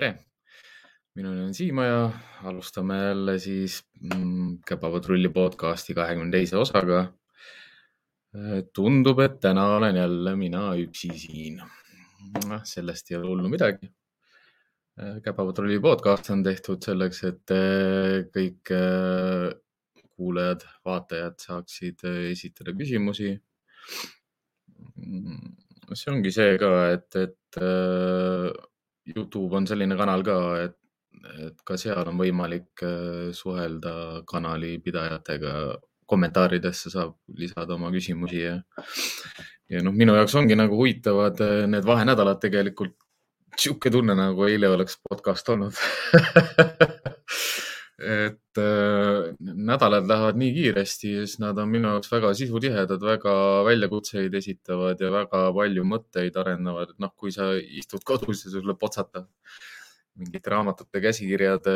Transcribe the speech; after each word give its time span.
tere. 0.00 0.16
minu 1.16 1.32
nimi 1.34 1.44
on 1.44 1.54
Siimo 1.54 1.84
ja 1.84 2.10
alustame 2.48 2.96
jälle 2.96 3.38
siis 3.38 3.80
mm, 4.00 4.58
Käpapatrulli 4.66 5.28
podcasti 5.28 5.94
kahekümne 5.94 6.32
teise 6.32 6.56
osaga. 6.56 7.12
tundub, 8.74 9.18
et 9.18 9.40
täna 9.40 9.64
olen 9.76 9.96
jälle 9.96 10.36
mina 10.36 10.62
üksi 10.78 11.10
siin. 11.18 11.60
noh, 12.46 12.62
sellest 12.64 13.10
ei 13.10 13.16
ole 13.16 13.26
hullu 13.28 13.48
midagi. 13.48 13.90
käpapatrulli 15.24 15.80
podcast 15.80 16.30
on 16.30 16.42
tehtud 16.42 16.82
selleks, 16.84 17.24
et 17.24 17.50
eh, 17.56 18.16
kõik 18.36 18.72
eh, 18.76 19.52
kuulajad, 20.16 20.64
vaatajad 20.84 21.38
saaksid 21.40 22.04
esitada 22.30 22.72
küsimusi. 22.72 23.34
Mm, 24.96 25.54
see 25.92 26.12
ongi 26.12 26.32
see 26.32 26.58
ka, 26.60 26.74
et, 26.94 27.16
et 27.16 28.69
Youtube 29.06 29.56
on 29.56 29.66
selline 29.66 29.96
kanal 29.98 30.24
ka, 30.26 30.36
et, 30.64 30.76
et 31.46 31.62
ka 31.66 31.76
seal 31.80 32.10
on 32.10 32.18
võimalik 32.20 32.84
äh, 32.86 33.30
suhelda 33.36 34.22
kanali 34.26 34.78
pidajatega. 34.84 35.54
kommentaaridesse 36.10 36.90
saab 36.90 37.12
lisada 37.38 37.76
oma 37.76 37.86
küsimusi 37.94 38.40
ja, 38.40 38.56
ja 39.70 39.82
noh, 39.86 39.94
minu 39.94 40.16
jaoks 40.16 40.34
ongi 40.34 40.56
nagu 40.58 40.74
huvitavad 40.74 41.38
äh, 41.46 41.66
need 41.70 41.86
vahenädalad 41.86 42.40
tegelikult. 42.42 42.96
sihuke 43.58 43.90
tunne 43.90 44.14
nagu 44.14 44.44
eile 44.46 44.68
oleks 44.70 44.98
podcast 45.08 45.48
olnud 45.48 45.74
nädalad 49.70 50.08
lähevad 50.10 50.38
nii 50.40 50.52
kiiresti, 50.56 51.12
siis 51.20 51.38
nad 51.42 51.58
on 51.62 51.70
minu 51.70 51.94
jaoks 51.94 52.10
väga 52.12 52.32
sisutihedad, 52.38 53.02
väga 53.06 53.34
väljakutseid 53.66 54.34
esitavad 54.40 55.00
ja 55.00 55.12
väga 55.14 55.44
palju 55.56 55.86
mõtteid 55.86 56.36
arendavad. 56.42 56.90
et 56.94 57.02
noh, 57.02 57.14
kui 57.16 57.32
sa 57.34 57.52
istud 57.56 58.04
kodus 58.04 58.44
ja 58.44 58.52
sul 58.52 58.66
tuleb 58.66 58.82
otsata 58.90 59.24
mingite 60.20 60.52
raamatute 60.52 61.00
käsikirjade 61.00 61.74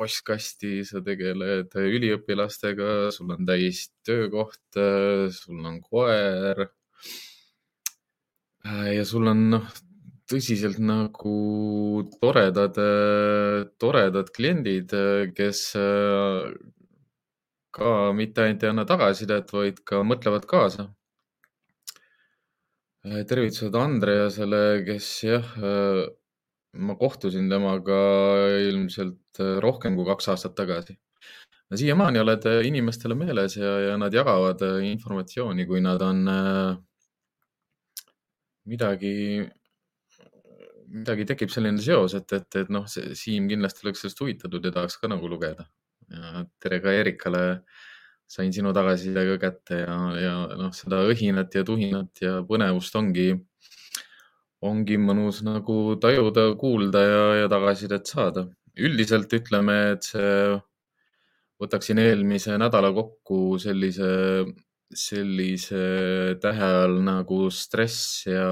postkasti, 0.00 0.80
sa 0.88 1.02
tegeled 1.04 1.74
üliõpilastega, 1.76 3.10
sul 3.12 3.34
on 3.34 3.44
täis 3.48 3.90
töökoht, 4.06 4.80
sul 5.36 5.60
on 5.68 5.80
koer. 5.84 6.70
ja 8.64 9.04
sul 9.08 9.28
on 9.28 9.46
noh, 9.56 9.68
tõsiselt 10.30 10.78
nagu 10.82 12.04
toredad, 12.20 12.78
toredad 13.82 14.30
kliendid, 14.34 14.94
kes 15.36 15.64
äh, 15.78 16.52
ka 17.74 17.90
mitte 18.16 18.44
ainult 18.44 18.64
ei 18.64 18.72
anna 18.72 18.86
tagasisidet, 18.88 19.50
vaid 19.54 19.82
ka 19.86 20.04
mõtlevad 20.06 20.46
kaasa. 20.50 20.88
Äh, 23.06 23.22
tervitused 23.26 23.74
Andreasele, 23.74 24.64
kes 24.86 25.10
jah, 25.26 25.52
äh, 25.58 26.02
ma 26.78 26.94
kohtusin 26.98 27.50
temaga 27.50 28.00
ilmselt 28.70 29.40
rohkem 29.64 29.96
kui 29.98 30.06
kaks 30.06 30.30
aastat 30.30 30.54
tagasi. 30.58 30.98
siiamaani 31.70 32.18
oled 32.18 32.46
inimestele 32.66 33.14
meeles 33.14 33.56
ja, 33.56 33.72
ja 33.88 33.96
nad 33.98 34.14
jagavad 34.14 34.62
informatsiooni, 34.86 35.66
kui 35.66 35.80
nad 35.82 36.02
on 36.02 36.24
midagi 38.66 39.12
midagi 40.90 41.26
tekib 41.28 41.52
selline 41.52 41.80
seos, 41.82 42.14
et, 42.18 42.32
et, 42.36 42.58
et 42.62 42.72
noh, 42.72 42.86
Siim 42.88 43.46
kindlasti 43.50 43.86
oleks 43.86 44.02
sellest 44.04 44.22
huvitatud 44.24 44.66
ja 44.66 44.72
tahaks 44.74 44.98
ka 45.00 45.10
nagu 45.10 45.30
lugeda. 45.30 45.68
tere 46.58 46.80
ka 46.82 46.92
Erikale. 46.92 47.62
sain 48.30 48.52
sinu 48.54 48.70
tagasiside 48.70 49.24
ka 49.26 49.36
kätte 49.42 49.76
ja, 49.80 49.94
ja 50.22 50.34
noh, 50.54 50.70
seda 50.70 51.00
õhinat 51.10 51.54
ja 51.54 51.64
tuhinat 51.66 52.20
ja 52.22 52.36
põnevust 52.46 52.94
ongi, 52.94 53.32
ongi 54.62 54.98
mõnus 55.02 55.40
nagu 55.42 55.96
tajuda, 55.98 56.44
kuulda 56.54 57.02
ja, 57.02 57.24
ja 57.42 57.48
tagasisidet 57.50 58.06
saada. 58.06 58.46
üldiselt 58.78 59.32
ütleme, 59.34 59.76
et 59.96 60.06
see, 60.06 60.60
võtaksin 61.60 61.98
eelmise 61.98 62.54
nädala 62.58 62.92
kokku 62.94 63.58
sellise, 63.58 64.10
sellise 64.94 65.82
tähe 66.40 66.70
all 66.84 67.00
nagu 67.02 67.48
stress 67.50 68.26
ja 68.30 68.46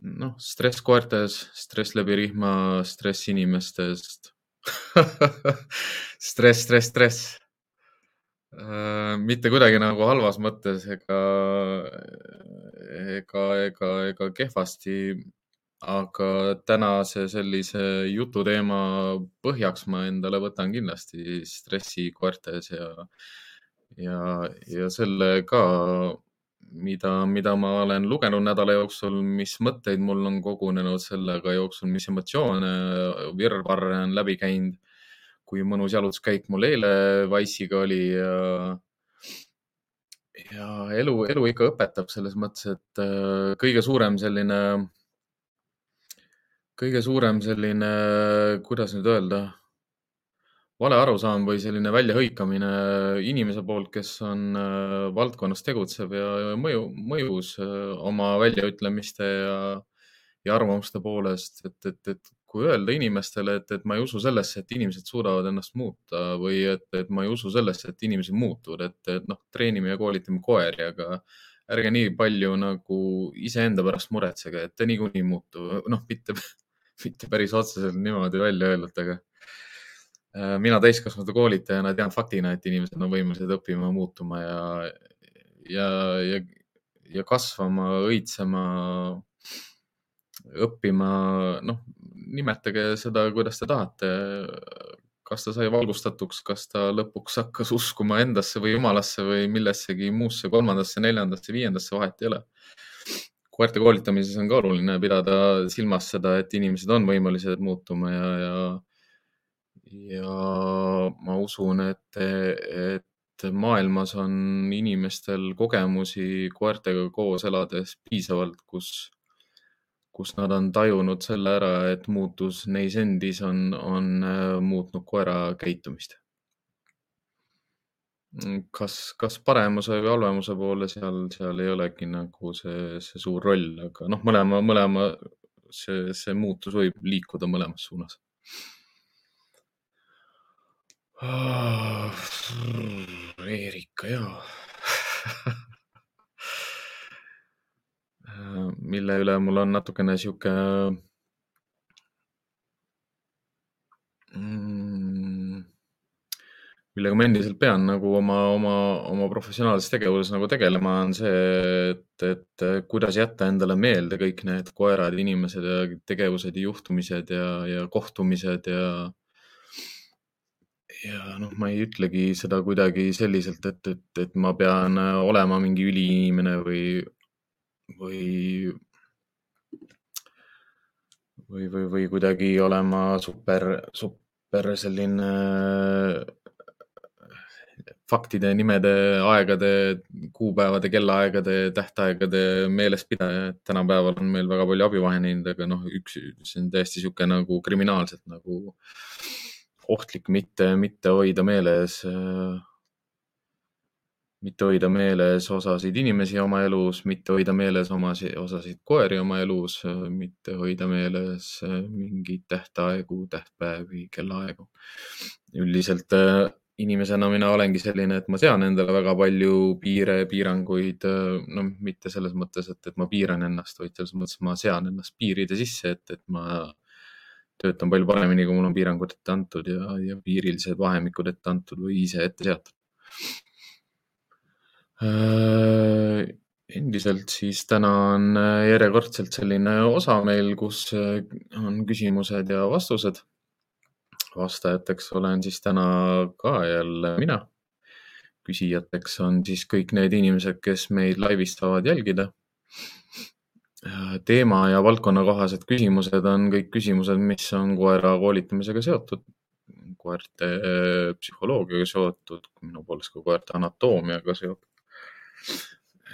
noh, 0.00 0.34
stress 0.40 0.80
koertes, 0.84 1.36
stress 1.56 1.94
läbi 1.98 2.16
rihma, 2.24 2.52
stress 2.88 3.28
inimestest 3.32 4.32
stress, 6.20 6.64
stress, 6.66 6.88
stress 6.88 7.18
äh,. 8.52 9.16
mitte 9.20 9.52
kuidagi 9.52 9.80
nagu 9.80 10.04
halvas 10.08 10.40
mõttes 10.42 10.84
ega, 10.90 11.20
ega, 13.16 13.44
ega, 13.66 13.92
ega 14.12 14.32
kehvasti. 14.36 14.96
aga 15.80 16.58
tänase 16.68 17.22
sellise 17.32 17.82
jututeema 18.12 19.16
põhjaks 19.40 19.86
ma 19.88 20.02
endale 20.10 20.36
võtan 20.42 20.74
kindlasti 20.74 21.38
stressi 21.48 22.10
koertes 22.12 22.68
ja, 22.68 22.88
ja, 23.96 24.18
ja 24.68 24.90
selle 24.92 25.30
ka 25.48 25.62
mida, 26.70 27.26
mida 27.26 27.54
ma 27.56 27.72
olen 27.82 28.06
lugenud 28.08 28.42
nädala 28.44 28.76
jooksul, 28.78 29.20
mis 29.22 29.56
mõtteid 29.64 30.02
mul 30.02 30.22
on 30.28 30.38
kogunenud 30.44 31.02
sellega 31.02 31.54
jooksul, 31.56 31.90
mis 31.90 32.08
emotsioone, 32.10 32.70
virvarre 33.38 34.04
on 34.04 34.14
läbi 34.16 34.38
käinud. 34.40 34.78
kui 35.50 35.64
mõnus 35.66 35.90
jalutuskäik 35.90 36.44
mul 36.46 36.62
eile 36.62 36.90
Wise'iga 37.26 37.80
oli 37.82 38.12
ja, 38.12 38.34
ja 40.54 40.68
elu, 40.94 41.14
elu 41.26 41.46
ikka 41.50 41.72
õpetab 41.72 42.06
selles 42.12 42.36
mõttes, 42.38 42.68
et 42.70 43.02
äh, 43.02 43.56
kõige 43.58 43.82
suurem 43.82 44.14
selline, 44.22 44.60
kõige 46.78 47.02
suurem 47.02 47.42
selline, 47.42 47.90
kuidas 48.62 48.94
nüüd 48.94 49.10
öelda 49.10 49.40
vale 50.80 50.96
arusaam 50.96 51.44
või 51.48 51.60
selline 51.60 51.92
väljahõikamine 51.92 52.72
inimese 53.28 53.62
poolt, 53.66 53.90
kes 53.94 54.14
on 54.24 54.56
äh, 54.56 54.96
valdkonnas 55.16 55.64
tegutsev 55.66 56.14
ja 56.16 56.56
mõju, 56.60 56.86
mõjus 57.12 57.54
äh, 57.60 57.70
oma 58.10 58.32
väljaütlemiste 58.40 59.28
ja, 59.28 59.56
ja 60.46 60.56
arvamuste 60.56 61.02
poolest, 61.04 61.60
et, 61.68 61.78
et, 61.92 62.14
et 62.14 62.32
kui 62.50 62.66
öelda 62.66 62.94
inimestele, 62.96 63.60
et, 63.60 63.68
et 63.76 63.84
ma 63.86 63.96
ei 63.96 64.02
usu 64.02 64.22
sellesse, 64.22 64.64
et 64.64 64.72
inimesed 64.74 65.06
suudavad 65.06 65.46
ennast 65.52 65.76
muuta 65.78 66.34
või 66.40 66.64
et, 66.72 66.88
et 66.96 67.12
ma 67.14 67.26
ei 67.26 67.30
usu 67.30 67.52
sellesse, 67.54 67.92
et 67.92 68.08
inimesed 68.08 68.34
muutuvad, 68.34 68.88
et, 68.88 69.12
et 69.20 69.28
noh, 69.30 69.38
treenime 69.54 69.92
ja 69.92 70.00
koolitame 70.00 70.40
koeri, 70.42 70.88
aga 70.90 71.20
ärge 71.70 71.92
nii 71.94 72.10
palju 72.18 72.56
nagu 72.58 72.98
iseenda 73.38 73.84
pärast 73.86 74.10
muretsege, 74.16 74.64
et 74.66 74.74
te 74.74 74.88
niikuinii 74.90 75.22
ei 75.22 75.28
muutu, 75.28 75.68
noh, 75.92 76.02
mitte, 76.08 76.34
mitte 77.04 77.30
päris 77.30 77.54
otseselt 77.54 78.00
niimoodi 78.00 78.42
välja 78.42 78.72
öeldud, 78.72 78.98
aga 79.04 79.20
mina 80.34 80.78
täiskasvanute 80.82 81.34
koolitajana 81.34 81.94
tean 81.98 82.12
faktina, 82.14 82.54
et 82.54 82.66
inimesed 82.70 83.00
on 83.00 83.10
võimelised 83.10 83.50
õppima, 83.50 83.90
muutuma 83.94 84.42
ja, 84.42 84.60
ja, 85.70 85.88
ja, 86.22 86.40
ja 87.10 87.24
kasvama, 87.26 87.88
õitsema, 88.06 88.64
õppima. 90.66 91.10
noh, 91.66 91.80
nimetage 92.30 92.94
seda, 93.00 93.26
kuidas 93.34 93.58
te 93.58 93.66
tahate. 93.70 94.12
kas 95.30 95.44
ta 95.46 95.52
sai 95.54 95.68
valgustatuks, 95.70 96.40
kas 96.42 96.64
ta 96.66 96.88
lõpuks 96.90 97.36
hakkas 97.38 97.70
uskuma 97.70 98.16
endasse 98.18 98.58
või 98.58 98.72
jumalasse 98.72 99.22
või 99.22 99.44
millessegi 99.46 100.10
muusse, 100.10 100.48
kolmandasse, 100.50 100.98
neljandasse, 101.00 101.52
viiendasse, 101.54 101.94
vahet 101.94 102.22
ei 102.22 102.30
ole 102.32 102.40
koerte 103.60 103.80
koolitamises 103.82 104.38
on 104.40 104.48
ka 104.48 104.56
oluline 104.56 104.96
pidada 105.02 105.34
silmas 105.68 106.08
seda, 106.14 106.38
et 106.40 106.54
inimesed 106.56 106.90
on 106.90 107.04
võimelised 107.08 107.60
muutuma 107.60 108.10
ja, 108.10 108.28
ja 108.40 108.54
ja 109.90 110.34
ma 111.26 111.36
usun, 111.38 111.82
et, 111.90 112.20
et 112.20 113.46
maailmas 113.52 114.14
on 114.20 114.32
inimestel 114.74 115.52
kogemusi 115.58 116.50
koertega 116.54 117.08
koos 117.14 117.44
elades 117.48 117.96
piisavalt, 118.08 118.60
kus, 118.66 119.10
kus 120.14 120.36
nad 120.38 120.52
on 120.52 120.70
tajunud 120.72 121.22
selle 121.24 121.56
ära, 121.58 121.74
et 121.92 122.08
muutus 122.08 122.66
neis 122.68 122.96
endis 123.00 123.42
on, 123.46 123.70
on 123.74 124.10
äh, 124.24 124.56
muutnud 124.60 125.06
koera 125.06 125.54
käitumist. 125.60 126.18
kas, 128.70 128.94
kas 129.18 129.40
paremuse 129.42 129.96
või 129.98 130.10
halvemuse 130.12 130.54
poole 130.54 130.86
seal, 130.88 131.24
seal 131.34 131.58
ei 131.64 131.72
olegi 131.72 132.06
nagu 132.06 132.52
see, 132.54 133.00
see 133.02 133.18
suur 133.18 133.42
roll, 133.42 133.72
aga 133.88 134.06
noh, 134.12 134.20
mõlema, 134.22 134.60
mõlema 134.62 135.08
see, 135.74 136.12
see 136.14 136.36
muutus 136.38 136.76
võib 136.78 137.00
liikuda 137.02 137.48
mõlemas 137.50 137.88
suunas. 137.88 138.20
Erika 143.44 144.08
ja 144.08 144.24
mille 148.80 149.18
üle 149.20 149.34
mul 149.44 149.60
on 149.60 149.74
natukene 149.76 150.14
sihuke 150.16 150.52
mm, 154.32 155.60
millega 156.96 157.14
ma 157.20 157.28
endiselt 157.28 157.60
pean 157.60 157.84
nagu 157.90 158.16
oma, 158.16 158.40
oma, 158.54 158.74
oma 159.12 159.28
professionaalses 159.28 159.92
tegevuses 159.92 160.32
nagu 160.32 160.48
tegelema, 160.48 161.02
on 161.04 161.12
see, 161.20 161.36
et, 161.92 162.28
et 162.32 162.66
kuidas 162.88 163.20
jätta 163.20 163.52
endale 163.52 163.76
meelde 163.76 164.16
kõik 164.24 164.40
need 164.48 164.72
koerad, 164.72 165.20
inimesed 165.20 165.68
ja 165.68 165.84
tegevused 166.08 166.56
ja 166.56 166.64
juhtumised 166.64 167.36
ja, 167.36 167.48
ja 167.68 167.88
kohtumised 167.92 168.72
ja 168.72 168.84
ja 171.04 171.38
noh, 171.40 171.52
ma 171.58 171.70
ei 171.72 171.84
ütlegi 171.86 172.30
seda 172.38 172.60
kuidagi 172.66 173.10
selliselt, 173.16 173.64
et, 173.70 173.92
et, 173.94 174.22
et 174.24 174.36
ma 174.36 174.52
pean 174.58 174.98
olema 175.00 175.60
mingi 175.62 175.86
üliinimene 175.90 176.56
või, 176.64 176.82
või, 178.00 178.24
või, 181.48 181.70
või, 181.72 181.86
või 181.94 182.08
kuidagi 182.12 182.52
olema 182.62 183.04
super, 183.22 183.70
super 183.96 184.74
selline 184.80 185.30
faktide, 188.10 188.50
nimede, 188.58 188.92
aegade, 189.22 190.00
kuupäevade, 190.34 190.90
kellaaegade, 190.90 191.56
tähtaegade 191.76 192.42
meelespidaja, 192.72 193.52
et 193.52 193.60
tänapäeval 193.66 194.18
on 194.18 194.32
meil 194.34 194.50
väga 194.50 194.66
palju 194.66 194.86
abivahendeid, 194.88 195.46
aga 195.52 195.68
noh, 195.70 195.84
üks, 196.00 196.18
see 196.42 196.62
on 196.62 196.72
täiesti 196.74 196.98
niisugune 196.98 197.38
nagu 197.38 197.60
kriminaalselt 197.62 198.24
nagu 198.30 198.74
ohtlik 199.90 200.28
mitte, 200.30 200.74
mitte 200.78 201.12
hoida 201.14 201.42
meeles, 201.46 202.00
mitte 204.44 204.64
hoida 204.64 204.88
meeles 204.92 205.48
osasid 205.52 205.96
inimesi 206.00 206.38
oma 206.40 206.62
elus, 206.64 207.02
mitte 207.08 207.34
hoida 207.34 207.52
meeles 207.56 207.90
omasid, 207.92 208.36
osasid 208.40 208.80
koeri 208.84 209.18
oma 209.20 209.40
elus, 209.44 209.80
mitte 210.14 210.54
hoida 210.60 210.88
meeles 210.88 211.50
mingeid 211.88 212.46
tähtaegu, 212.48 213.26
tähtpäevi, 213.34 214.06
kellaaegu. 214.14 214.68
üldiselt 215.60 216.16
inimesena 216.80 217.28
mina 217.28 217.50
olengi 217.52 217.80
selline, 217.82 218.20
et 218.22 218.28
ma 218.32 218.38
sean 218.40 218.62
endale 218.64 218.94
väga 218.94 219.14
palju 219.18 219.56
piire, 219.82 220.22
piiranguid, 220.30 221.04
no 221.52 221.64
mitte 221.84 222.12
selles 222.12 222.32
mõttes, 222.32 222.70
et, 222.72 222.80
et 222.86 222.96
ma 223.00 223.08
piiran 223.10 223.44
ennast, 223.50 223.82
vaid 223.82 223.92
selles 223.96 224.14
mõttes, 224.16 224.38
et 224.38 224.46
ma 224.48 224.56
sean 224.56 224.88
ennast 224.88 225.16
piiride 225.20 225.58
sisse, 225.60 225.96
et, 225.96 226.04
et 226.16 226.22
ma 226.32 226.70
töötan 227.62 227.92
palju 227.92 228.08
paremini, 228.08 228.46
kui 228.48 228.56
mul 228.56 228.68
on 228.70 228.76
piirangud 228.76 229.14
ette 229.16 229.34
antud 229.34 229.70
ja, 229.70 229.96
ja 230.04 230.18
piirilised 230.24 230.78
vahemikud 230.80 231.32
ette 231.32 231.52
antud 231.52 231.82
või 231.86 232.02
ise 232.04 232.24
ette 232.24 232.46
seatud 232.48 232.74
äh,. 235.04 236.22
endiselt 236.80 237.32
siis 237.34 237.64
täna 237.66 237.90
on 238.14 238.36
järjekordselt 238.68 239.34
selline 239.34 239.80
osa 239.90 240.20
meil, 240.24 240.54
kus 240.58 240.84
on 240.94 241.82
küsimused 241.88 242.52
ja 242.54 242.68
vastused 242.70 243.18
vastajateks 244.36 245.12
olen 245.12 245.42
siis 245.42 245.60
täna 245.60 245.86
ka 246.36 246.66
jälle 246.66 247.18
mina. 247.18 247.46
küsijateks 248.48 249.20
on 249.20 249.44
siis 249.46 249.66
kõik 249.68 249.92
need 249.94 250.14
inimesed, 250.16 250.56
kes 250.64 250.88
meid 250.90 251.18
laivist 251.22 251.60
saavad 251.60 251.86
jälgida. 251.86 252.32
Teema 254.28 254.64
ja 254.68 254.82
valdkonnakohased 254.84 255.64
küsimused 255.68 256.26
on 256.28 256.50
kõik 256.52 256.68
küsimused, 256.74 257.20
mis 257.20 257.46
on 257.56 257.76
koera 257.78 258.12
koolitamisega 258.20 258.82
seotud, 258.84 259.22
koerte 260.00 260.50
psühholoogiaga 261.20 261.86
seotud, 261.88 262.50
minu 262.66 262.84
poolest 262.84 263.14
ka 263.14 263.24
koerte 263.24 263.56
anatoomiaga 263.56 264.36
seotud. 264.36 264.68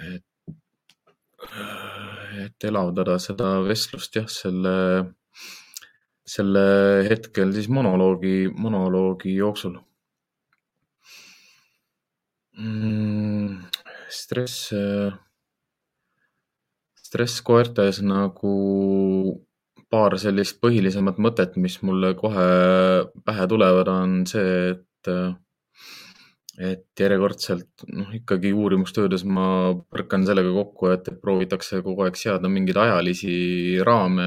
et, 0.07 0.53
et 2.45 2.67
elavdada 2.69 3.17
seda 3.19 3.57
vestlust 3.67 4.15
jah, 4.15 4.29
selle 4.31 4.75
selle 6.27 6.63
hetkel 7.07 7.53
siis 7.55 7.69
monoloogi, 7.71 8.49
monoloogi 8.51 9.35
jooksul 9.37 9.77
mm,. 12.59 13.61
stress, 14.11 14.73
stress 17.07 17.41
koertes 17.45 18.01
nagu 18.03 18.53
paar 19.91 20.17
sellist 20.19 20.59
põhilisemat 20.63 21.19
mõtet, 21.23 21.55
mis 21.63 21.79
mulle 21.87 22.13
kohe 22.19 22.47
pähe 23.25 23.47
tulevad, 23.47 23.91
on 23.91 24.23
see, 24.29 24.73
et 24.75 25.11
et 26.57 26.99
järjekordselt 26.99 27.85
noh, 27.93 28.09
ikkagi 28.17 28.49
uurimustöödes 28.57 29.23
ma 29.29 29.75
põrkan 29.93 30.25
sellega 30.25 30.49
kokku, 30.55 30.89
et 30.89 31.09
proovitakse 31.21 31.83
kogu 31.85 32.07
aeg 32.07 32.17
seada 32.17 32.49
mingeid 32.49 32.79
ajalisi 32.81 33.35
raame 33.85 34.25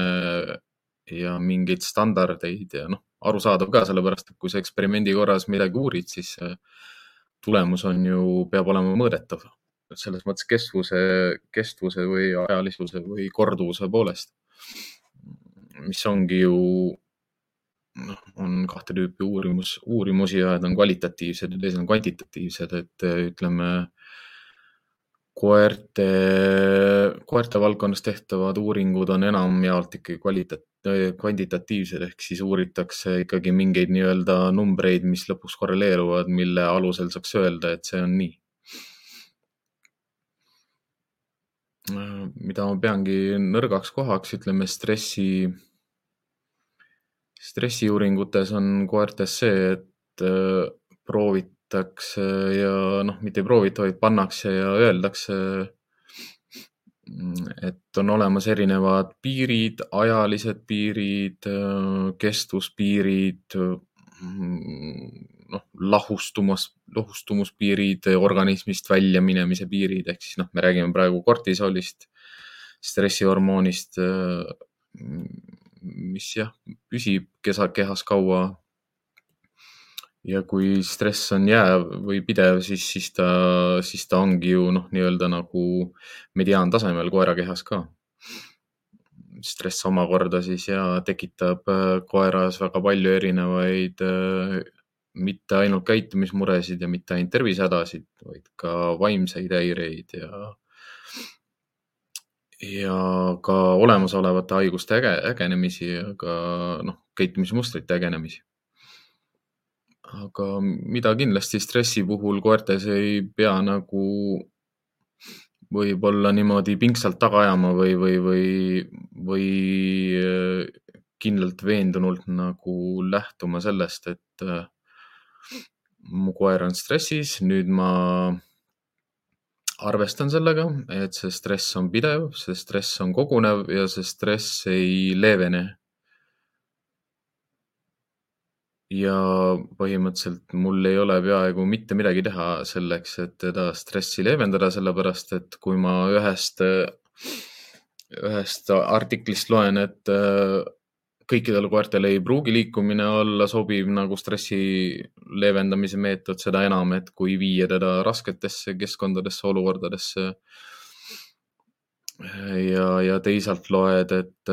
ja 1.11 1.35
mingeid 1.43 1.83
standardeid 1.83 2.77
ja 2.79 2.85
noh, 2.91 3.03
arusaadav 3.27 3.69
ka 3.73 3.83
sellepärast, 3.89 4.31
et 4.31 4.39
kui 4.39 4.49
sa 4.49 4.61
eksperimendi 4.63 5.13
korras 5.17 5.49
midagi 5.51 5.77
uurid, 5.77 6.07
siis 6.07 6.37
tulemus 7.43 7.83
on 7.89 8.05
ju, 8.05 8.23
peab 8.51 8.71
olema 8.71 8.95
mõõdetav. 8.95 9.43
Selles 9.99 10.25
mõttes 10.27 10.47
kestvuse, 10.47 11.01
kestvuse 11.53 12.05
või 12.09 12.31
ajalisuse 12.45 13.03
või 13.05 13.29
korduvuse 13.33 13.89
poolest. 13.91 14.33
mis 15.81 16.01
ongi 16.05 16.43
ju, 16.43 16.57
noh, 18.05 18.19
on 18.37 18.67
kahte 18.69 18.93
tüüpi 18.93 19.25
uurimus, 19.25 19.79
uurimusi 19.85 20.37
ja 20.37 20.51
need 20.53 20.67
on 20.69 20.75
kvalitatiivsed 20.77 21.55
ja 21.55 21.61
teised 21.61 21.79
on 21.81 21.87
kvantitatiivsed, 21.89 22.75
et 22.77 23.05
ütleme 23.31 23.71
koerte, 25.41 26.07
koerte 27.25 27.61
valdkonnas 27.63 28.03
tehtavad 28.05 28.59
uuringud 28.61 29.09
on 29.15 29.25
enamjaolt 29.29 29.97
ikkagi 29.97 30.19
kvaliteet, 30.21 30.65
kvantitatiivsed 31.17 32.03
ehk 32.07 32.25
siis 32.25 32.41
uuritakse 32.45 33.21
ikkagi 33.23 33.53
mingeid 33.55 33.93
nii-öelda 33.93 34.37
numbreid, 34.55 35.05
mis 35.07 35.27
lõpuks 35.29 35.57
korreleeruvad, 35.61 36.29
mille 36.29 36.65
alusel 36.65 37.11
saaks 37.13 37.35
öelda, 37.41 37.75
et 37.77 37.89
see 37.89 38.01
on 38.01 38.15
nii. 38.17 38.33
Mida 41.91 42.65
ma 42.67 42.77
peangi 42.81 43.37
nõrgaks 43.41 43.93
kohaks, 43.95 44.35
ütleme 44.37 44.67
stressi, 44.69 45.47
stressiuuringutes 47.41 48.51
on 48.57 48.85
koertes 48.89 49.39
see, 49.41 49.73
et 49.75 50.25
proovid 51.07 51.49
proovitakse 51.71 52.21
ja 52.59 53.03
noh, 53.03 53.19
mitte 53.21 53.41
ei 53.41 53.45
proovita, 53.45 53.83
vaid 53.83 53.99
pannakse 53.99 54.51
ja 54.51 54.71
öeldakse, 54.75 55.35
et 57.61 57.97
on 57.97 58.09
olemas 58.09 58.47
erinevad 58.47 59.15
piirid, 59.21 59.81
ajalised 59.91 60.65
piirid, 60.67 61.47
kestvuspiirid, 62.19 63.57
noh, 65.51 65.65
lahustumus, 65.93 66.69
lahustumuspiirid, 66.95 68.07
organismist 68.17 68.89
väljaminemise 68.91 69.67
piirid, 69.71 70.07
ehk 70.11 70.23
siis 70.23 70.39
noh, 70.41 70.49
me 70.55 70.63
räägime 70.65 70.93
praegu 70.95 71.21
kortisolist, 71.27 72.07
stressihormoonist, 72.81 73.99
mis 75.81 76.31
jah, 76.37 76.51
püsib 76.89 77.27
kesa, 77.45 77.69
kehas 77.73 78.03
kaua 78.07 78.43
ja 80.27 80.43
kui 80.45 80.81
stress 80.85 81.31
on 81.35 81.47
jääv 81.49 81.87
või 82.05 82.21
pidev, 82.25 82.61
siis, 82.65 82.85
siis 82.93 83.09
ta, 83.15 83.27
siis 83.85 84.05
ta 84.09 84.21
ongi 84.21 84.53
ju 84.53 84.69
noh, 84.73 84.87
nii-öelda 84.93 85.29
nagu 85.31 85.63
mediaantasemel 86.37 87.09
koera 87.13 87.35
kehas 87.37 87.65
ka. 87.65 87.85
stress 89.41 89.85
omakorda 89.89 90.43
siis 90.45 90.67
ja 90.67 91.01
tekitab 91.01 91.65
äh, 91.65 92.03
koeras 92.05 92.59
väga 92.61 92.77
palju 92.77 93.13
erinevaid 93.17 94.03
äh, 94.05 94.59
mitte 95.13 95.57
ainult 95.63 95.85
käitumismuresid 95.87 96.81
ja 96.81 96.87
mitte 96.87 97.15
ainult 97.15 97.31
tervisehädasid, 97.33 98.07
vaid 98.25 98.47
ka 98.55 98.73
vaimseid 98.99 99.51
häireid 99.51 100.15
ja, 100.15 100.53
ja 102.63 102.99
ka 103.43 103.57
olemasolevate 103.73 104.61
haiguste 104.61 104.99
äge, 104.99 105.17
ägenemisi 105.33 105.91
ja 105.91 106.13
ka 106.17 106.33
noh, 106.87 107.01
käitumismustrite 107.17 107.99
ägenemisi. 107.99 108.41
Aga 110.11 110.47
mida 110.61 111.13
kindlasti 111.15 111.59
stressi 111.63 112.03
puhul 112.03 112.41
koertes 112.43 112.87
ei 112.91 113.21
pea 113.23 113.53
nagu 113.63 114.05
võib-olla 115.71 116.33
niimoodi 116.35 116.75
pingsalt 116.79 117.19
taga 117.19 117.45
ajama 117.45 117.71
või, 117.77 117.95
või, 117.99 118.17
või, 118.25 118.45
või 119.27 119.47
äh, 120.19 120.97
kindlalt 121.21 121.63
veendunult 121.63 122.27
nagu 122.27 122.75
lähtuma 123.07 123.61
sellest, 123.63 124.09
et 124.11 124.45
äh, 124.45 124.65
mu 126.11 126.33
koer 126.37 126.63
on 126.65 126.73
stressis, 126.75 127.39
nüüd 127.45 127.69
ma 127.71 127.91
arvestan 129.81 130.29
sellega, 130.29 130.67
et 130.93 131.17
see 131.17 131.31
stress 131.33 131.75
on 131.79 131.89
pidev, 131.93 132.29
see 132.37 132.55
stress 132.57 133.01
on 133.01 133.13
kogunev 133.17 133.65
ja 133.73 133.87
see 133.89 134.05
stress 134.05 134.67
ei 134.69 135.13
leevene. 135.17 135.63
Ja 138.91 139.15
põhimõtteliselt 139.79 140.51
mul 140.59 140.83
ei 140.89 140.97
ole 140.99 141.15
peaaegu 141.23 141.63
mitte 141.63 141.95
midagi 141.95 142.25
teha 142.27 142.49
selleks, 142.67 143.15
et 143.23 143.37
teda 143.39 143.69
stressi 143.77 144.25
leevendada, 144.27 144.67
sellepärast 144.73 145.31
et 145.37 145.55
kui 145.63 145.79
ma 145.79 145.95
ühest, 146.11 146.59
ühest 148.19 148.73
artiklist 148.75 149.53
loen, 149.53 149.79
et 149.79 150.11
kõikidele 151.31 151.69
koertele 151.71 152.11
ei 152.11 152.21
pruugi 152.23 152.53
liikumine 152.53 153.05
olla 153.21 153.47
sobiv 153.49 153.89
nagu 153.93 154.17
stressi 154.19 154.59
leevendamise 155.41 155.99
meetod, 156.01 156.41
seda 156.41 156.65
enam, 156.67 156.91
et 156.97 157.11
kui 157.15 157.37
viia 157.39 157.69
teda 157.71 157.99
rasketesse 158.07 158.75
keskkondadesse, 158.79 159.45
olukordadesse. 159.51 160.25
ja, 162.71 162.89
ja 163.05 163.19
teisalt 163.23 163.71
loed, 163.73 164.11
et, 164.13 164.51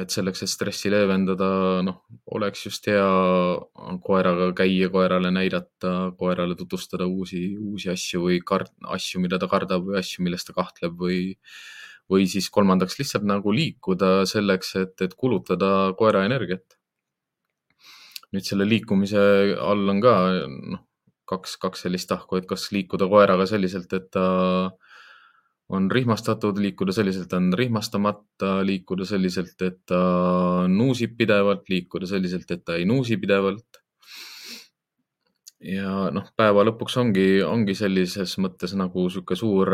et 0.00 0.16
selleks, 0.16 0.44
et 0.44 0.50
stressi 0.50 0.90
leevendada, 0.92 1.50
noh, 1.86 2.00
oleks 2.36 2.64
just 2.66 2.88
hea 2.90 3.10
koeraga 4.06 4.50
käia, 4.62 4.88
koerale 4.92 5.32
näidata, 5.34 6.14
koerale 6.18 6.56
tutvustada 6.58 7.06
uusi, 7.06 7.44
uusi 7.58 7.92
asju 7.92 8.24
või 8.28 8.40
kard-, 8.46 8.72
asju, 8.96 9.22
mida 9.22 9.38
ta 9.38 9.50
kardab 9.50 9.86
või 9.90 10.00
asju, 10.00 10.24
milles 10.26 10.46
ta 10.48 10.56
kahtleb 10.56 10.96
või 10.98 11.20
või 12.10 12.26
siis 12.30 12.50
kolmandaks 12.50 12.98
lihtsalt 12.98 13.24
nagu 13.28 13.52
liikuda 13.54 14.26
selleks, 14.26 14.74
et, 14.82 14.94
et 15.00 15.14
kulutada 15.14 15.92
koera 15.98 16.24
energiat. 16.26 16.76
nüüd 18.30 18.46
selle 18.46 18.62
liikumise 18.68 19.20
all 19.58 19.88
on 19.90 20.00
ka 20.02 20.14
noh, 20.46 20.84
kaks, 21.30 21.56
kaks 21.62 21.86
sellist 21.86 22.08
tahku, 22.10 22.38
et 22.38 22.46
kas 22.50 22.68
liikuda 22.74 23.08
koeraga 23.10 23.46
selliselt, 23.50 23.92
et 23.96 24.06
ta 24.14 24.26
on 25.70 25.90
rihmastatud, 25.90 26.58
liikuda 26.58 26.94
selliselt, 26.94 27.32
on 27.38 27.52
rihmastamata, 27.58 28.56
liikuda 28.66 29.06
selliselt, 29.06 29.54
et 29.62 29.78
ta 29.86 30.00
nuusib 30.70 31.14
pidevalt, 31.18 31.68
liikuda 31.70 32.08
selliselt, 32.10 32.50
et 32.50 32.64
ta 32.66 32.78
ei 32.78 32.88
nuusi 32.90 33.20
pidevalt. 33.22 33.82
ja 35.60 36.08
noh, 36.14 36.30
päeva 36.40 36.62
lõpuks 36.64 36.94
ongi, 37.02 37.42
ongi 37.44 37.74
sellises 37.76 38.38
mõttes 38.40 38.72
nagu 38.80 39.02
sihuke 39.12 39.36
suur 39.36 39.68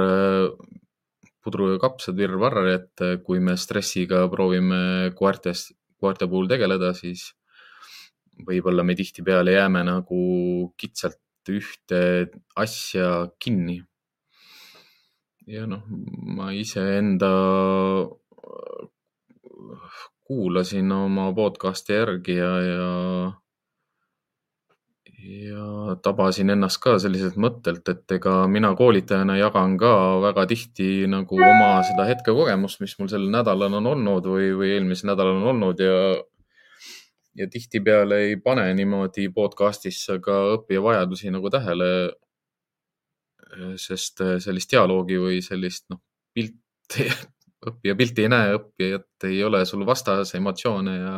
pudru 1.46 1.70
ja 1.72 1.80
kapsad 1.82 2.18
virvarr, 2.18 2.66
et 2.74 3.04
äh, 3.06 3.16
kui 3.22 3.40
me 3.40 3.54
stressiga 3.60 4.24
proovime 4.32 5.12
koertes, 5.18 5.70
koerte 6.02 6.26
puhul 6.28 6.50
tegeleda, 6.50 6.90
siis 6.98 7.30
võib-olla 8.46 8.84
me 8.84 8.96
tihtipeale 8.98 9.54
jääme 9.54 9.84
nagu 9.86 10.20
kitsalt 10.76 11.22
ühte 11.48 12.00
asja 12.58 13.30
kinni. 13.38 13.80
ja 15.46 15.62
noh, 15.70 15.84
ma 16.36 16.50
iseenda 16.50 17.30
kuulasin 20.26 20.90
oma 20.92 21.28
podcast'i 21.34 21.94
järgi 21.94 22.34
ja, 22.40 22.52
ja 22.66 22.88
ja 25.26 25.96
tabasin 26.02 26.50
ennast 26.54 26.78
ka 26.82 26.96
selliselt 27.02 27.36
mõttelt, 27.40 27.88
et 27.90 28.14
ega 28.16 28.34
mina 28.50 28.72
koolitajana 28.78 29.36
jagan 29.40 29.76
ka 29.80 29.92
väga 30.22 30.46
tihti 30.50 31.06
nagu 31.10 31.40
oma 31.48 31.70
seda 31.86 32.06
hetkekogemust, 32.08 32.80
mis 32.84 32.94
mul 33.00 33.10
sel 33.10 33.26
nädalal 33.32 33.78
on 33.80 33.90
olnud 33.94 34.28
või, 34.30 34.52
või 34.58 34.74
eelmisel 34.76 35.12
nädalal 35.12 35.40
on 35.40 35.50
olnud 35.54 35.82
ja 35.82 35.96
ja 37.36 37.48
tihtipeale 37.52 38.18
ei 38.30 38.36
pane 38.40 38.64
niimoodi 38.78 39.28
podcast'is 39.34 39.98
ka 40.24 40.36
õppija 40.56 40.82
vajadusi 40.82 41.32
nagu 41.34 41.50
tähele. 41.52 41.90
sest 43.80 44.20
sellist 44.42 44.72
dialoogi 44.72 45.16
või 45.22 45.36
sellist 45.40 45.86
noh, 45.88 46.00
pilti, 46.34 47.06
õppija 47.68 47.94
pilti 47.96 48.24
ei 48.24 48.28
näe, 48.32 48.56
õppijat 48.58 49.28
ei 49.28 49.38
ole 49.44 49.62
sul 49.64 49.84
vastas, 49.86 50.34
emotsioone 50.34 50.96
ja 50.96 51.14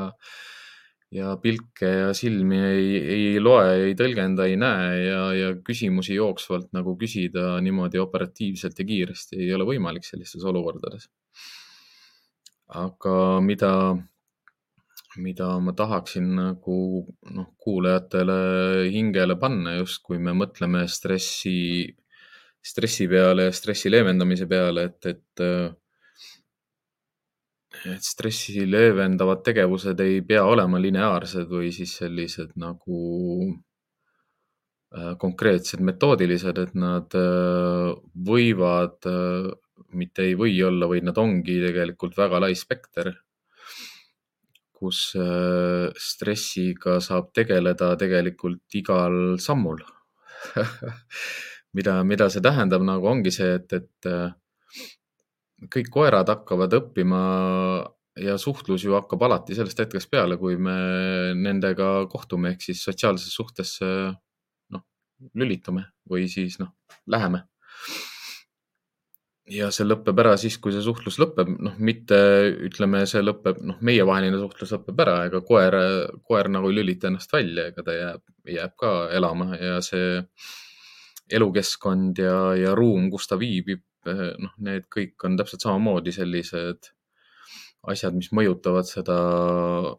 ja 1.14 1.32
pilke 1.40 1.88
ja 1.88 2.08
silmi 2.16 2.58
ei, 2.60 2.88
ei 3.14 3.40
loe, 3.40 3.70
ei 3.86 3.94
tõlgenda, 3.96 4.44
ei 4.48 4.58
näe 4.60 4.90
ja, 5.06 5.22
ja 5.36 5.48
küsimusi 5.64 6.18
jooksvalt 6.18 6.68
nagu 6.76 6.94
küsida 7.00 7.56
niimoodi 7.64 8.00
operatiivselt 8.02 8.78
ja 8.78 8.86
kiiresti 8.88 9.40
ei 9.40 9.54
ole 9.56 9.66
võimalik 9.68 10.04
sellistes 10.04 10.44
olukordades. 10.44 11.08
aga 12.68 13.40
mida, 13.40 13.72
mida 15.16 15.48
ma 15.64 15.72
tahaksin 15.72 16.28
nagu 16.36 16.78
noh, 17.32 17.48
kuulajatele 17.56 18.38
hingele 18.92 19.38
panna 19.40 19.78
just, 19.78 20.02
kui 20.04 20.20
me 20.20 20.36
mõtleme 20.36 20.84
stressi, 20.92 21.88
stressi 22.60 23.08
peale 23.08 23.48
ja 23.48 23.56
stressi 23.56 23.88
leevendamise 23.88 24.44
peale, 24.50 24.90
et, 24.90 25.14
et 25.14 25.48
et 27.86 28.04
stressi 28.04 28.64
leevendavad 28.66 29.42
tegevused 29.46 30.00
ei 30.02 30.20
pea 30.26 30.44
olema 30.48 30.80
lineaarsed 30.82 31.48
või 31.50 31.70
siis 31.74 31.94
sellised 32.00 32.54
nagu 32.58 32.98
äh, 34.96 35.14
konkreetsed 35.20 35.82
metoodilised, 35.84 36.58
et 36.64 36.74
nad 36.78 37.14
äh, 37.18 37.92
võivad, 38.30 38.98
äh, 39.06 39.50
mitte 39.94 40.26
ei 40.26 40.34
või 40.38 40.56
olla, 40.66 40.88
vaid 40.90 41.06
nad 41.06 41.18
ongi 41.20 41.58
tegelikult 41.66 42.18
väga 42.18 42.42
lai 42.44 42.54
spekter, 42.58 43.12
kus 44.78 44.98
stressiga 45.98 47.00
saab 47.02 47.32
tegeleda 47.34 47.96
tegelikult 47.98 48.76
igal 48.78 49.34
sammul. 49.42 49.80
Mida, 51.76 51.98
mida 52.06 52.28
see 52.32 52.40
tähendab, 52.40 52.80
nagu 52.86 53.04
ongi 53.10 53.28
see, 53.34 53.58
et, 53.58 53.74
et 53.76 54.06
kõik 55.66 55.90
koerad 55.90 56.28
hakkavad 56.30 56.74
õppima 56.78 57.20
ja 58.22 58.36
suhtlus 58.38 58.84
ju 58.84 58.94
hakkab 58.96 59.22
alati 59.26 59.56
sellest 59.58 59.78
hetkest 59.82 60.10
peale, 60.10 60.38
kui 60.38 60.58
me 60.60 60.74
nendega 61.38 62.06
kohtume, 62.10 62.54
ehk 62.54 62.66
siis 62.68 62.82
sotsiaalsesse 62.86 63.34
suhtesse 63.34 63.88
noh, 64.74 64.84
lülitume 65.38 65.88
või 66.10 66.28
siis 66.30 66.58
noh, 66.62 66.74
läheme. 67.10 67.44
ja 69.48 69.70
see 69.72 69.86
lõpeb 69.86 70.18
ära 70.20 70.34
siis, 70.36 70.58
kui 70.60 70.74
see 70.74 70.84
suhtlus 70.84 71.18
lõpeb, 71.22 71.50
noh, 71.64 71.76
mitte 71.78 72.18
ütleme, 72.68 73.04
see 73.08 73.22
lõpeb, 73.24 73.62
noh, 73.64 73.78
meievaheline 73.80 74.38
suhtlus 74.38 74.74
lõpeb 74.76 75.02
ära, 75.06 75.18
ega 75.30 75.40
koer, 75.46 75.76
koer 76.26 76.50
nagu 76.52 76.70
ei 76.70 76.80
lülita 76.80 77.08
ennast 77.08 77.32
välja, 77.32 77.70
ega 77.70 77.86
ta 77.86 77.96
jääb, 77.96 78.24
jääb 78.58 78.74
ka 78.78 78.94
elama 79.16 79.54
ja 79.56 79.78
see 79.84 80.18
elukeskkond 81.32 82.20
ja, 82.20 82.36
ja 82.56 82.74
ruum, 82.76 83.10
kus 83.12 83.28
ta 83.28 83.36
viibib, 83.40 83.82
noh, 84.06 84.54
need 84.62 84.86
kõik 84.94 85.24
on 85.24 85.36
täpselt 85.40 85.64
samamoodi 85.64 86.12
sellised 86.14 86.92
asjad, 87.88 88.14
mis 88.16 88.30
mõjutavad 88.34 88.88
seda, 88.88 89.16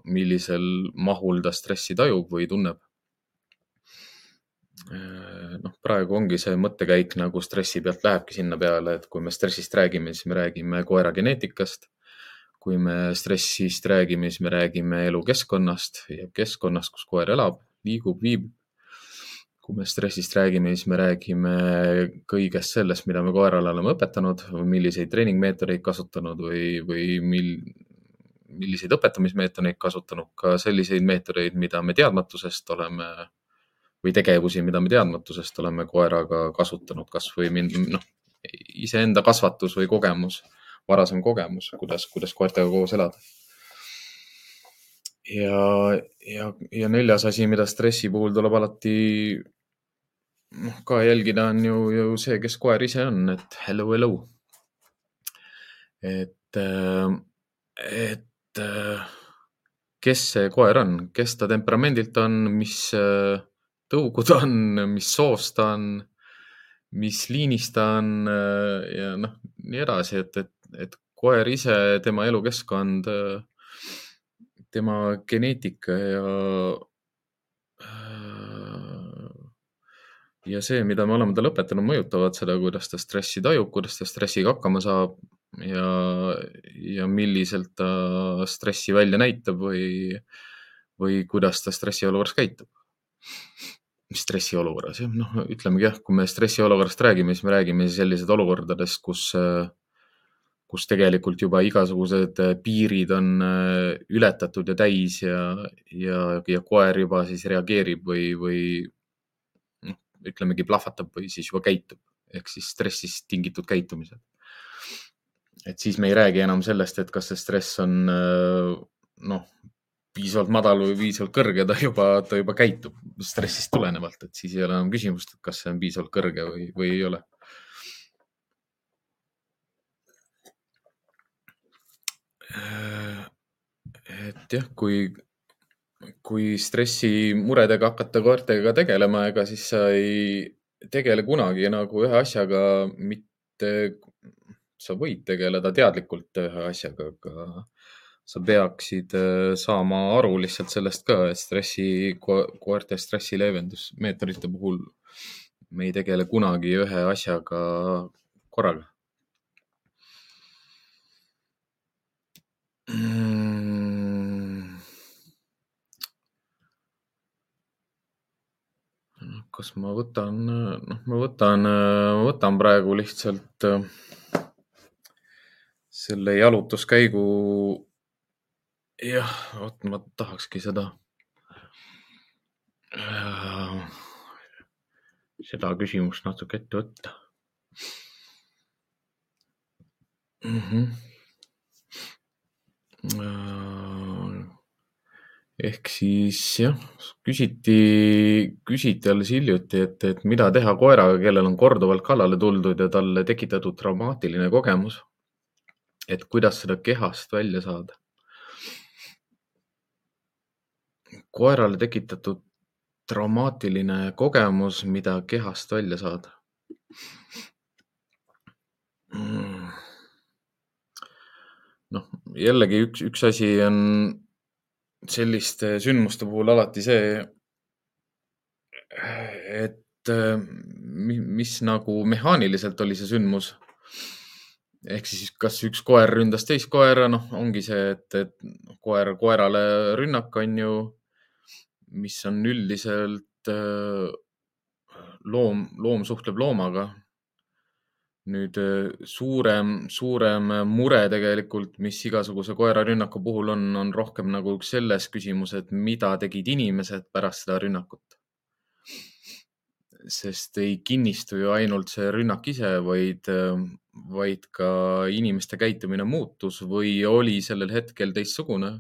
millisel 0.06 0.64
mahul 0.94 1.42
ta 1.44 1.54
stressi 1.56 1.96
tajub 1.98 2.32
või 2.32 2.48
tunneb. 2.50 2.80
Eh, 4.90 5.56
noh, 5.60 5.74
praegu 5.84 6.16
ongi 6.18 6.40
see 6.40 6.56
mõttekäik 6.58 7.18
nagu 7.20 7.42
stressi 7.44 7.82
pealt 7.84 8.04
lähebki 8.06 8.38
sinna 8.40 8.58
peale, 8.58 8.96
et 8.98 9.08
kui 9.12 9.22
me 9.22 9.32
stressist 9.34 9.76
räägime, 9.76 10.14
siis 10.16 10.30
me 10.32 10.40
räägime 10.40 10.84
koera 10.88 11.14
geneetikast. 11.16 11.90
kui 12.60 12.76
me 12.78 13.16
stressist 13.16 13.86
räägime, 13.88 14.28
siis 14.28 14.42
me 14.44 14.50
räägime 14.52 15.06
elukeskkonnast 15.08 16.02
ja 16.12 16.26
keskkonnast, 16.36 16.92
kus 16.92 17.06
koer 17.08 17.30
elab, 17.32 17.62
liigub, 17.88 18.20
viibib 18.20 18.52
kui 19.70 19.78
me 19.78 19.86
stressist 19.86 20.34
räägime, 20.34 20.72
siis 20.74 20.88
me 20.90 20.98
räägime 20.98 21.50
kõigest 22.30 22.74
sellest, 22.74 23.06
mida 23.06 23.22
me 23.22 23.30
koerale 23.36 23.70
oleme 23.70 23.92
õpetanud 23.94 24.48
milliseid 24.66 25.12
treeningmeetodeid 25.12 25.84
kasutanud 25.86 26.40
või, 26.42 26.80
või 26.88 27.04
mil, 27.22 27.52
milliseid 28.50 28.96
õpetamismeetodeid 28.98 29.78
kasutanud, 29.78 30.32
ka 30.34 30.56
selliseid 30.58 31.06
meetodeid, 31.06 31.54
mida 31.54 31.84
me 31.86 31.94
teadmatusest 31.94 32.74
oleme 32.74 33.12
või 34.02 34.16
tegevusi, 34.16 34.64
mida 34.66 34.82
me 34.82 34.90
teadmatusest 34.90 35.62
oleme 35.62 35.86
koeraga 35.86 36.48
kasutanud, 36.56 37.06
kasvõi 37.14 37.52
noh, 37.60 38.08
iseenda 38.74 39.22
kasvatus 39.22 39.78
või 39.78 39.86
kogemus, 39.92 40.40
varasem 40.90 41.22
kogemus, 41.22 41.70
kuidas, 41.78 42.08
kuidas 42.10 42.34
koertega 42.34 42.74
koos 42.74 42.98
elada. 42.98 43.22
Ja, 45.30 45.62
ja, 46.26 46.50
ja 46.74 46.90
neljas 46.90 47.30
asi, 47.30 47.46
mida 47.46 47.70
stressi 47.70 48.10
puhul 48.10 48.34
tuleb 48.34 48.58
alati 48.58 48.98
noh, 50.58 50.82
ka 50.86 51.04
jälgida 51.04 51.50
on 51.50 51.64
ju, 51.66 51.78
ju 51.94 52.18
see, 52.18 52.40
kes 52.42 52.58
koer 52.62 52.84
ise 52.84 53.06
on, 53.06 53.30
et 53.36 53.58
hello, 53.68 53.92
hello. 53.94 54.12
et, 56.02 56.56
äh, 56.58 57.10
et 57.92 58.60
äh, 58.60 59.02
kes 60.02 60.26
see 60.34 60.50
koer 60.54 60.80
on, 60.80 60.94
kes 61.14 61.36
ta 61.38 61.50
temperamendilt 61.52 62.18
on, 62.24 62.46
mis 62.56 62.78
äh, 62.98 63.38
tõugu 63.92 64.24
ta 64.26 64.40
on, 64.46 64.86
mis 64.96 65.12
soost 65.16 65.58
ta 65.60 65.74
on, 65.76 65.92
mis 67.00 67.20
liinist 67.30 67.76
ta 67.76 67.86
on 68.00 68.26
ja 68.96 69.14
noh, 69.22 69.36
nii 69.70 69.84
edasi, 69.84 70.24
et, 70.24 70.40
et, 70.42 70.54
et 70.88 70.96
koer 71.20 71.48
ise, 71.52 71.76
tema 72.02 72.26
elukeskkond, 72.26 73.06
tema 74.74 74.96
geneetika 75.30 75.98
ja 76.00 76.24
ja 80.48 80.62
see, 80.64 80.84
mida 80.88 81.06
me 81.08 81.18
oleme 81.18 81.36
talle 81.36 81.52
õpetanud, 81.52 81.86
mõjutavad 81.86 82.38
seda, 82.38 82.56
kuidas 82.62 82.88
ta 82.92 83.00
stressi 83.02 83.44
tajub, 83.44 83.70
kuidas 83.74 83.98
ta 84.00 84.08
stressiga 84.08 84.54
hakkama 84.54 84.82
saab 84.84 85.18
ja, 85.66 85.88
ja 86.96 87.08
milliselt 87.12 87.74
ta 87.80 88.46
stressi 88.48 88.96
välja 88.96 89.20
näitab 89.20 89.60
või, 89.60 90.14
või 91.00 91.24
kuidas 91.30 91.64
ta 91.66 91.74
stressiolukorras 91.76 92.36
käitub. 92.38 92.70
stressiolukorras 94.16 95.04
jah, 95.04 95.12
noh, 95.12 95.44
ütlemegi 95.52 95.86
jah, 95.86 96.00
kui 96.04 96.16
me 96.18 96.28
stressiolukorrast 96.28 97.02
räägime, 97.02 97.36
siis 97.36 97.46
me 97.46 97.54
räägime 97.58 97.90
sellised 97.92 98.30
olukordadest, 98.30 99.02
kus, 99.04 99.26
kus 100.70 100.88
tegelikult 100.88 101.42
juba 101.42 101.62
igasugused 101.66 102.40
piirid 102.64 103.12
on 103.12 103.44
ületatud 104.10 104.72
ja 104.72 104.78
täis 104.78 105.20
ja, 105.22 105.42
ja, 105.92 106.24
ja 106.48 106.64
koer 106.66 107.04
juba 107.04 107.26
siis 107.28 107.46
reageerib 107.50 108.08
või, 108.08 108.32
või 108.40 108.64
ütlemegi 110.28 110.66
plahvatab 110.68 111.12
või 111.16 111.30
siis 111.32 111.52
juba 111.52 111.64
käitub 111.70 112.00
ehk 112.36 112.52
siis 112.52 112.68
stressist 112.74 113.26
tingitud 113.30 113.66
käitumised. 113.68 114.20
et 115.68 115.80
siis 115.80 115.98
me 116.00 116.08
ei 116.08 116.16
räägi 116.16 116.44
enam 116.46 116.62
sellest, 116.64 117.00
et 117.00 117.12
kas 117.12 117.32
see 117.32 117.40
stress 117.40 117.80
on 117.84 117.96
noh, 118.08 119.48
piisavalt 120.16 120.52
madal 120.54 120.84
või 120.84 120.96
piisavalt 121.00 121.34
kõrge, 121.36 121.66
ta 121.68 121.76
juba, 121.82 122.06
ta 122.26 122.40
juba 122.40 122.56
käitub 122.58 122.96
stressist 123.24 123.72
tulenevalt, 123.74 124.24
et 124.24 124.36
siis 124.36 124.56
ei 124.56 124.64
ole 124.66 124.78
enam 124.78 124.92
küsimust, 124.94 125.36
et 125.36 125.44
kas 125.46 125.64
see 125.64 125.74
on 125.74 125.82
piisavalt 125.82 126.14
kõrge 126.14 126.48
või, 126.48 126.70
või 126.76 126.94
ei 126.96 127.04
ole. 127.10 127.24
et 134.10 134.56
jah, 134.56 134.66
kui, 134.76 135.04
kui 136.24 136.54
stressimuredega 136.62 137.92
hakata 137.92 138.22
koertega 138.24 138.74
tegelema, 138.78 139.26
ega 139.32 139.46
siis 139.48 139.66
sa 139.74 139.88
ei 139.92 140.48
tegele 140.92 141.26
kunagi 141.28 141.68
nagu 141.72 142.06
ühe 142.06 142.22
asjaga, 142.22 142.62
mitte, 142.96 143.72
sa 144.80 144.96
võid 144.96 145.26
tegeleda 145.28 145.74
teadlikult 145.76 146.40
ühe 146.40 146.68
asjaga, 146.70 147.10
aga 147.12 147.66
sa 148.30 148.40
peaksid 148.46 149.16
äh, 149.18 149.56
saama 149.60 150.00
aru 150.20 150.38
lihtsalt 150.44 150.72
sellest 150.72 151.06
ka, 151.08 151.18
et 151.32 151.40
stressi 151.42 152.16
ko, 152.22 152.44
koerte 152.64 152.98
stressi 153.02 153.40
leevendusmeetodite 153.42 154.52
puhul 154.54 154.80
me 155.72 155.90
ei 155.90 155.96
tegele 155.96 156.26
kunagi 156.30 156.76
ühe 156.84 157.04
asjaga 157.14 157.64
korraga. 158.54 158.86
mm.. 162.90 163.29
Kas 169.60 169.74
ma 169.76 169.92
võtan, 169.92 170.38
noh, 170.48 171.00
ma 171.04 171.18
võtan, 171.20 171.68
võtan 172.24 172.56
praegu 172.62 172.94
lihtsalt 172.96 173.66
äh, 173.68 173.84
selle 175.92 176.38
jalutuskäigu 176.38 177.24
jah, 179.04 179.34
vot 179.60 179.84
ma 179.92 180.00
tahakski 180.16 180.62
seda, 180.64 180.86
äh, 182.96 183.84
seda 185.52 185.74
küsimust 185.82 186.24
natuke 186.28 186.62
ette 186.62 186.80
võtta 186.80 187.14
mm. 190.48 190.62
-hmm. 190.70 190.86
Ehk 195.60 195.90
siis 195.92 196.40
jah, 196.62 196.76
küsiti, 197.26 197.78
küsiti 198.68 199.12
alles 199.12 199.32
hiljuti, 199.36 199.84
et, 199.88 200.04
et 200.08 200.22
mida 200.24 200.48
teha 200.56 200.76
koeraga, 200.80 201.18
kellel 201.20 201.50
on 201.50 201.58
korduvalt 201.60 202.06
kallale 202.06 202.40
tuldud 202.40 202.80
ja 202.80 202.88
talle 202.94 203.26
tekitatud 203.28 203.78
traumaatiline 203.80 204.50
kogemus. 204.54 205.02
et 206.10 206.24
kuidas 206.26 206.62
seda 206.62 206.80
kehast 206.82 207.34
välja 207.34 207.62
saada 207.62 207.94
koerale 211.32 211.78
tekitatud 211.78 212.42
traumaatiline 213.10 214.14
kogemus, 214.16 214.86
mida 214.86 215.22
kehast 215.28 215.72
välja 215.72 215.98
saada 215.98 216.32
mm.? 219.14 219.70
noh, 221.98 222.10
jällegi 222.38 222.82
üks, 222.88 223.06
üks 223.06 223.24
asi 223.30 223.52
on 223.66 223.78
selliste 225.08 225.78
sündmuste 225.80 226.28
puhul 226.28 226.52
alati 226.52 226.84
see, 226.84 227.20
et 229.60 230.12
mis, 230.12 231.20
mis 231.20 231.56
nagu 231.68 232.02
mehaaniliselt 232.10 232.82
oli 232.82 232.98
see 232.98 233.08
sündmus. 233.14 233.54
ehk 234.90 235.06
siis, 235.06 235.32
kas 235.36 235.58
üks 235.68 235.82
koer 235.84 236.10
ründas 236.10 236.46
teist 236.48 236.70
koera, 236.72 237.08
noh, 237.12 237.26
ongi 237.36 237.62
see, 237.64 237.92
et, 237.96 238.16
et 238.16 238.78
koer 238.82 239.14
koerale 239.20 239.64
rünnak 240.00 240.36
on 240.40 240.58
ju 240.58 240.74
mis 241.92 242.26
on 242.26 242.44
üldiselt 242.46 243.50
äh, 243.50 244.10
loom, 245.26 245.68
loom 245.78 246.06
suhtleb 246.06 246.38
loomaga. 246.40 246.90
Nüüd 248.30 248.58
äh, 248.62 248.92
suurem, 249.08 249.74
suurem 249.92 250.52
mure 250.70 251.02
tegelikult, 251.12 251.78
mis 251.84 252.00
igasuguse 252.10 252.56
koerarünnaku 252.58 253.22
puhul 253.24 253.54
on, 253.56 253.66
on 253.80 253.94
rohkem 253.96 254.30
nagu 254.34 254.56
selles 254.66 255.10
küsimus, 255.14 255.56
et 255.58 255.72
mida 255.72 256.14
tegid 256.22 256.48
inimesed 256.56 257.10
pärast 257.14 257.46
seda 257.46 257.60
rünnakut. 257.64 258.04
sest 260.10 260.58
ei 260.58 260.78
kinnistu 260.82 261.38
ju 261.38 261.50
ainult 261.52 261.92
see 261.92 262.08
rünnak 262.16 262.48
ise, 262.48 262.70
vaid, 262.86 263.28
äh, 263.30 263.60
vaid 264.14 264.48
ka 264.56 264.70
inimeste 265.12 265.60
käitumine 265.60 266.06
muutus 266.08 266.62
või 266.64 266.94
oli 267.06 267.42
sellel 267.46 267.70
hetkel 267.74 268.14
teistsugune 268.16 268.72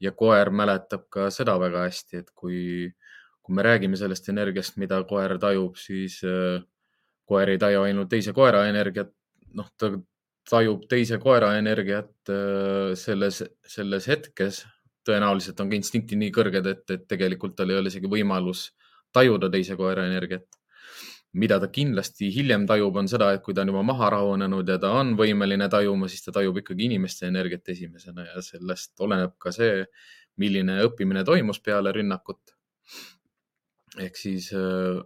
ja 0.00 0.14
koer 0.16 0.50
mäletab 0.50 1.04
ka 1.12 1.28
seda 1.34 1.58
väga 1.60 1.84
hästi, 1.86 2.22
et 2.22 2.32
kui, 2.34 2.88
kui 3.42 3.54
me 3.54 3.66
räägime 3.66 3.98
sellest 4.00 4.28
energiast, 4.32 4.78
mida 4.80 5.02
koer 5.10 5.36
tajub, 5.42 5.76
siis 5.78 6.20
äh, 6.26 6.62
koer 7.28 7.54
ei 7.54 7.60
taju 7.60 7.84
ainult 7.86 8.10
teise 8.10 8.32
koera 8.36 8.64
energiat, 8.70 9.12
noh, 9.58 9.68
ta 9.76 9.92
tajub 10.48 10.86
teise 10.88 11.18
koera 11.22 11.52
energiat 11.60 12.32
äh, 12.32 12.94
selles, 12.96 13.42
selles 13.66 14.08
hetkes. 14.08 14.64
tõenäoliselt 15.08 15.60
on 15.62 15.70
ka 15.70 15.76
instinktid 15.76 16.18
nii 16.20 16.32
kõrged, 16.36 16.66
et, 16.68 16.82
et 16.92 17.04
tegelikult 17.08 17.54
tal 17.56 17.70
ei 17.72 17.78
ole 17.80 17.88
isegi 17.88 18.10
võimalus 18.12 18.66
tajuda 19.16 19.48
teise 19.48 19.76
koera 19.76 20.04
energiat 20.04 20.44
mida 21.32 21.58
ta 21.60 21.68
kindlasti 21.72 22.30
hiljem 22.32 22.66
tajub, 22.68 22.96
on 22.96 23.08
seda, 23.10 23.32
et 23.36 23.42
kui 23.44 23.54
ta 23.54 23.62
on 23.64 23.72
juba 23.72 23.82
maha 23.86 24.10
rahunenud 24.16 24.68
ja 24.68 24.78
ta 24.80 24.92
on 24.96 25.14
võimeline 25.18 25.68
tajuma, 25.70 26.08
siis 26.08 26.24
ta 26.24 26.32
tajub 26.38 26.60
ikkagi 26.62 26.86
inimeste 26.88 27.28
energiat 27.28 27.68
esimesena 27.68 28.24
ja 28.30 28.42
sellest 28.44 28.94
oleneb 29.04 29.34
ka 29.40 29.52
see, 29.54 29.84
milline 30.40 30.78
õppimine 30.86 31.24
toimus 31.28 31.60
peale 31.60 31.92
rünnakut. 31.92 32.54
ehk 33.98 34.16
siis 34.16 34.50
äh, 34.54 35.00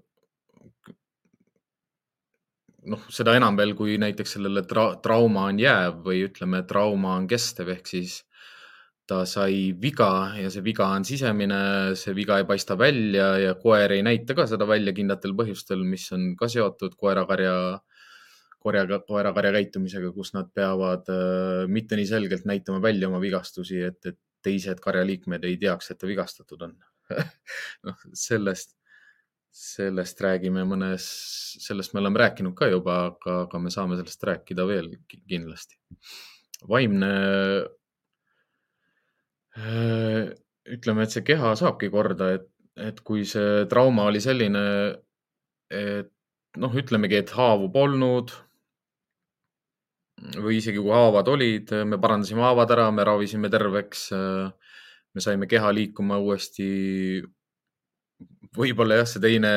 noh, 2.90 3.06
seda 3.12 3.36
enam 3.38 3.56
veel, 3.58 3.74
kui 3.78 3.96
näiteks 4.00 4.36
sellele 4.36 4.64
tra 4.68 4.92
trauma 5.04 5.46
on 5.50 5.60
jääv 5.62 6.02
või 6.06 6.24
ütleme, 6.26 6.62
trauma 6.68 7.16
on 7.18 7.28
kestev, 7.30 7.72
ehk 7.76 7.90
siis 7.90 8.20
ta 9.08 9.22
sai 9.28 9.72
viga 9.82 10.32
ja 10.38 10.50
see 10.52 10.62
viga 10.64 10.88
on 10.94 11.04
sisemine, 11.06 11.60
see 11.98 12.14
viga 12.16 12.38
ei 12.40 12.46
paista 12.48 12.76
välja 12.78 13.32
ja 13.42 13.54
koer 13.60 13.96
ei 13.96 14.04
näita 14.06 14.36
ka 14.38 14.46
seda 14.50 14.66
välja 14.68 14.94
kindlatel 14.96 15.34
põhjustel, 15.38 15.82
mis 15.86 16.06
on 16.14 16.32
ka 16.38 16.48
seotud 16.50 16.94
koerakarja, 16.98 17.54
koeraga, 18.62 19.00
koerakarja 19.06 19.54
käitumisega, 19.58 20.12
kus 20.14 20.32
nad 20.36 20.52
peavad 20.54 21.10
äh, 21.12 21.64
mitte 21.68 21.98
nii 21.98 22.08
selgelt 22.08 22.46
näitama 22.48 22.82
välja 22.82 23.10
oma 23.10 23.20
vigastusi, 23.22 23.82
et, 23.90 24.00
et 24.06 24.20
teised 24.42 24.80
karjaliikmed 24.82 25.44
ei 25.46 25.58
teaks, 25.58 25.92
et 25.92 26.00
ta 26.00 26.08
vigastatud 26.10 26.62
on. 26.66 26.78
Noh, 27.86 28.06
sellest, 28.16 28.76
sellest 29.52 30.20
räägime 30.24 30.64
mõnes, 30.64 31.04
sellest 31.60 31.92
me 31.92 32.00
oleme 32.00 32.22
rääkinud 32.22 32.56
ka 32.56 32.70
juba, 32.72 32.98
aga, 33.10 33.42
aga 33.46 33.60
me 33.60 33.72
saame 33.74 33.98
sellest 34.00 34.24
rääkida 34.24 34.66
veel 34.66 34.90
kindlasti. 35.28 35.76
vaimne 36.68 37.12
Äh, 39.52 40.32
ütleme, 40.64 41.04
et 41.04 41.12
see 41.12 41.24
keha 41.28 41.52
saabki 41.60 41.90
korda, 41.92 42.30
et, 42.38 42.46
et 42.80 43.02
kui 43.04 43.26
see 43.28 43.66
trauma 43.68 44.06
oli 44.08 44.22
selline, 44.24 44.62
et 45.72 46.08
noh, 46.62 46.78
ütlemegi, 46.80 47.18
et 47.20 47.34
haavu 47.36 47.68
polnud 47.72 48.32
või 50.40 50.56
isegi 50.60 50.80
kui 50.80 50.92
haavad 50.94 51.28
olid, 51.28 51.72
me 51.88 51.98
parandasime 52.00 52.44
haavad 52.46 52.72
ära, 52.72 52.88
me 52.94 53.04
ravisime 53.04 53.50
terveks. 53.52 54.10
me 55.12 55.20
saime 55.20 55.46
keha 55.46 55.72
liikuma 55.74 56.16
uuesti. 56.16 57.20
Võib-olla 58.56 59.00
jah, 59.00 59.08
see 59.08 59.22
teine, 59.22 59.52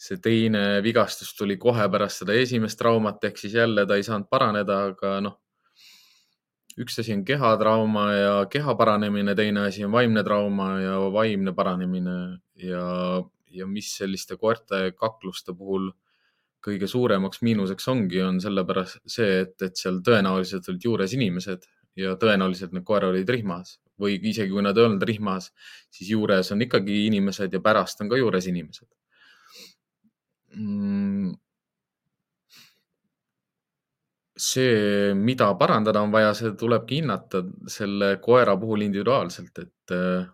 see 0.00 0.18
teine 0.22 0.64
vigastus 0.84 1.34
tuli 1.38 1.58
kohe 1.60 1.86
pärast 1.92 2.22
seda 2.22 2.36
esimest 2.38 2.78
traumat, 2.80 3.22
ehk 3.24 3.40
siis 3.40 3.56
jälle 3.58 3.86
ta 3.86 3.98
ei 3.98 4.06
saanud 4.06 4.30
paraneda, 4.32 4.78
aga 4.92 5.18
noh, 5.24 5.38
üks 6.80 6.98
asi 7.02 7.12
on 7.14 7.24
kehatrauma 7.28 8.06
ja 8.16 8.32
keha 8.52 8.74
paranemine, 8.78 9.34
teine 9.36 9.66
asi 9.68 9.84
on 9.84 9.92
vaimne 9.92 10.24
trauma 10.24 10.70
ja 10.80 10.96
vaimne 11.12 11.52
paranemine. 11.56 12.16
Ja, 12.62 12.86
ja 13.52 13.66
mis 13.68 13.90
selliste 13.98 14.38
koerte 14.40 14.92
kakluste 14.96 15.52
puhul 15.56 15.90
kõige 16.62 16.86
suuremaks 16.88 17.42
miinuseks 17.42 17.88
ongi, 17.90 18.22
on 18.22 18.38
sellepärast 18.40 19.02
see, 19.10 19.42
et, 19.44 19.56
et 19.66 19.76
seal 19.76 19.98
tõenäoliselt 20.06 20.68
olid 20.70 20.84
juures 20.86 21.14
inimesed 21.16 21.66
ja 21.98 22.14
tõenäoliselt 22.16 22.72
need 22.72 22.86
koerad 22.88 23.12
olid 23.12 23.28
rihmas 23.28 23.76
või 24.00 24.16
isegi 24.30 24.50
kui 24.50 24.64
nad 24.64 24.78
ei 24.78 24.86
olnud 24.88 25.02
rihmas, 25.08 25.50
siis 25.92 26.10
juures 26.14 26.52
on 26.54 26.64
ikkagi 26.64 27.06
inimesed 27.10 27.52
ja 27.52 27.60
pärast 27.60 28.00
on 28.00 28.10
ka 28.12 28.20
juures 28.20 28.48
inimesed 28.50 28.88
mm 30.56 31.32
see, 34.42 35.14
mida 35.14 35.54
parandada 35.58 36.02
on 36.02 36.12
vaja, 36.12 36.32
see 36.34 36.52
tulebki 36.58 37.00
hinnata 37.00 37.42
selle 37.70 38.16
koera 38.24 38.56
puhul 38.58 38.86
individuaalselt, 38.86 39.58
et 39.62 39.94
äh, 39.94 40.26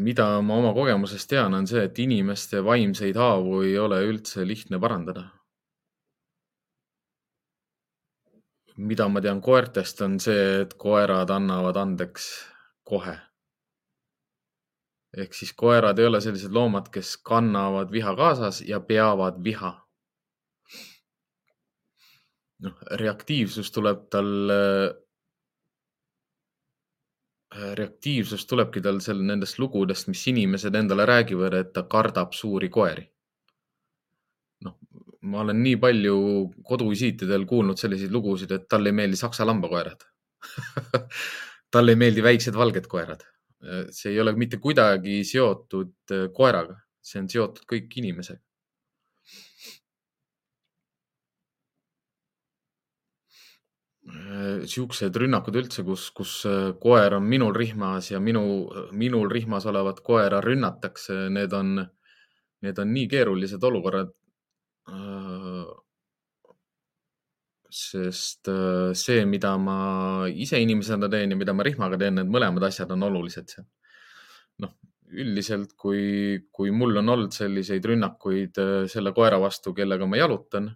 mida 0.00 0.28
ma 0.44 0.58
oma 0.60 0.72
kogemusest 0.76 1.30
tean, 1.30 1.54
on 1.54 1.68
see, 1.70 1.84
et 1.88 1.98
inimeste 2.04 2.64
vaimseid 2.64 3.18
haavu 3.20 3.62
ei 3.66 3.76
ole 3.78 4.02
üldse 4.08 4.46
lihtne 4.46 4.80
parandada. 4.82 5.28
Mida 8.80 9.08
ma 9.08 9.20
tean 9.20 9.40
koertest, 9.44 10.00
on 10.06 10.18
see, 10.20 10.62
et 10.62 10.74
koerad 10.80 11.30
annavad 11.30 11.76
andeks 11.76 12.30
kohe. 12.84 13.18
ehk 15.16 15.34
siis 15.34 15.50
koerad 15.58 15.98
ei 15.98 16.06
ole 16.06 16.20
sellised 16.22 16.52
loomad, 16.54 16.86
kes 16.94 17.16
kannavad 17.16 17.90
viha 17.90 18.12
kaasas 18.16 18.60
ja 18.62 18.78
peavad 18.80 19.40
viha 19.44 19.72
noh, 22.64 22.76
reaktiivsus 23.02 23.70
tuleb 23.74 24.04
tal, 24.12 24.50
äh, 24.54 24.92
reaktiivsus 27.80 28.46
tulebki 28.46 28.82
tal 28.84 29.00
seal 29.04 29.22
nendest 29.26 29.58
lugudest, 29.62 30.08
mis 30.12 30.26
inimesed 30.32 30.74
endale 30.78 31.06
räägivad, 31.08 31.56
et 31.60 31.72
ta 31.72 31.82
kardab 31.82 32.36
suuri 32.36 32.68
koeri. 32.68 33.06
Ma 35.22 35.40
olen 35.44 35.62
nii 35.62 35.76
palju 35.76 36.16
koduvisiitidel 36.64 37.44
kuulnud 37.46 37.78
selliseid 37.78 38.12
lugusid, 38.12 38.52
et 38.56 38.68
talle 38.68 38.88
ei 38.88 38.96
meeldi 39.02 39.18
saksa 39.20 39.46
lambakoerad 39.46 40.06
talle 41.70 41.94
ei 41.94 42.00
meeldi 42.02 42.22
väiksed 42.22 42.56
valged 42.56 42.86
koerad. 42.90 43.24
see 43.92 44.14
ei 44.14 44.20
ole 44.20 44.32
mitte 44.32 44.56
kuidagi 44.56 45.18
seotud 45.28 46.14
äh, 46.16 46.28
koeraga, 46.32 46.78
see 47.04 47.20
on 47.20 47.26
seotud 47.28 47.66
kõik 47.68 47.92
inimesega. 48.00 48.40
Äh, 54.08 54.62
siuksed 54.64 55.18
rünnakud 55.22 55.58
üldse, 55.60 55.84
kus, 55.84 56.06
kus 56.16 56.38
äh, 56.48 56.70
koer 56.80 57.18
on 57.18 57.28
minul 57.28 57.52
rihmas 57.52 58.08
ja 58.14 58.20
minu, 58.20 58.42
minul 58.96 59.28
rihmas 59.28 59.68
olevat 59.68 60.00
koera 60.06 60.40
rünnatakse, 60.40 61.26
need 61.36 61.52
on, 61.52 61.76
need 62.64 62.80
on 62.80 62.96
nii 62.96 63.06
keerulised 63.12 63.68
olukorrad. 63.70 64.16
Äh, 64.90 65.70
sest 67.70 68.50
see, 68.98 69.24
mida 69.30 69.54
ma 69.62 69.76
ise 70.28 70.58
inimesena 70.58 71.08
teen 71.10 71.30
ja 71.30 71.38
mida 71.38 71.54
ma 71.54 71.66
rihmaga 71.66 71.98
teen, 72.00 72.16
need 72.18 72.32
mõlemad 72.34 72.66
asjad 72.66 72.90
on 72.96 73.06
olulised 73.06 73.52
seal. 73.52 73.66
noh, 74.60 74.74
üldiselt, 75.10 75.76
kui, 75.78 76.40
kui 76.52 76.74
mul 76.74 76.98
on 76.98 77.14
olnud 77.14 77.32
selliseid 77.34 77.86
rünnakuid 77.86 78.58
selle 78.90 79.14
koera 79.14 79.38
vastu, 79.42 79.72
kellega 79.76 80.06
ma 80.10 80.18
jalutan 80.18 80.72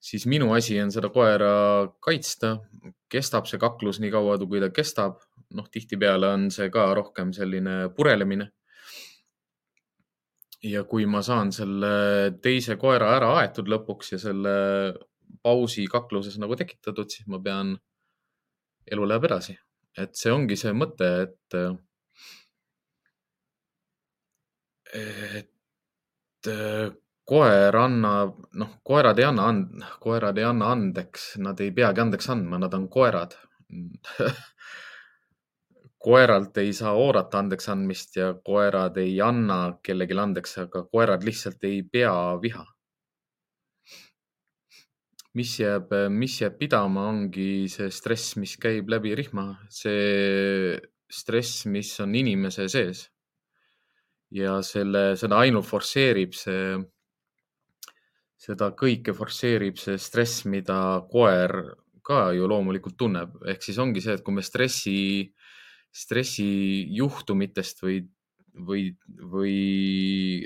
siis 0.00 0.26
minu 0.26 0.52
asi 0.56 0.80
on 0.80 0.92
seda 0.92 1.10
koera 1.12 1.52
kaitsta. 2.02 2.58
kestab 3.10 3.48
see 3.50 3.58
kaklus 3.58 3.98
nii 4.00 4.10
kaua, 4.10 4.38
kui 4.46 4.60
ta 4.60 4.70
kestab. 4.70 5.20
noh, 5.50 5.66
tihtipeale 5.66 6.28
on 6.30 6.50
see 6.54 6.70
ka 6.70 6.92
rohkem 6.94 7.32
selline 7.34 7.90
purelemine. 7.96 8.50
Ja 10.62 10.84
kui 10.84 11.06
ma 11.08 11.22
saan 11.24 11.52
selle 11.56 11.92
teise 12.42 12.76
koera 12.80 13.14
ära 13.16 13.30
aetud 13.40 13.68
lõpuks 13.70 14.12
ja 14.14 14.18
selle 14.20 14.54
pausi 15.42 15.86
kakluses 15.88 16.36
nagu 16.40 16.56
tekitatud, 16.58 17.08
siis 17.08 17.28
ma 17.30 17.40
pean, 17.42 17.74
elu 18.90 19.06
läheb 19.08 19.24
edasi. 19.30 19.56
et 19.98 20.14
see 20.14 20.30
ongi 20.32 20.56
see 20.56 20.72
mõte, 20.72 21.06
et 21.24 21.54
et 25.40 26.50
koer 27.30 27.76
annab, 27.78 28.36
noh, 28.58 28.70
koerad 28.86 29.18
ei 29.18 29.26
anna 29.26 29.48
and-, 29.50 29.84
koerad 30.02 30.38
ei 30.38 30.46
anna 30.46 30.70
andeks, 30.74 31.34
nad 31.42 31.60
ei 31.60 31.72
peagi 31.74 32.02
andeks 32.02 32.30
andma, 32.34 32.58
nad 32.58 32.74
on 32.74 32.88
koerad 32.90 33.36
koeralt 36.00 36.56
ei 36.62 36.72
saa 36.72 36.92
oodata 36.96 37.40
andeks 37.42 37.68
andmist 37.68 38.16
ja 38.16 38.32
koerad 38.44 38.96
ei 39.02 39.18
anna 39.20 39.60
kellelegi 39.84 40.16
andeks, 40.18 40.56
aga 40.64 40.84
koerad 40.88 41.24
lihtsalt 41.26 41.64
ei 41.68 41.82
pea 41.82 42.14
viha. 42.42 42.66
mis 45.38 45.52
jääb, 45.60 45.92
mis 46.10 46.40
jääb 46.40 46.56
pidama, 46.58 47.04
ongi 47.06 47.68
see 47.70 47.90
stress, 47.94 48.34
mis 48.36 48.56
käib 48.58 48.88
läbi 48.90 49.12
rihma, 49.14 49.44
see 49.70 50.80
stress, 51.06 51.66
mis 51.70 51.92
on 52.02 52.16
inimese 52.18 52.66
sees. 52.68 53.04
ja 54.30 54.60
selle, 54.62 55.16
seda 55.18 55.38
ainult 55.42 55.66
forsseerib 55.66 56.34
see 56.38 56.78
seda 58.40 58.70
kõike 58.72 59.12
forsseerib 59.16 59.78
see 59.78 59.98
stress, 60.00 60.44
mida 60.48 60.78
koer 61.12 61.52
ka 62.06 62.30
ju 62.32 62.48
loomulikult 62.48 62.96
tunneb. 62.96 63.36
ehk 63.46 63.62
siis 63.62 63.78
ongi 63.78 64.00
see, 64.00 64.16
et 64.16 64.24
kui 64.24 64.34
me 64.34 64.42
stressi, 64.42 64.96
stressijuhtumitest 65.90 67.82
või, 67.82 68.00
või, 68.66 68.82
või 69.32 69.56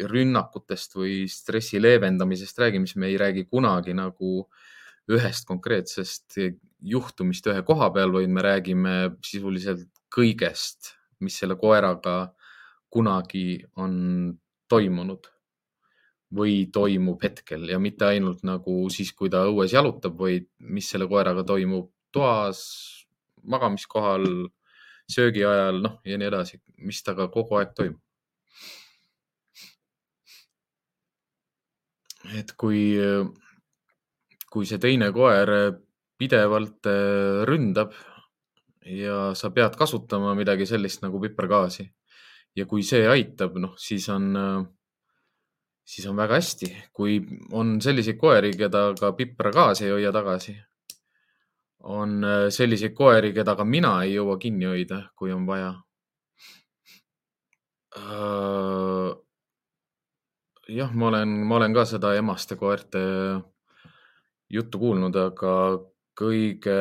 rünnakutest 0.09 0.97
või 0.97 1.25
stressi 1.31 1.81
leevendamisest 1.83 2.59
räägime, 2.63 2.89
siis 2.89 3.01
me 3.01 3.11
ei 3.13 3.19
räägi 3.21 3.47
kunagi 3.51 3.97
nagu 3.97 4.47
ühest 5.13 5.45
konkreetsest 5.49 6.39
juhtumist 6.85 7.47
ühe 7.49 7.61
koha 7.67 7.91
peal, 7.93 8.13
vaid 8.13 8.33
me 8.33 8.45
räägime 8.45 8.95
sisuliselt 9.25 9.89
kõigest, 10.15 10.95
mis 11.21 11.37
selle 11.41 11.57
koeraga 11.61 12.33
kunagi 12.93 13.59
on 13.81 14.35
toimunud 14.71 15.29
või 16.35 16.65
toimub 16.73 17.23
hetkel. 17.23 17.69
Ja 17.71 17.79
mitte 17.83 18.09
ainult 18.09 18.43
nagu 18.47 18.85
siis, 18.93 19.13
kui 19.15 19.31
ta 19.31 19.45
õues 19.49 19.75
jalutab, 19.75 20.17
vaid 20.19 20.49
mis 20.59 20.89
selle 20.91 21.09
koeraga 21.11 21.45
toimub 21.47 21.91
toas, 22.15 22.61
magamiskohal, 23.45 24.49
söögi 25.11 25.45
ajal, 25.45 25.81
noh 25.85 25.99
ja 26.09 26.19
nii 26.19 26.29
edasi, 26.31 26.61
mis 26.85 27.03
temaga 27.05 27.29
kogu 27.33 27.61
aeg 27.61 27.75
toimub. 27.77 28.01
et 32.35 32.55
kui, 32.57 32.97
kui 34.51 34.65
see 34.65 34.81
teine 34.81 35.11
koer 35.13 35.51
pidevalt 36.17 36.89
äh, 36.89 37.43
ründab 37.45 37.93
ja 38.89 39.35
sa 39.37 39.51
pead 39.53 39.77
kasutama 39.77 40.33
midagi 40.39 40.65
sellist 40.67 41.03
nagu 41.05 41.21
pipargaasi 41.21 41.85
ja 42.57 42.65
kui 42.71 42.83
see 42.83 43.05
aitab, 43.11 43.59
noh, 43.61 43.75
siis 43.77 44.09
on 44.09 44.33
siis 45.85 46.07
on 46.07 46.17
väga 46.17 46.39
hästi. 46.41 46.71
kui 46.93 47.21
on 47.53 47.81
selliseid 47.83 48.19
koeri, 48.19 48.53
keda 48.57 48.93
ka 49.01 49.13
pipragaas 49.13 49.83
ei 49.83 49.93
hoia 49.93 50.13
tagasi, 50.13 50.57
on 51.85 52.25
äh, 52.25 52.47
selliseid 52.51 52.95
koeri, 52.97 53.33
keda 53.37 53.57
ka 53.57 53.65
mina 53.65 53.97
ei 54.05 54.15
jõua 54.15 54.39
kinni 54.41 54.69
hoida, 54.69 55.03
kui 55.17 55.33
on 55.33 55.47
vaja. 55.47 55.73
Äh, 57.99 59.11
jah, 60.69 60.95
ma 60.95 61.11
olen, 61.13 61.35
ma 61.49 61.59
olen 61.61 61.77
ka 61.77 61.85
seda 61.89 62.15
emaste 62.19 62.57
koerte 62.57 63.03
juttu 64.51 64.81
kuulnud, 64.81 65.17
aga 65.17 65.55
kõige 66.19 66.79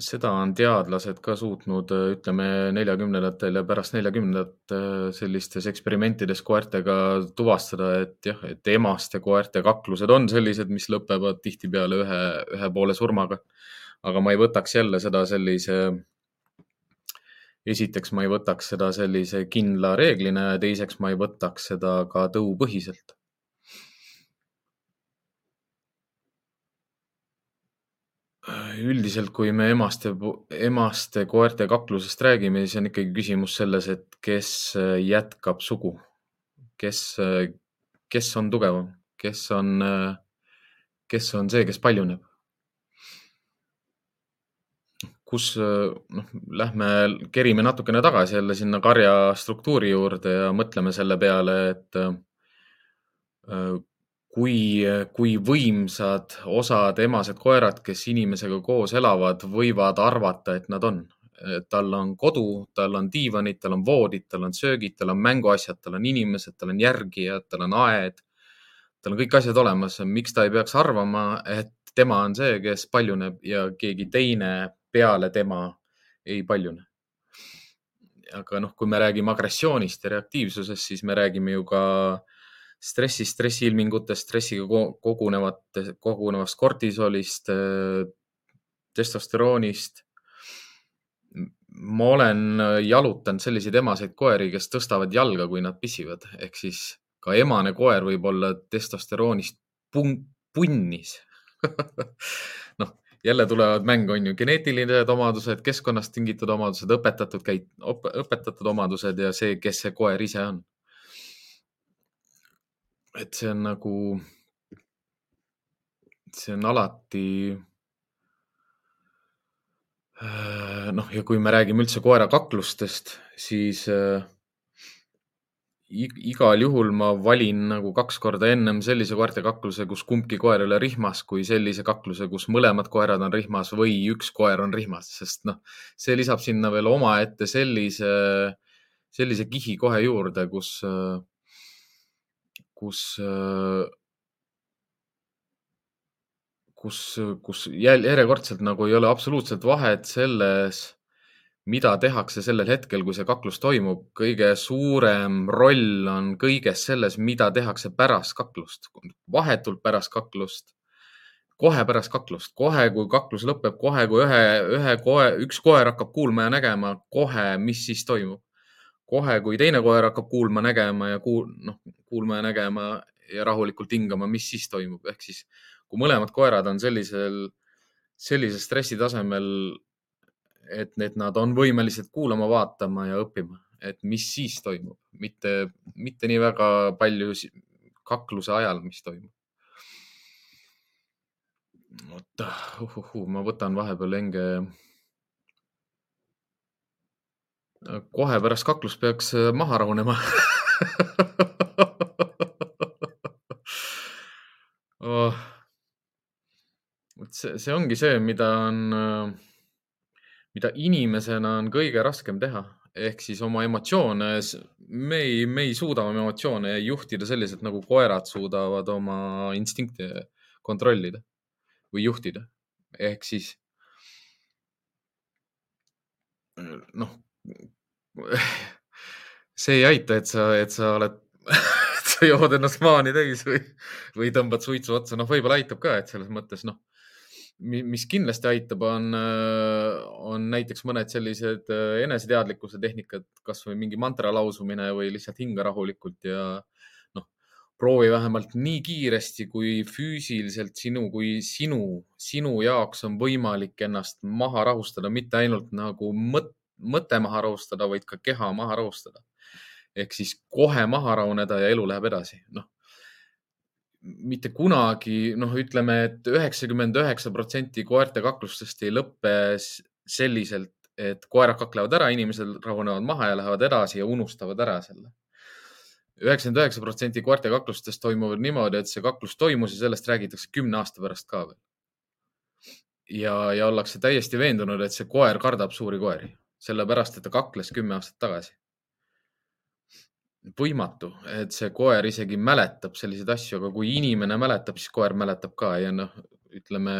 seda 0.00 0.30
on 0.32 0.52
teadlased 0.56 1.20
ka 1.24 1.34
suutnud, 1.38 1.92
ütleme 2.14 2.46
neljakümnendatel 2.76 3.60
ja 3.60 3.62
pärast 3.68 3.94
neljakümnendat 3.96 4.74
sellistes 5.16 5.68
eksperimentides 5.70 6.42
koertega 6.46 6.96
tuvastada, 7.36 7.90
et 8.04 8.30
jah, 8.30 8.40
et 8.48 8.72
emaste 8.72 9.20
koerte 9.24 9.62
kaklused 9.66 10.10
on 10.10 10.28
sellised, 10.32 10.72
mis 10.72 10.88
lõpevad 10.92 11.42
tihtipeale 11.44 12.00
ühe, 12.04 12.22
ühe 12.56 12.72
poole 12.74 12.96
surmaga. 12.96 13.40
aga 14.02 14.20
ma 14.24 14.32
ei 14.32 14.38
võtaks 14.40 14.74
jälle 14.74 14.96
seda 15.00 15.26
sellise, 15.28 15.74
esiteks 17.68 18.14
ma 18.16 18.24
ei 18.24 18.30
võtaks 18.32 18.72
seda 18.72 18.88
sellise 18.96 19.44
kindla 19.52 19.92
reeglina 20.00 20.52
ja 20.52 20.58
teiseks 20.62 21.00
ma 21.04 21.12
ei 21.12 21.18
võtaks 21.20 21.66
seda 21.74 21.98
ka 22.08 22.30
tõupõhiselt 22.32 23.19
üldiselt, 28.86 29.32
kui 29.34 29.52
me 29.56 29.70
emaste, 29.72 30.12
emaste 30.54 31.24
koerte 31.30 31.66
kaklusest 31.70 32.22
räägime, 32.24 32.64
siis 32.64 32.78
on 32.80 32.88
ikkagi 32.90 33.12
küsimus 33.16 33.56
selles, 33.60 33.88
et 33.92 34.18
kes 34.24 34.50
äh, 34.78 34.96
jätkab 35.04 35.62
sugu, 35.64 35.94
kes, 36.80 37.02
äh, 37.22 37.52
kes 38.12 38.32
on 38.40 38.50
tugevam, 38.52 38.90
kes 39.20 39.44
on, 39.56 39.76
äh, 39.84 40.16
kes 41.10 41.30
on 41.38 41.52
see, 41.52 41.66
kes 41.68 41.80
paljuneb. 41.82 42.26
kus, 45.30 45.52
noh, 45.54 46.30
lähme, 46.58 46.86
kerime 47.30 47.62
natukene 47.62 48.00
tagasi 48.02 48.34
jälle 48.34 48.54
sinna 48.58 48.80
karja 48.82 49.12
struktuuri 49.38 49.92
juurde 49.92 50.32
ja 50.32 50.48
mõtleme 50.50 50.90
selle 50.90 51.14
peale, 51.22 51.54
et 51.70 51.98
kui, 54.34 54.82
kui 55.16 55.36
võimsad 55.42 56.36
osad 56.46 56.98
emased 57.02 57.38
koerad, 57.38 57.80
kes 57.84 58.06
inimesega 58.12 58.60
koos 58.62 58.94
elavad, 58.94 59.42
võivad 59.50 59.98
arvata, 60.02 60.56
et 60.56 60.68
nad 60.68 60.84
on. 60.84 61.06
tal 61.72 61.94
on 61.96 62.10
kodu, 62.20 62.66
tal 62.76 62.98
on 62.98 63.06
diivanid, 63.08 63.56
tal 63.60 63.72
on 63.72 63.84
voodid, 63.84 64.26
tal 64.28 64.42
on 64.44 64.52
söögid, 64.52 64.98
tal 64.98 65.14
on 65.14 65.22
mänguasjad, 65.24 65.78
tal 65.80 65.94
on 65.96 66.04
inimesed, 66.06 66.52
tal 66.58 66.68
on 66.74 66.80
järgijad, 66.80 67.46
tal 67.48 67.64
on 67.64 67.72
aed. 67.72 68.20
tal 69.02 69.14
on 69.14 69.18
kõik 69.18 69.36
asjad 69.38 69.56
olemas. 69.56 70.00
miks 70.04 70.34
ta 70.36 70.44
ei 70.44 70.50
peaks 70.50 70.74
arvama, 70.76 71.42
et 71.46 71.72
tema 71.94 72.20
on 72.24 72.34
see, 72.34 72.60
kes 72.60 72.86
paljuneb 72.92 73.40
ja 73.42 73.70
keegi 73.72 74.06
teine 74.12 74.68
peale 74.92 75.30
tema 75.30 75.70
ei 76.26 76.42
paljune? 76.42 76.84
aga 78.32 78.60
noh, 78.60 78.74
kui 78.76 78.86
me 78.86 78.98
räägime 78.98 79.32
agressioonist 79.32 80.04
ja 80.04 80.10
reaktiivsusest, 80.10 80.86
siis 80.86 81.02
me 81.02 81.14
räägime 81.14 81.50
ju 81.50 81.64
ka 81.64 81.80
stressist, 82.80 83.36
stressiilmingutest, 83.36 84.26
stressiga 84.28 84.84
kogunevat, 85.04 85.62
kogunevast 86.00 86.56
kortisolist, 86.58 87.50
testosteroonist. 88.96 90.04
ma 91.70 92.06
olen 92.12 92.60
jalutanud 92.82 93.40
selliseid 93.40 93.76
emaseid 93.78 94.16
koeri, 94.18 94.50
kes 94.50 94.66
tõstavad 94.72 95.12
jalga, 95.14 95.46
kui 95.48 95.62
nad 95.62 95.78
pissivad, 95.80 96.24
ehk 96.42 96.56
siis 96.58 96.80
ka 97.22 97.36
emane 97.38 97.72
koer 97.76 98.04
võib 98.04 98.24
olla 98.26 98.54
testosteroonist 98.72 99.56
pun 99.92 100.16
punnis 100.52 101.14
noh, 102.80 102.94
jälle 103.24 103.46
tulevad 103.46 103.84
mängu, 103.84 104.12
on 104.12 104.26
ju, 104.26 104.34
geneetilised 104.34 105.08
omadused, 105.08 105.62
keskkonnast 105.64 106.12
tingitud 106.14 106.50
omadused, 106.50 106.90
õpetatud 106.90 107.44
käit-, 107.44 107.68
õpetatud 108.24 108.72
omadused 108.72 109.18
ja 109.18 109.32
see, 109.36 109.58
kes 109.60 109.84
see 109.84 109.94
koer 109.96 110.22
ise 110.22 110.42
on. 110.42 110.62
Et 113.18 113.34
see 113.34 113.50
on 113.50 113.64
nagu, 113.66 113.94
see 116.36 116.54
on 116.54 116.66
alati 116.70 117.26
äh, 120.22 120.90
noh, 120.94 121.08
ja 121.14 121.24
kui 121.26 121.40
me 121.42 121.50
räägime 121.54 121.82
üldse 121.82 122.02
koera 122.04 122.28
kaklustest, 122.30 123.16
siis 123.40 123.86
äh, 123.90 124.22
igal 125.90 126.62
juhul 126.62 126.92
ma 126.94 127.10
valin 127.18 127.64
nagu 127.72 127.90
kaks 127.96 128.20
korda 128.22 128.52
ennem 128.54 128.78
sellise 128.84 129.16
koerte 129.18 129.42
kakluse, 129.42 129.88
kus 129.90 130.04
kumbki 130.06 130.38
koer 130.38 130.62
ei 130.62 130.68
ole 130.68 130.78
rihmas, 130.78 131.24
kui 131.26 131.42
sellise 131.46 131.82
kakluse, 131.86 132.28
kus 132.30 132.46
mõlemad 132.46 132.86
koerad 132.92 133.22
on 133.26 133.34
rihmas 133.34 133.72
või 133.74 133.96
üks 134.12 134.30
koer 134.36 134.62
on 134.62 134.74
rihmas, 134.76 135.10
sest 135.18 135.42
noh, 135.50 135.58
see 135.98 136.14
lisab 136.14 136.38
sinna 136.44 136.70
veel 136.70 136.86
omaette 136.86 137.48
sellise, 137.50 138.12
sellise 139.10 139.48
kihi 139.50 139.74
kohe 139.82 139.98
juurde, 140.04 140.46
kus, 140.52 140.76
kus, 142.80 143.00
kus, 146.80 147.00
kus 147.44 147.66
järjekordselt 147.72 148.64
nagu 148.64 148.88
ei 148.88 148.96
ole 148.96 149.10
absoluutselt 149.10 149.66
vahet 149.68 150.08
selles 150.08 150.86
mida 151.70 151.92
tehakse 152.00 152.42
sellel 152.44 152.68
hetkel, 152.68 153.04
kui 153.04 153.14
see 153.16 153.26
kaklus 153.28 153.60
toimub. 153.62 154.06
kõige 154.16 154.54
suurem 154.56 155.46
roll 155.50 156.08
on 156.08 156.34
kõiges 156.40 156.86
selles, 156.88 157.18
mida 157.18 157.50
tehakse 157.54 157.92
pärast 157.96 158.34
kaklust, 158.38 158.90
vahetult 159.30 159.82
pärast 159.82 160.10
kaklust, 160.12 160.74
kohe 161.60 161.84
pärast 161.84 162.12
kaklust, 162.12 162.54
kohe, 162.56 162.88
kui 162.94 163.08
kaklus 163.12 163.44
lõpeb, 163.44 163.76
kohe, 163.80 164.06
kui 164.08 164.24
ühe, 164.24 164.44
ühe 164.78 164.96
koe, 165.04 165.26
üks 165.44 165.60
koer 165.60 165.92
hakkab 165.92 166.12
kuulma 166.16 166.48
ja 166.48 166.54
nägema, 166.56 166.94
kohe, 167.12 167.50
mis 167.58 167.84
siis 167.86 168.04
toimub. 168.08 168.42
Kohe, 169.10 169.40
kui 169.44 169.58
teine 169.60 169.82
koer 169.84 170.08
hakkab 170.08 170.30
kuulma, 170.30 170.62
nägema 170.64 171.12
ja 171.14 171.20
kuul-, 171.22 171.50
noh, 171.66 171.80
kuulma 172.08 172.40
ja 172.40 172.46
nägema 172.48 172.88
ja 173.30 173.44
rahulikult 173.46 173.92
hingama, 173.92 174.26
mis 174.30 174.48
siis 174.50 174.68
toimub, 174.70 175.06
ehk 175.10 175.22
siis 175.22 175.44
kui 175.90 175.98
mõlemad 176.00 176.30
koerad 176.34 176.66
on 176.70 176.80
sellisel, 176.82 177.44
sellisel 178.18 178.62
stressitasemel 178.62 179.48
et, 180.70 180.94
et 181.02 181.18
nad 181.18 181.36
on 181.40 181.54
võimelised 181.56 182.10
kuulama, 182.14 182.48
vaatama 182.50 183.06
ja 183.10 183.18
õppima, 183.22 183.58
et 183.82 183.98
mis 184.06 184.26
siis 184.34 184.58
toimub, 184.64 184.98
mitte, 185.18 185.70
mitte 185.96 186.30
nii 186.30 186.40
väga 186.42 186.68
palju 187.00 187.34
kakluse 188.06 188.54
ajal, 188.60 188.82
mis 188.84 189.02
toimub. 189.06 189.32
oota 192.14 192.46
ma 193.28 193.42
võtan 193.44 193.74
vahepeal 193.76 194.14
hinge. 194.16 194.44
Kohe 198.12 198.40
pärast 198.44 198.64
kaklust 198.68 199.00
peaks 199.00 199.34
äh, 199.34 199.52
maha 199.56 199.78
rahunema 199.80 200.16
oh. 205.00 205.34
see, 207.30 207.58
see 207.58 207.74
ongi 207.74 207.96
see, 207.96 208.18
mida 208.20 208.48
on 208.68 208.92
äh, 208.92 209.32
mida 210.56 210.70
inimesena 210.74 211.56
on 211.60 211.70
kõige 211.72 212.02
raskem 212.04 212.40
teha, 212.42 212.62
ehk 213.08 213.22
siis 213.22 213.40
oma 213.46 213.62
emotsioone, 213.66 214.30
me 214.90 215.20
ei, 215.22 215.46
me 215.46 215.66
ei 215.68 215.74
suuda 215.78 216.04
oma 216.04 216.24
emotsioone 216.24 216.76
juhtida 216.82 217.28
selliselt, 217.28 217.62
nagu 217.66 217.82
koerad 217.86 218.26
suudavad 218.30 218.88
oma 218.90 219.18
instinkte 219.58 220.26
kontrollida 220.66 221.22
või 221.94 222.06
juhtida. 222.08 222.46
ehk 222.98 223.22
siis 223.24 223.52
noh, 226.92 227.12
see 229.54 229.80
ei 229.80 229.86
aita, 229.92 230.20
et 230.20 230.30
sa, 230.30 230.50
et 230.58 230.72
sa 230.74 230.94
oled 230.98 231.18
sa 232.12 232.28
jood 232.28 232.52
ennast 232.56 232.82
maani 232.84 233.14
täis 233.16 233.42
või, 233.46 233.60
või 234.16 234.30
tõmbad 234.34 234.64
suitsu 234.64 234.96
otsa, 234.98 235.18
noh, 235.18 235.28
võib-olla 235.30 235.60
aitab 235.60 235.80
ka, 235.82 235.98
et 236.00 236.12
selles 236.12 236.30
mõttes 236.32 236.66
noh 236.68 236.78
mis 237.60 238.06
kindlasti 238.08 238.48
aitab, 238.48 238.82
on, 238.88 239.10
äh, 239.16 239.98
on 240.32 240.48
näiteks 240.52 240.84
mõned 240.88 241.10
sellised 241.12 241.68
äh, 241.72 242.00
eneseteadlikkuse 242.06 242.80
tehnikad, 242.80 243.26
kasvõi 243.44 243.76
mingi 243.78 243.98
mantra 244.00 244.32
lausumine 244.32 244.88
või 244.96 245.10
lihtsalt 245.12 245.42
hinga 245.42 245.66
rahulikult 245.68 246.24
ja 246.24 246.44
noh, 247.18 247.26
proovi 247.80 248.08
vähemalt 248.12 248.56
nii 248.56 248.80
kiiresti 248.86 249.48
kui 249.52 249.74
füüsiliselt 249.88 250.80
sinu, 250.80 251.08
kui 251.12 251.38
sinu, 251.44 252.00
sinu 252.16 252.54
jaoks 252.64 253.04
on 253.08 253.20
võimalik 253.20 253.84
ennast 253.84 254.22
maha 254.24 254.64
rahustada, 254.72 255.12
mitte 255.12 255.42
ainult 255.42 255.68
nagu 255.76 256.14
mõt, 256.16 256.54
mõte 256.80 257.20
maha 257.20 257.44
rahustada, 257.46 257.88
vaid 257.88 258.04
ka 258.08 258.18
keha 258.22 258.52
maha 258.56 258.80
rahustada. 258.82 259.20
ehk 259.96 260.12
siis 260.14 260.36
kohe 260.54 260.84
maha 260.86 261.16
rahuneda 261.18 261.58
ja 261.58 261.68
elu 261.74 261.82
läheb 261.90 262.04
edasi, 262.06 262.36
noh 262.54 262.68
mitte 264.00 264.50
kunagi, 264.56 265.34
noh, 265.36 265.52
ütleme 265.60 265.96
et, 266.06 266.20
et 266.22 266.32
üheksakümmend 266.32 266.96
üheksa 266.96 267.32
protsenti 267.34 267.84
koerte 267.84 268.22
kaklustest 268.24 268.84
ei 268.86 268.92
lõppe 268.94 269.32
selliselt, 269.60 270.72
et 271.00 271.24
koerad 271.32 271.58
kaklevad 271.60 271.94
ära, 271.96 272.10
inimesed 272.12 272.60
rahunevad 272.64 273.04
maha 273.06 273.30
ja 273.30 273.40
lähevad 273.40 273.64
edasi 273.68 274.00
ja 274.00 274.08
unustavad 274.08 274.60
ära 274.60 274.80
selle. 274.84 275.10
üheksakümmend 276.20 276.60
üheksa 276.60 276.80
protsenti 276.84 277.22
koerte 277.24 277.52
kaklustest 277.52 278.02
toimuvad 278.02 278.40
niimoodi, 278.44 278.80
et 278.80 278.88
see 278.88 279.04
kaklus 279.04 279.36
toimus 279.40 279.72
ja 279.76 279.86
sellest 279.86 280.08
räägitakse 280.08 280.50
kümne 280.52 280.80
aasta 280.80 281.00
pärast 281.00 281.28
ka 281.28 281.46
veel. 281.48 281.60
ja, 283.10 283.52
ja 283.56 283.68
ollakse 283.68 284.00
täiesti 284.00 284.38
veendunud, 284.38 284.80
et 284.80 284.96
see 284.96 285.08
koer 285.08 285.38
kardab 285.38 285.72
suuri 285.76 285.98
koeri, 285.98 286.28
sellepärast 286.60 287.18
et 287.18 287.24
ta 287.24 287.32
kakles 287.32 287.72
kümme 287.74 287.96
aastat 287.96 288.18
tagasi 288.20 288.54
võimatu, 290.56 291.10
et 291.28 291.52
see 291.52 291.68
koer 291.76 292.06
isegi 292.08 292.38
mäletab 292.40 292.96
selliseid 292.96 293.28
asju, 293.34 293.58
aga 293.60 293.70
kui 293.74 293.92
inimene 293.98 294.38
mäletab, 294.40 294.78
siis 294.80 294.92
koer 294.94 295.12
mäletab 295.12 295.52
ka 295.58 295.74
ja 295.82 295.90
noh, 295.92 296.14
ütleme 296.56 296.94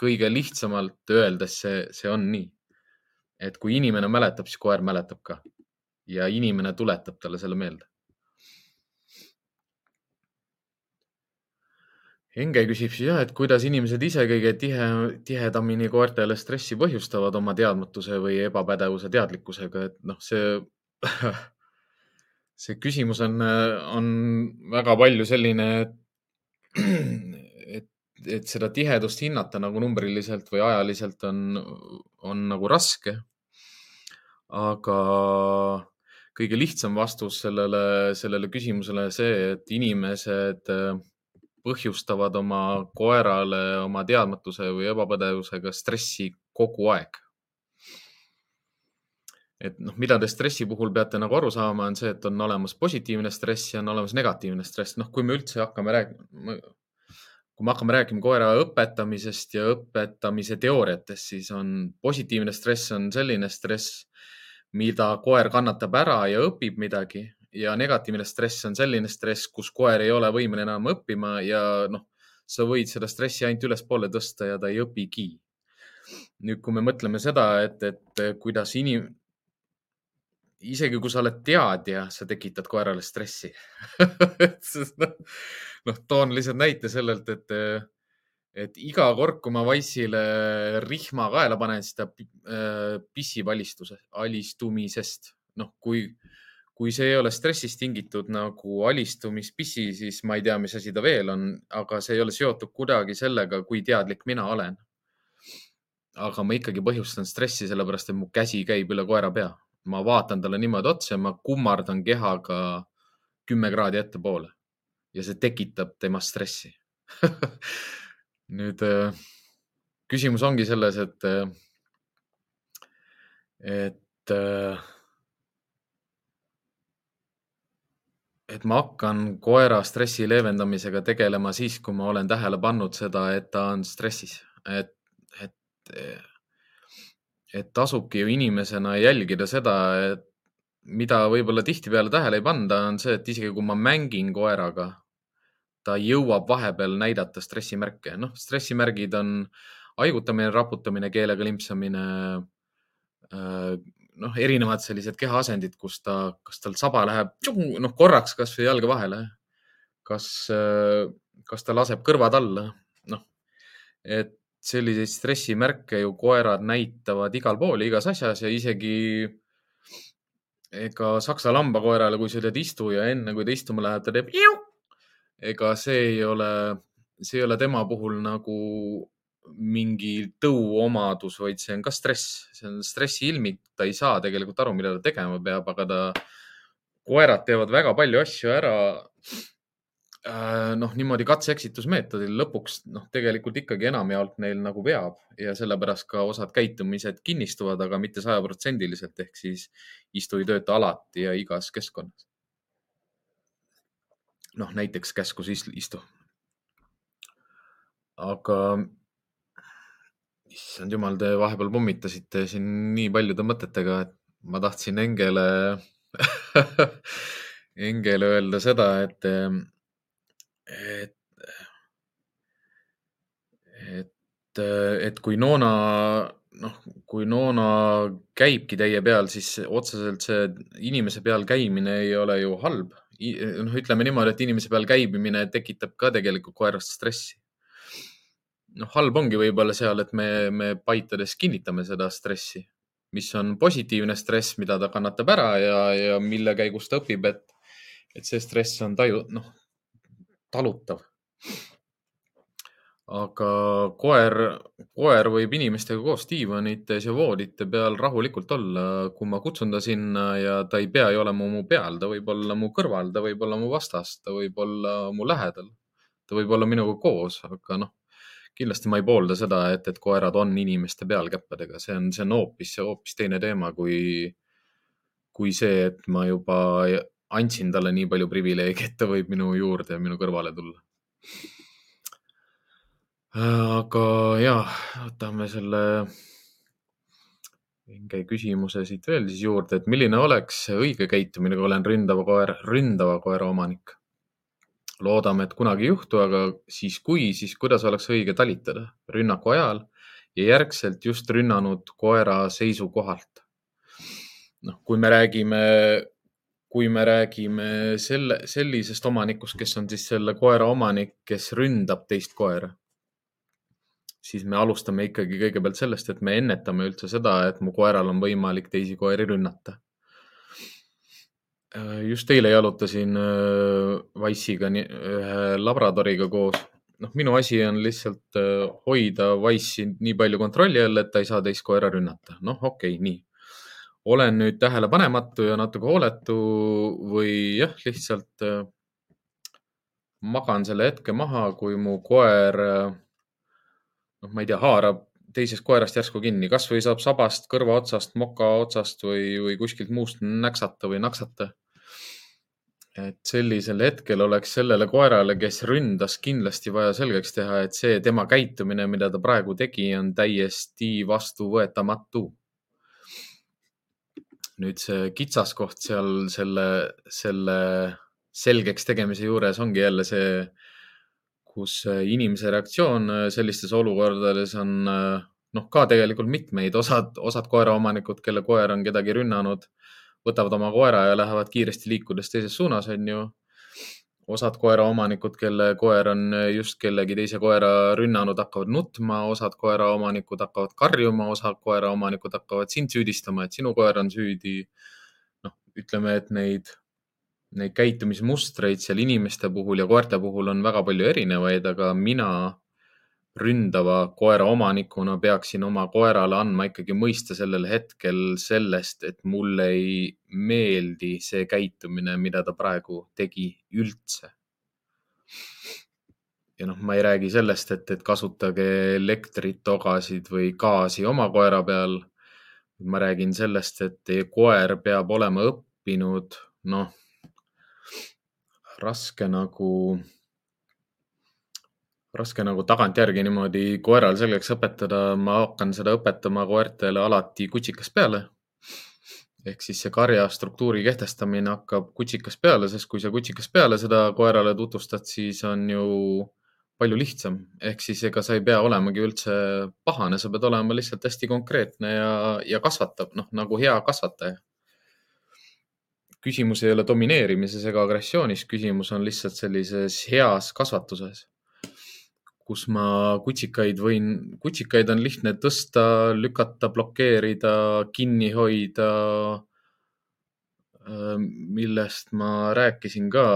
kõige 0.00 0.30
lihtsamalt 0.32 1.14
öeldes 1.14 1.60
see, 1.62 1.84
see 1.94 2.10
on 2.10 2.26
nii. 2.32 2.50
et 3.44 3.56
kui 3.60 3.74
inimene 3.76 4.08
mäletab, 4.08 4.46
siis 4.48 4.58
koer 4.62 4.80
mäletab 4.82 5.20
ka 5.22 5.40
ja 6.06 6.26
inimene 6.30 6.72
tuletab 6.72 7.18
talle 7.20 7.38
selle 7.38 7.56
meelde. 7.58 7.86
Enge 12.34 12.64
küsib 12.66 12.90
siis 12.90 13.06
jah, 13.06 13.20
et 13.22 13.30
kuidas 13.36 13.62
inimesed 13.62 14.02
ise 14.02 14.24
kõige 14.26 14.56
tihe, 14.58 14.86
tihedamini 15.26 15.86
koertele 15.90 16.34
stressi 16.34 16.74
põhjustavad 16.78 17.36
oma 17.38 17.54
teadmatuse 17.54 18.18
või 18.22 18.40
ebapädevuse 18.48 19.10
teadlikkusega, 19.14 19.84
et 19.86 20.00
noh, 20.02 20.18
see 20.18 20.56
see 22.64 22.78
küsimus 22.82 23.20
on, 23.24 23.38
on 23.42 24.10
väga 24.72 24.96
palju 24.98 25.26
selline, 25.28 25.68
et, 27.78 27.88
et 28.26 28.50
seda 28.50 28.70
tihedust 28.74 29.22
hinnata 29.24 29.60
nagu 29.62 29.82
numbriliselt 29.82 30.50
või 30.52 30.62
ajaliselt 30.64 31.26
on, 31.30 31.40
on 32.26 32.46
nagu 32.52 32.70
raske. 32.70 33.18
aga 34.54 34.98
kõige 36.38 36.58
lihtsam 36.58 36.94
vastus 36.98 37.40
sellele, 37.42 38.14
sellele 38.14 38.50
küsimusele 38.50 39.08
see, 39.14 39.54
et 39.54 39.70
inimesed 39.74 40.70
põhjustavad 41.64 42.36
oma 42.36 42.62
koerale 42.96 43.62
oma 43.82 44.04
teadmatuse 44.04 44.70
või 44.76 44.90
ebapädevusega 44.92 45.72
stressi 45.72 46.30
kogu 46.52 46.90
aeg 46.92 47.24
et 49.64 49.76
noh, 49.80 49.96
mida 50.00 50.18
te 50.20 50.28
stressi 50.28 50.66
puhul 50.68 50.92
peate 50.94 51.18
nagu 51.20 51.36
aru 51.38 51.50
saama, 51.52 51.88
on 51.88 51.96
see, 51.98 52.12
et 52.14 52.24
on 52.28 52.40
olemas 52.46 52.74
positiivne 52.76 53.30
stress 53.32 53.74
ja 53.74 53.80
on 53.80 53.92
olemas 53.94 54.14
negatiivne 54.16 54.64
stress. 54.66 54.98
noh, 55.00 55.10
kui 55.14 55.24
me 55.24 55.36
üldse 55.38 55.62
hakkame 55.62 55.94
rääkima, 55.94 56.56
kui 57.54 57.66
me 57.66 57.72
hakkame 57.72 57.96
rääkima 57.96 58.24
koera 58.24 58.50
õpetamisest 58.60 59.56
ja 59.58 59.68
õpetamise 59.72 60.58
teooriatest, 60.60 61.30
siis 61.34 61.50
on 61.54 61.94
positiivne 62.02 62.52
stress 62.52 62.92
on 62.96 63.08
selline 63.14 63.48
stress, 63.48 64.04
mida 64.74 65.12
koer 65.24 65.48
kannatab 65.54 65.94
ära 66.02 66.18
ja 66.32 66.42
õpib 66.44 66.80
midagi 66.82 67.28
ja 67.54 67.76
negatiivne 67.78 68.24
stress 68.26 68.66
on 68.68 68.76
selline 68.76 69.08
stress, 69.10 69.48
kus 69.52 69.70
koer 69.74 70.02
ei 70.04 70.12
ole 70.12 70.30
võimeline 70.34 70.66
enam 70.66 70.90
õppima 70.90 71.38
ja 71.46 71.62
noh, 71.90 72.08
sa 72.46 72.66
võid 72.68 72.90
seda 72.90 73.08
stressi 73.08 73.46
ainult 73.46 73.68
ülespoole 73.70 74.10
tõsta 74.12 74.48
ja 74.50 74.60
ta 74.60 74.70
ei 74.72 74.82
õpigi. 74.82 75.28
nüüd, 76.44 76.60
kui 76.60 76.74
me 76.76 76.82
mõtleme 76.84 77.18
seda, 77.22 77.62
et, 77.64 77.82
et 77.82 78.24
kuidas 78.40 78.74
inim-, 78.76 79.08
isegi 80.60 81.00
kui 81.00 81.12
sa 81.12 81.22
oled 81.22 81.40
teadja, 81.46 82.04
sa 82.12 82.26
tekitad 82.28 82.68
koerale 82.68 83.02
stressi 83.04 83.50
noh, 85.00 85.14
noh, 85.88 86.00
toon 86.08 86.34
lihtsalt 86.36 86.60
näite 86.60 86.90
sellelt, 86.92 87.28
et, 87.32 87.56
et 88.66 88.78
iga 88.82 89.08
kord, 89.16 89.40
kui 89.44 89.54
ma 89.54 89.64
Wise'ile 89.68 90.24
rihma 90.84 91.30
kaela 91.32 91.58
panen, 91.60 91.84
siis 91.84 91.96
ta 91.98 92.08
äh, 92.08 92.98
pissib 93.14 93.48
alistuse, 93.52 94.00
alistumisest. 94.20 95.34
noh, 95.60 95.70
kui, 95.80 96.08
kui 96.74 96.90
see 96.92 97.12
ei 97.12 97.16
ole 97.16 97.30
stressist 97.30 97.78
tingitud 97.78 98.30
nagu 98.34 98.80
alistumispissi, 98.88 99.92
siis 99.94 100.22
ma 100.26 100.38
ei 100.38 100.42
tea, 100.42 100.56
mis 100.58 100.74
asi 100.74 100.92
ta 100.92 101.02
veel 101.02 101.30
on, 101.30 101.44
aga 101.80 102.00
see 102.02 102.16
ei 102.16 102.22
ole 102.24 102.34
seotud 102.34 102.72
kuidagi 102.74 103.14
sellega, 103.14 103.62
kui 103.62 103.82
teadlik 103.86 104.26
mina 104.26 104.48
olen. 104.50 104.76
aga 106.14 106.42
ma 106.46 106.54
ikkagi 106.54 106.82
põhjustan 106.86 107.26
stressi, 107.26 107.66
sellepärast 107.66 108.12
et 108.12 108.16
mu 108.16 108.28
käsi 108.30 108.60
käib 108.66 108.92
üle 108.94 109.02
koera 109.06 109.32
pea. 109.34 109.48
Ma 109.90 109.98
vaatan 110.06 110.40
talle 110.40 110.60
niimoodi 110.62 110.88
otsa 110.88 111.16
ma 111.18 111.32
kummardan 111.34 112.04
kehaga 112.06 112.58
kümme 113.46 113.70
kraadi 113.70 113.98
ettepoole. 113.98 114.48
Ja 115.14 115.24
see 115.26 115.38
tekitab 115.42 115.96
temas 115.98 116.28
stressi. 116.30 116.70
Nüüd 118.58 118.82
äh, 118.86 119.24
küsimus 120.10 120.42
ongi 120.46 120.66
selles, 120.68 120.98
et, 121.02 121.26
äh, 121.26 121.50
et, 123.64 124.34
et 128.54 128.64
ma 128.64 128.80
hakkan 128.82 129.38
koera 129.42 129.80
stressi 129.84 130.28
leevendamisega 130.30 131.02
tegelema 131.06 131.52
siis, 131.52 131.80
kui 131.82 131.94
ma 131.96 132.08
olen 132.12 132.28
tähele 132.30 132.60
pannud 132.62 132.94
seda, 132.94 133.26
et 133.34 133.50
ta 133.50 133.68
on 133.74 133.84
stressis, 133.84 134.38
et, 134.70 134.94
et 135.42 136.22
et 137.54 137.70
tasubki 137.74 138.24
ju 138.24 138.30
inimesena 138.34 138.96
jälgida 138.98 139.46
seda, 139.46 139.74
et 140.10 140.24
mida 140.84 141.22
võib-olla 141.32 141.62
tihtipeale 141.64 142.10
tähele 142.12 142.40
ei 142.40 142.44
panda, 142.44 142.80
on 142.90 142.98
see, 143.00 143.14
et 143.18 143.28
isegi 143.30 143.52
kui 143.54 143.64
ma 143.64 143.76
mängin 143.78 144.32
koeraga, 144.36 144.90
ta 145.84 145.96
jõuab 146.00 146.48
vahepeal 146.48 146.96
näidata 147.00 147.42
stressimärke. 147.44 148.16
noh, 148.20 148.32
stressimärgid 148.34 149.14
on 149.14 149.34
haigutamine, 150.00 150.50
raputamine, 150.50 151.10
keelega 151.14 151.44
limpsamine, 151.44 152.04
äh, 153.32 153.76
noh, 154.22 154.36
erinevad 154.38 154.82
sellised 154.84 155.16
kehaasendid, 155.18 155.76
kus 155.80 156.00
ta, 156.04 156.34
kas 156.46 156.62
tal 156.62 156.76
saba 156.78 157.04
läheb, 157.08 157.34
noh, 157.82 157.94
korraks 157.98 158.36
kasvõi 158.38 158.68
jalge 158.68 158.90
vahele. 158.90 159.24
kas, 160.04 160.50
äh, 160.52 161.08
kas 161.48 161.64
ta 161.64 161.72
laseb 161.72 162.02
kõrvad 162.04 162.34
alla, 162.36 162.66
noh, 163.08 163.22
et 164.04 164.34
selliseid 164.60 165.08
stressimärke 165.08 166.02
ju 166.02 166.10
koerad 166.20 166.60
näitavad 166.60 167.32
igal 167.36 167.56
pool, 167.56 167.80
igas 167.86 168.04
asjas 168.12 168.42
ja 168.44 168.50
isegi 168.52 169.24
ega 170.74 171.14
saksa 171.24 171.52
lambakoerale, 171.56 172.18
kui 172.20 172.28
sa 172.28 172.40
ütled 172.42 172.60
istu 172.60 172.90
ja 172.92 173.06
enne 173.12 173.32
kui 173.32 173.46
ta 173.48 173.54
istuma 173.54 173.84
läheb, 173.84 174.04
ta 174.04 174.12
teeb 174.12 174.28
ega 175.44 175.74
see 175.76 176.00
ei 176.10 176.22
ole, 176.24 176.50
see 177.20 177.40
ei 177.40 177.46
ole 177.46 177.56
tema 177.60 177.84
puhul 177.88 178.20
nagu 178.24 178.58
mingi 179.52 180.14
tõuomadus, 180.40 181.36
vaid 181.42 181.60
see 181.60 181.74
on 181.76 181.82
ka 181.84 181.92
stress, 181.92 182.46
see 182.56 182.68
on 182.70 182.78
stressi 182.86 183.28
ilming, 183.28 183.60
ta 183.76 183.84
ei 183.88 183.92
saa 183.96 184.22
tegelikult 184.24 184.62
aru, 184.64 184.72
mida 184.76 184.94
ta 184.96 185.04
tegema 185.04 185.40
peab, 185.44 185.68
aga 185.74 185.88
ta, 185.90 185.98
koerad 187.04 187.44
teevad 187.44 187.72
väga 187.72 187.92
palju 187.98 188.22
asju 188.22 188.54
ära 188.54 188.74
Äh, 190.24 190.72
noh, 190.80 190.94
niimoodi 190.96 191.26
katse-eksitusmeetodil 191.28 192.30
lõpuks 192.40 192.78
noh, 192.88 193.02
tegelikult 193.12 193.58
ikkagi 193.60 193.90
enamjaolt 193.90 194.38
neil 194.40 194.62
nagu 194.64 194.80
veab 194.86 195.18
ja 195.36 195.52
sellepärast 195.52 196.06
ka 196.08 196.22
osad 196.24 196.54
käitumised 196.56 197.18
kinnistuvad, 197.28 197.82
aga 197.84 197.98
mitte 198.00 198.24
sajaprotsendiliselt 198.24 199.20
ehk 199.20 199.36
siis 199.36 199.66
istu 200.16 200.40
ei 200.40 200.48
tööta 200.48 200.78
alati 200.78 201.26
ja 201.26 201.34
igas 201.36 201.68
keskkonnas. 201.76 202.24
noh, 204.56 204.72
näiteks 204.72 205.12
käskus 205.12 205.50
istu. 205.52 206.00
aga 208.16 208.58
issand 210.54 210.92
jumal, 210.94 211.18
te 211.18 211.34
vahepeal 211.40 211.72
pommitasite 211.74 212.44
siin 212.50 212.66
nii 212.94 213.10
paljude 213.14 213.46
mõtetega, 213.46 214.00
et 214.06 214.14
ma 214.50 214.60
tahtsin 214.62 215.00
Engele 215.02 215.46
Engele 217.88 218.30
öelda 218.36 218.60
seda, 218.62 218.88
et 219.02 219.26
et, 220.74 221.16
et, 223.98 224.60
et 224.62 225.20
kui 225.24 225.36
Noona, 225.40 225.70
noh, 226.62 226.76
kui 227.10 227.26
Noona 227.28 227.68
käibki 228.38 228.78
teie 228.80 229.02
peal, 229.04 229.28
siis 229.32 229.56
otseselt 229.66 230.22
see 230.24 230.46
inimese 230.86 231.22
peal 231.24 231.46
käimine 231.48 231.98
ei 232.04 232.14
ole 232.16 232.38
ju 232.44 232.54
halb. 232.62 232.94
noh, 233.64 233.74
ütleme 233.78 234.06
niimoodi, 234.06 234.34
et 234.34 234.44
inimese 234.46 234.70
peal 234.70 234.86
käimine 234.86 235.46
tekitab 235.50 235.94
ka 235.98 236.10
tegelikult 236.14 236.54
koerast 236.58 236.94
stressi. 236.96 237.36
Noh, 238.80 238.90
halb 238.94 239.16
ongi 239.16 239.38
võib-olla 239.40 239.74
seal, 239.76 240.02
et 240.02 240.12
me, 240.16 240.28
me 240.50 240.70
paitades 240.76 241.36
kinnitame 241.40 241.84
seda 241.86 242.08
stressi, 242.12 242.64
mis 243.14 243.28
on 243.38 243.54
positiivne 243.58 244.16
stress, 244.18 244.58
mida 244.58 244.78
ta 244.82 244.90
kannatab 244.92 245.28
ära 245.34 245.50
ja, 245.62 245.82
ja 245.94 246.22
mille 246.22 246.56
käigus 246.58 246.90
ta 246.90 246.98
õpib, 247.02 247.28
et, 247.30 247.44
et 248.14 248.26
see 248.26 248.42
stress 248.42 248.82
on 248.86 248.96
taju, 248.98 249.26
noh 249.34 249.52
talutav. 250.54 251.02
aga 253.14 253.48
koer, 254.00 254.34
koer 254.96 255.28
võib 255.28 255.52
inimestega 255.58 256.00
koos 256.00 256.22
diivanites 256.30 257.04
ja 257.04 257.12
voodite 257.12 257.66
peal 257.68 257.98
rahulikult 258.00 258.54
olla, 258.56 258.84
kui 259.16 259.28
ma 259.28 259.42
kutsun 259.44 259.74
ta 259.74 259.80
sinna 259.84 260.24
ja 260.40 260.54
ta 260.70 260.80
ei 260.80 260.88
pea 260.94 261.10
ju 261.12 261.20
olema 261.20 261.50
mu 261.52 261.66
peal, 261.68 261.98
ta 262.00 262.08
võib 262.08 262.30
olla 262.32 262.56
mu 262.56 262.70
kõrval, 262.76 263.12
ta 263.12 263.20
võib 263.26 263.44
olla 263.44 263.58
mu 263.60 263.68
vastas, 263.74 264.16
ta 264.24 264.32
võib 264.32 264.56
olla 264.64 264.94
mu 265.12 265.28
lähedal. 265.28 265.68
ta 266.24 266.38
võib 266.38 266.54
olla 266.56 266.64
minuga 266.64 266.94
koos, 267.02 267.42
aga 267.44 267.76
noh, 267.82 267.90
kindlasti 268.54 268.90
ma 268.90 269.00
ei 269.00 269.06
poolda 269.06 269.36
seda, 269.38 269.64
et, 269.74 269.88
et 269.90 269.98
koerad 270.02 270.36
on 270.38 270.52
inimeste 270.58 271.08
peal 271.10 271.30
käppedega, 271.32 271.80
see 271.82 271.96
on, 271.96 272.10
see 272.14 272.24
on 272.26 272.36
hoopis, 272.36 272.76
hoopis 272.82 273.18
teine 273.18 273.40
teema 273.42 273.72
kui, 273.76 274.28
kui 275.34 275.54
see, 275.56 275.88
et 275.90 276.06
ma 276.14 276.26
juba 276.28 276.58
andsin 277.34 277.72
talle 277.74 277.90
nii 277.94 278.06
palju 278.10 278.28
privileege, 278.30 278.90
et 278.90 278.96
ta 279.00 279.08
võib 279.10 279.32
minu 279.32 279.52
juurde 279.58 279.96
ja 279.96 280.02
minu 280.02 280.18
kõrvale 280.20 280.54
tulla. 280.54 280.78
aga 283.34 284.06
ja, 284.38 284.54
võtame 285.08 285.48
selle 285.50 285.82
vinge 287.90 288.22
küsimuse 288.28 288.84
siit 288.88 289.06
veel 289.10 289.26
siis 289.28 289.42
juurde, 289.44 289.80
et 289.80 289.90
milline 289.90 290.16
oleks 290.20 290.68
õige 290.72 291.08
käitumine, 291.10 291.58
kui 291.58 291.66
olen 291.66 291.84
ründava 291.84 292.24
koera, 292.24 292.56
ründava 292.70 293.18
koera 293.24 293.50
omanik? 293.50 293.96
Loodame, 295.02 295.48
et 295.48 295.54
kunagi 295.58 295.88
ei 295.88 295.92
juhtu, 295.92 296.20
aga 296.22 296.44
siis 296.70 297.00
kui, 297.02 297.32
siis 297.34 297.56
kuidas 297.58 297.84
oleks 297.84 298.06
õige 298.12 298.34
talitada 298.36 298.86
rünnaku 299.10 299.54
ajal 299.54 299.84
ja 300.36 300.50
järgselt 300.54 301.04
just 301.04 301.30
rünnanud 301.30 301.94
koera 301.96 302.44
seisukohalt? 302.50 303.42
noh, 304.64 304.78
kui 304.84 304.96
me 304.96 305.10
räägime 305.12 305.60
kui 306.74 306.88
me 306.90 307.04
räägime 307.06 307.66
selle, 308.02 308.40
sellisest 308.50 309.04
omanikust, 309.06 309.54
kes 309.60 309.76
on 309.78 309.84
siis 309.90 310.08
selle 310.10 310.32
koera 310.34 310.66
omanik, 310.66 311.20
kes 311.28 311.52
ründab 311.54 312.08
teist 312.10 312.34
koera, 312.34 312.72
siis 314.24 314.42
me 314.48 314.58
alustame 314.58 315.06
ikkagi 315.10 315.38
kõigepealt 315.38 315.78
sellest, 315.78 316.10
et 316.10 316.22
me 316.24 316.34
ennetame 316.40 316.88
üldse 316.88 317.10
seda, 317.12 317.36
et 317.46 317.60
mu 317.62 317.70
koeral 317.76 318.10
on 318.10 318.22
võimalik 318.22 318.72
teisi 318.72 318.96
koeri 318.98 319.28
rünnata. 319.30 319.76
Just 322.08 322.30
eile 322.30 322.52
jalutasin 322.52 323.16
äh, 323.18 323.98
Wise'iga, 324.20 324.70
ühe 324.70 325.58
labradoriga 325.58 326.28
koos. 326.30 326.60
noh, 327.02 327.10
minu 327.18 327.34
asi 327.36 327.58
on 327.66 327.82
lihtsalt 327.82 328.38
äh, 328.38 328.68
hoida 328.86 329.34
Wise'i 329.36 329.90
nii 330.00 330.14
palju 330.14 330.38
kontrolli 330.38 330.80
all, 330.80 331.02
et 331.02 331.10
ta 331.12 331.22
ei 331.22 331.28
saa 331.28 331.42
teist 331.42 331.64
koera 331.66 331.90
rünnata. 331.90 332.38
noh, 332.40 332.58
okei 332.62 332.94
okay,, 332.94 333.02
nii 333.02 333.22
olen 334.04 334.38
nüüd 334.38 334.58
tähelepanematu 334.60 335.48
ja 335.48 335.56
natuke 335.56 335.88
hooletu 335.88 336.36
või 337.10 337.56
jah, 337.58 337.72
lihtsalt 337.86 338.44
äh, 338.44 338.62
magan 340.24 340.64
selle 340.68 340.90
hetke 340.90 341.12
maha, 341.16 341.50
kui 341.58 341.76
mu 341.80 341.98
koer, 342.04 342.60
äh, 342.60 342.94
noh, 344.22 344.32
ma 344.32 344.44
ei 344.44 344.50
tea, 344.50 344.60
haarab 344.60 345.04
teisest 345.34 345.64
koerast 345.66 345.96
järsku 345.98 346.20
kinni, 346.22 346.48
kasvõi 346.52 346.82
saab 346.84 347.00
sabast, 347.02 347.48
kõrva 347.50 347.80
otsast, 347.80 348.14
moka 348.20 348.46
otsast 348.62 349.02
või, 349.02 349.34
või 349.42 349.58
kuskilt 349.58 349.90
muust 349.90 350.22
näksata 350.22 350.90
või 350.92 351.00
naksata. 351.02 351.50
Et 352.94 353.18
sellisel 353.26 353.82
hetkel 353.82 354.22
oleks 354.22 354.52
sellele 354.58 354.86
koerale, 354.90 355.34
kes 355.38 355.64
ründas, 355.66 356.16
kindlasti 356.22 356.70
vaja 356.74 356.92
selgeks 356.94 357.34
teha, 357.34 357.64
et 357.66 357.74
see 357.74 357.98
tema 358.04 358.26
käitumine, 358.30 358.86
mida 358.90 359.08
ta 359.10 359.18
praegu 359.22 359.56
tegi, 359.58 359.88
on 359.98 360.12
täiesti 360.14 360.96
vastuvõetamatu. 361.08 362.28
nüüd 364.62 364.78
see 364.78 365.08
kitsaskoht 365.18 365.80
seal 365.82 366.28
selle, 366.30 366.66
selle 367.10 367.56
selgeks 368.30 368.86
tegemise 368.86 369.26
juures 369.26 369.58
ongi 369.58 369.80
jälle 369.82 370.04
see, 370.06 370.44
kus 371.42 371.80
inimese 371.90 372.52
reaktsioon 372.54 373.10
sellistes 373.34 373.72
olukordades 373.74 374.54
on 374.62 374.84
noh, 374.84 375.66
ka 375.70 375.84
tegelikult 375.90 376.30
mitmeid, 376.30 376.74
osad, 376.78 377.18
osad 377.18 377.50
koeraomanikud, 377.50 378.22
kelle 378.22 378.44
koer 378.46 378.70
on 378.74 378.86
kedagi 378.86 379.18
rünnanud 379.18 379.66
võtavad 380.26 380.56
oma 380.56 380.70
koera 380.72 381.06
ja 381.10 381.16
lähevad 381.16 381.50
kiiresti 381.52 381.90
liikudes 381.92 382.30
teises 382.32 382.56
suunas, 382.56 382.88
onju. 382.88 383.24
osad 384.34 384.54
koeraomanikud, 384.56 385.34
kelle 385.36 385.74
koer 385.76 386.08
on 386.08 386.32
just 386.54 386.78
kellegi 386.80 387.12
teise 387.18 387.36
koera 387.42 387.92
rünnanud, 387.98 388.38
hakkavad 388.40 388.70
nutma, 388.72 389.18
osad 389.28 389.52
koeraomanikud 389.60 390.40
hakkavad 390.40 390.72
karjuma, 390.80 391.26
osad 391.28 391.58
koeraomanikud 391.60 392.32
hakkavad 392.32 392.72
sind 392.72 392.88
süüdistama, 392.94 393.44
et 393.44 393.52
sinu 393.52 393.74
koer 393.76 393.98
on 394.00 394.08
süüdi. 394.10 394.64
noh, 395.44 395.52
ütleme, 395.76 396.16
et 396.16 396.30
neid, 396.32 396.72
neid 397.52 397.74
käitumismustreid 397.76 398.80
seal 398.80 398.98
inimeste 399.04 399.50
puhul 399.52 399.84
ja 399.84 399.86
koerte 399.86 400.18
puhul 400.18 400.48
on 400.48 400.62
väga 400.64 400.82
palju 400.88 401.10
erinevaid, 401.12 401.66
aga 401.66 401.92
mina 401.94 402.30
ründava 403.40 404.14
koera 404.16 404.44
omanikuna 404.46 405.16
peaksin 405.18 405.64
oma 405.66 405.88
koerale 405.90 406.36
andma 406.38 406.68
ikkagi 406.68 406.94
mõista 406.94 407.34
sellel 407.34 407.66
hetkel 407.66 408.36
sellest, 408.38 409.02
et 409.08 409.18
mulle 409.26 409.66
ei 409.74 409.96
meeldi 410.30 411.16
see 411.22 411.46
käitumine, 411.50 412.16
mida 412.16 412.44
ta 412.46 412.54
praegu 412.54 413.04
tegi 413.16 413.50
üldse. 413.74 414.30
ja 416.58 416.66
noh, 416.70 416.78
ma 416.78 416.94
ei 416.94 417.02
räägi 417.02 417.30
sellest, 417.34 417.74
et, 417.74 417.90
et 417.90 418.02
kasutage 418.06 418.66
elektrit, 418.96 419.64
togasid 419.66 420.30
või 420.30 420.52
gaasi 420.58 421.06
oma 421.06 421.30
koera 421.34 421.62
peal. 421.66 422.04
ma 422.84 422.98
räägin 422.98 423.32
sellest, 423.34 423.80
et 423.82 424.00
teie 424.04 424.24
koer 424.30 424.76
peab 424.82 425.10
olema 425.10 425.42
õppinud, 425.46 426.34
noh, 426.70 426.90
raske 428.82 429.28
nagu 429.30 429.70
raske 432.18 432.44
nagu 432.46 432.62
tagantjärgi 432.66 433.24
niimoodi 433.26 433.64
koeral 433.84 434.16
selgeks 434.18 434.52
õpetada, 434.54 435.00
ma 435.18 435.40
hakkan 435.42 435.74
seda 435.76 435.94
õpetama 435.98 436.46
koertele 436.50 437.02
alati 437.02 437.48
kutsikast 437.50 437.94
peale. 437.94 438.28
ehk 439.44 439.60
siis 439.60 439.82
see 439.82 439.90
karja 439.92 440.22
struktuuri 440.32 440.80
kehtestamine 440.84 441.50
hakkab 441.50 441.90
kutsikast 441.94 442.40
peale, 442.40 442.68
sest 442.68 442.88
kui 442.88 443.00
sa 443.00 443.10
kutsikast 443.12 443.52
peale 443.52 443.76
seda 443.78 444.06
koerale 444.16 444.54
tutvustad, 444.56 445.04
siis 445.04 445.42
on 445.44 445.68
ju 445.70 445.84
palju 446.78 446.96
lihtsam. 446.96 447.38
ehk 447.60 447.80
siis 447.80 448.02
ega 448.04 448.22
sa 448.22 448.34
ei 448.34 448.40
pea 448.40 448.60
olemagi 448.60 449.04
üldse 449.04 449.34
pahane, 449.84 450.18
sa 450.18 450.30
pead 450.30 450.44
olema 450.44 450.74
lihtsalt 450.74 451.04
hästi 451.04 451.28
konkreetne 451.28 451.92
ja, 451.94 452.40
ja 452.46 452.60
kasvatab, 452.60 453.12
noh 453.14 453.28
nagu 453.32 453.58
hea 453.58 453.76
kasvataja. 453.86 454.38
küsimus 456.24 456.62
ei 456.64 456.72
ole 456.72 456.86
domineerimises 456.88 457.64
ega 457.68 457.82
agressioonis, 457.84 458.46
küsimus 458.48 458.92
on 458.96 459.04
lihtsalt 459.04 459.36
sellises 459.36 460.00
heas 460.08 460.52
kasvatuses 460.56 461.26
kus 462.44 462.66
ma 462.68 462.86
kutsikaid 463.24 463.80
võin, 463.80 464.36
kutsikaid 464.42 464.90
on 464.92 465.00
lihtne 465.04 465.34
tõsta, 465.40 466.12
lükata, 466.16 466.68
blokeerida, 466.74 467.54
kinni 467.96 468.30
hoida. 468.36 468.90
Äh, 470.84 471.16
millest 471.18 472.12
ma 472.12 472.52
rääkisin 472.56 473.10
ka. 473.12 473.26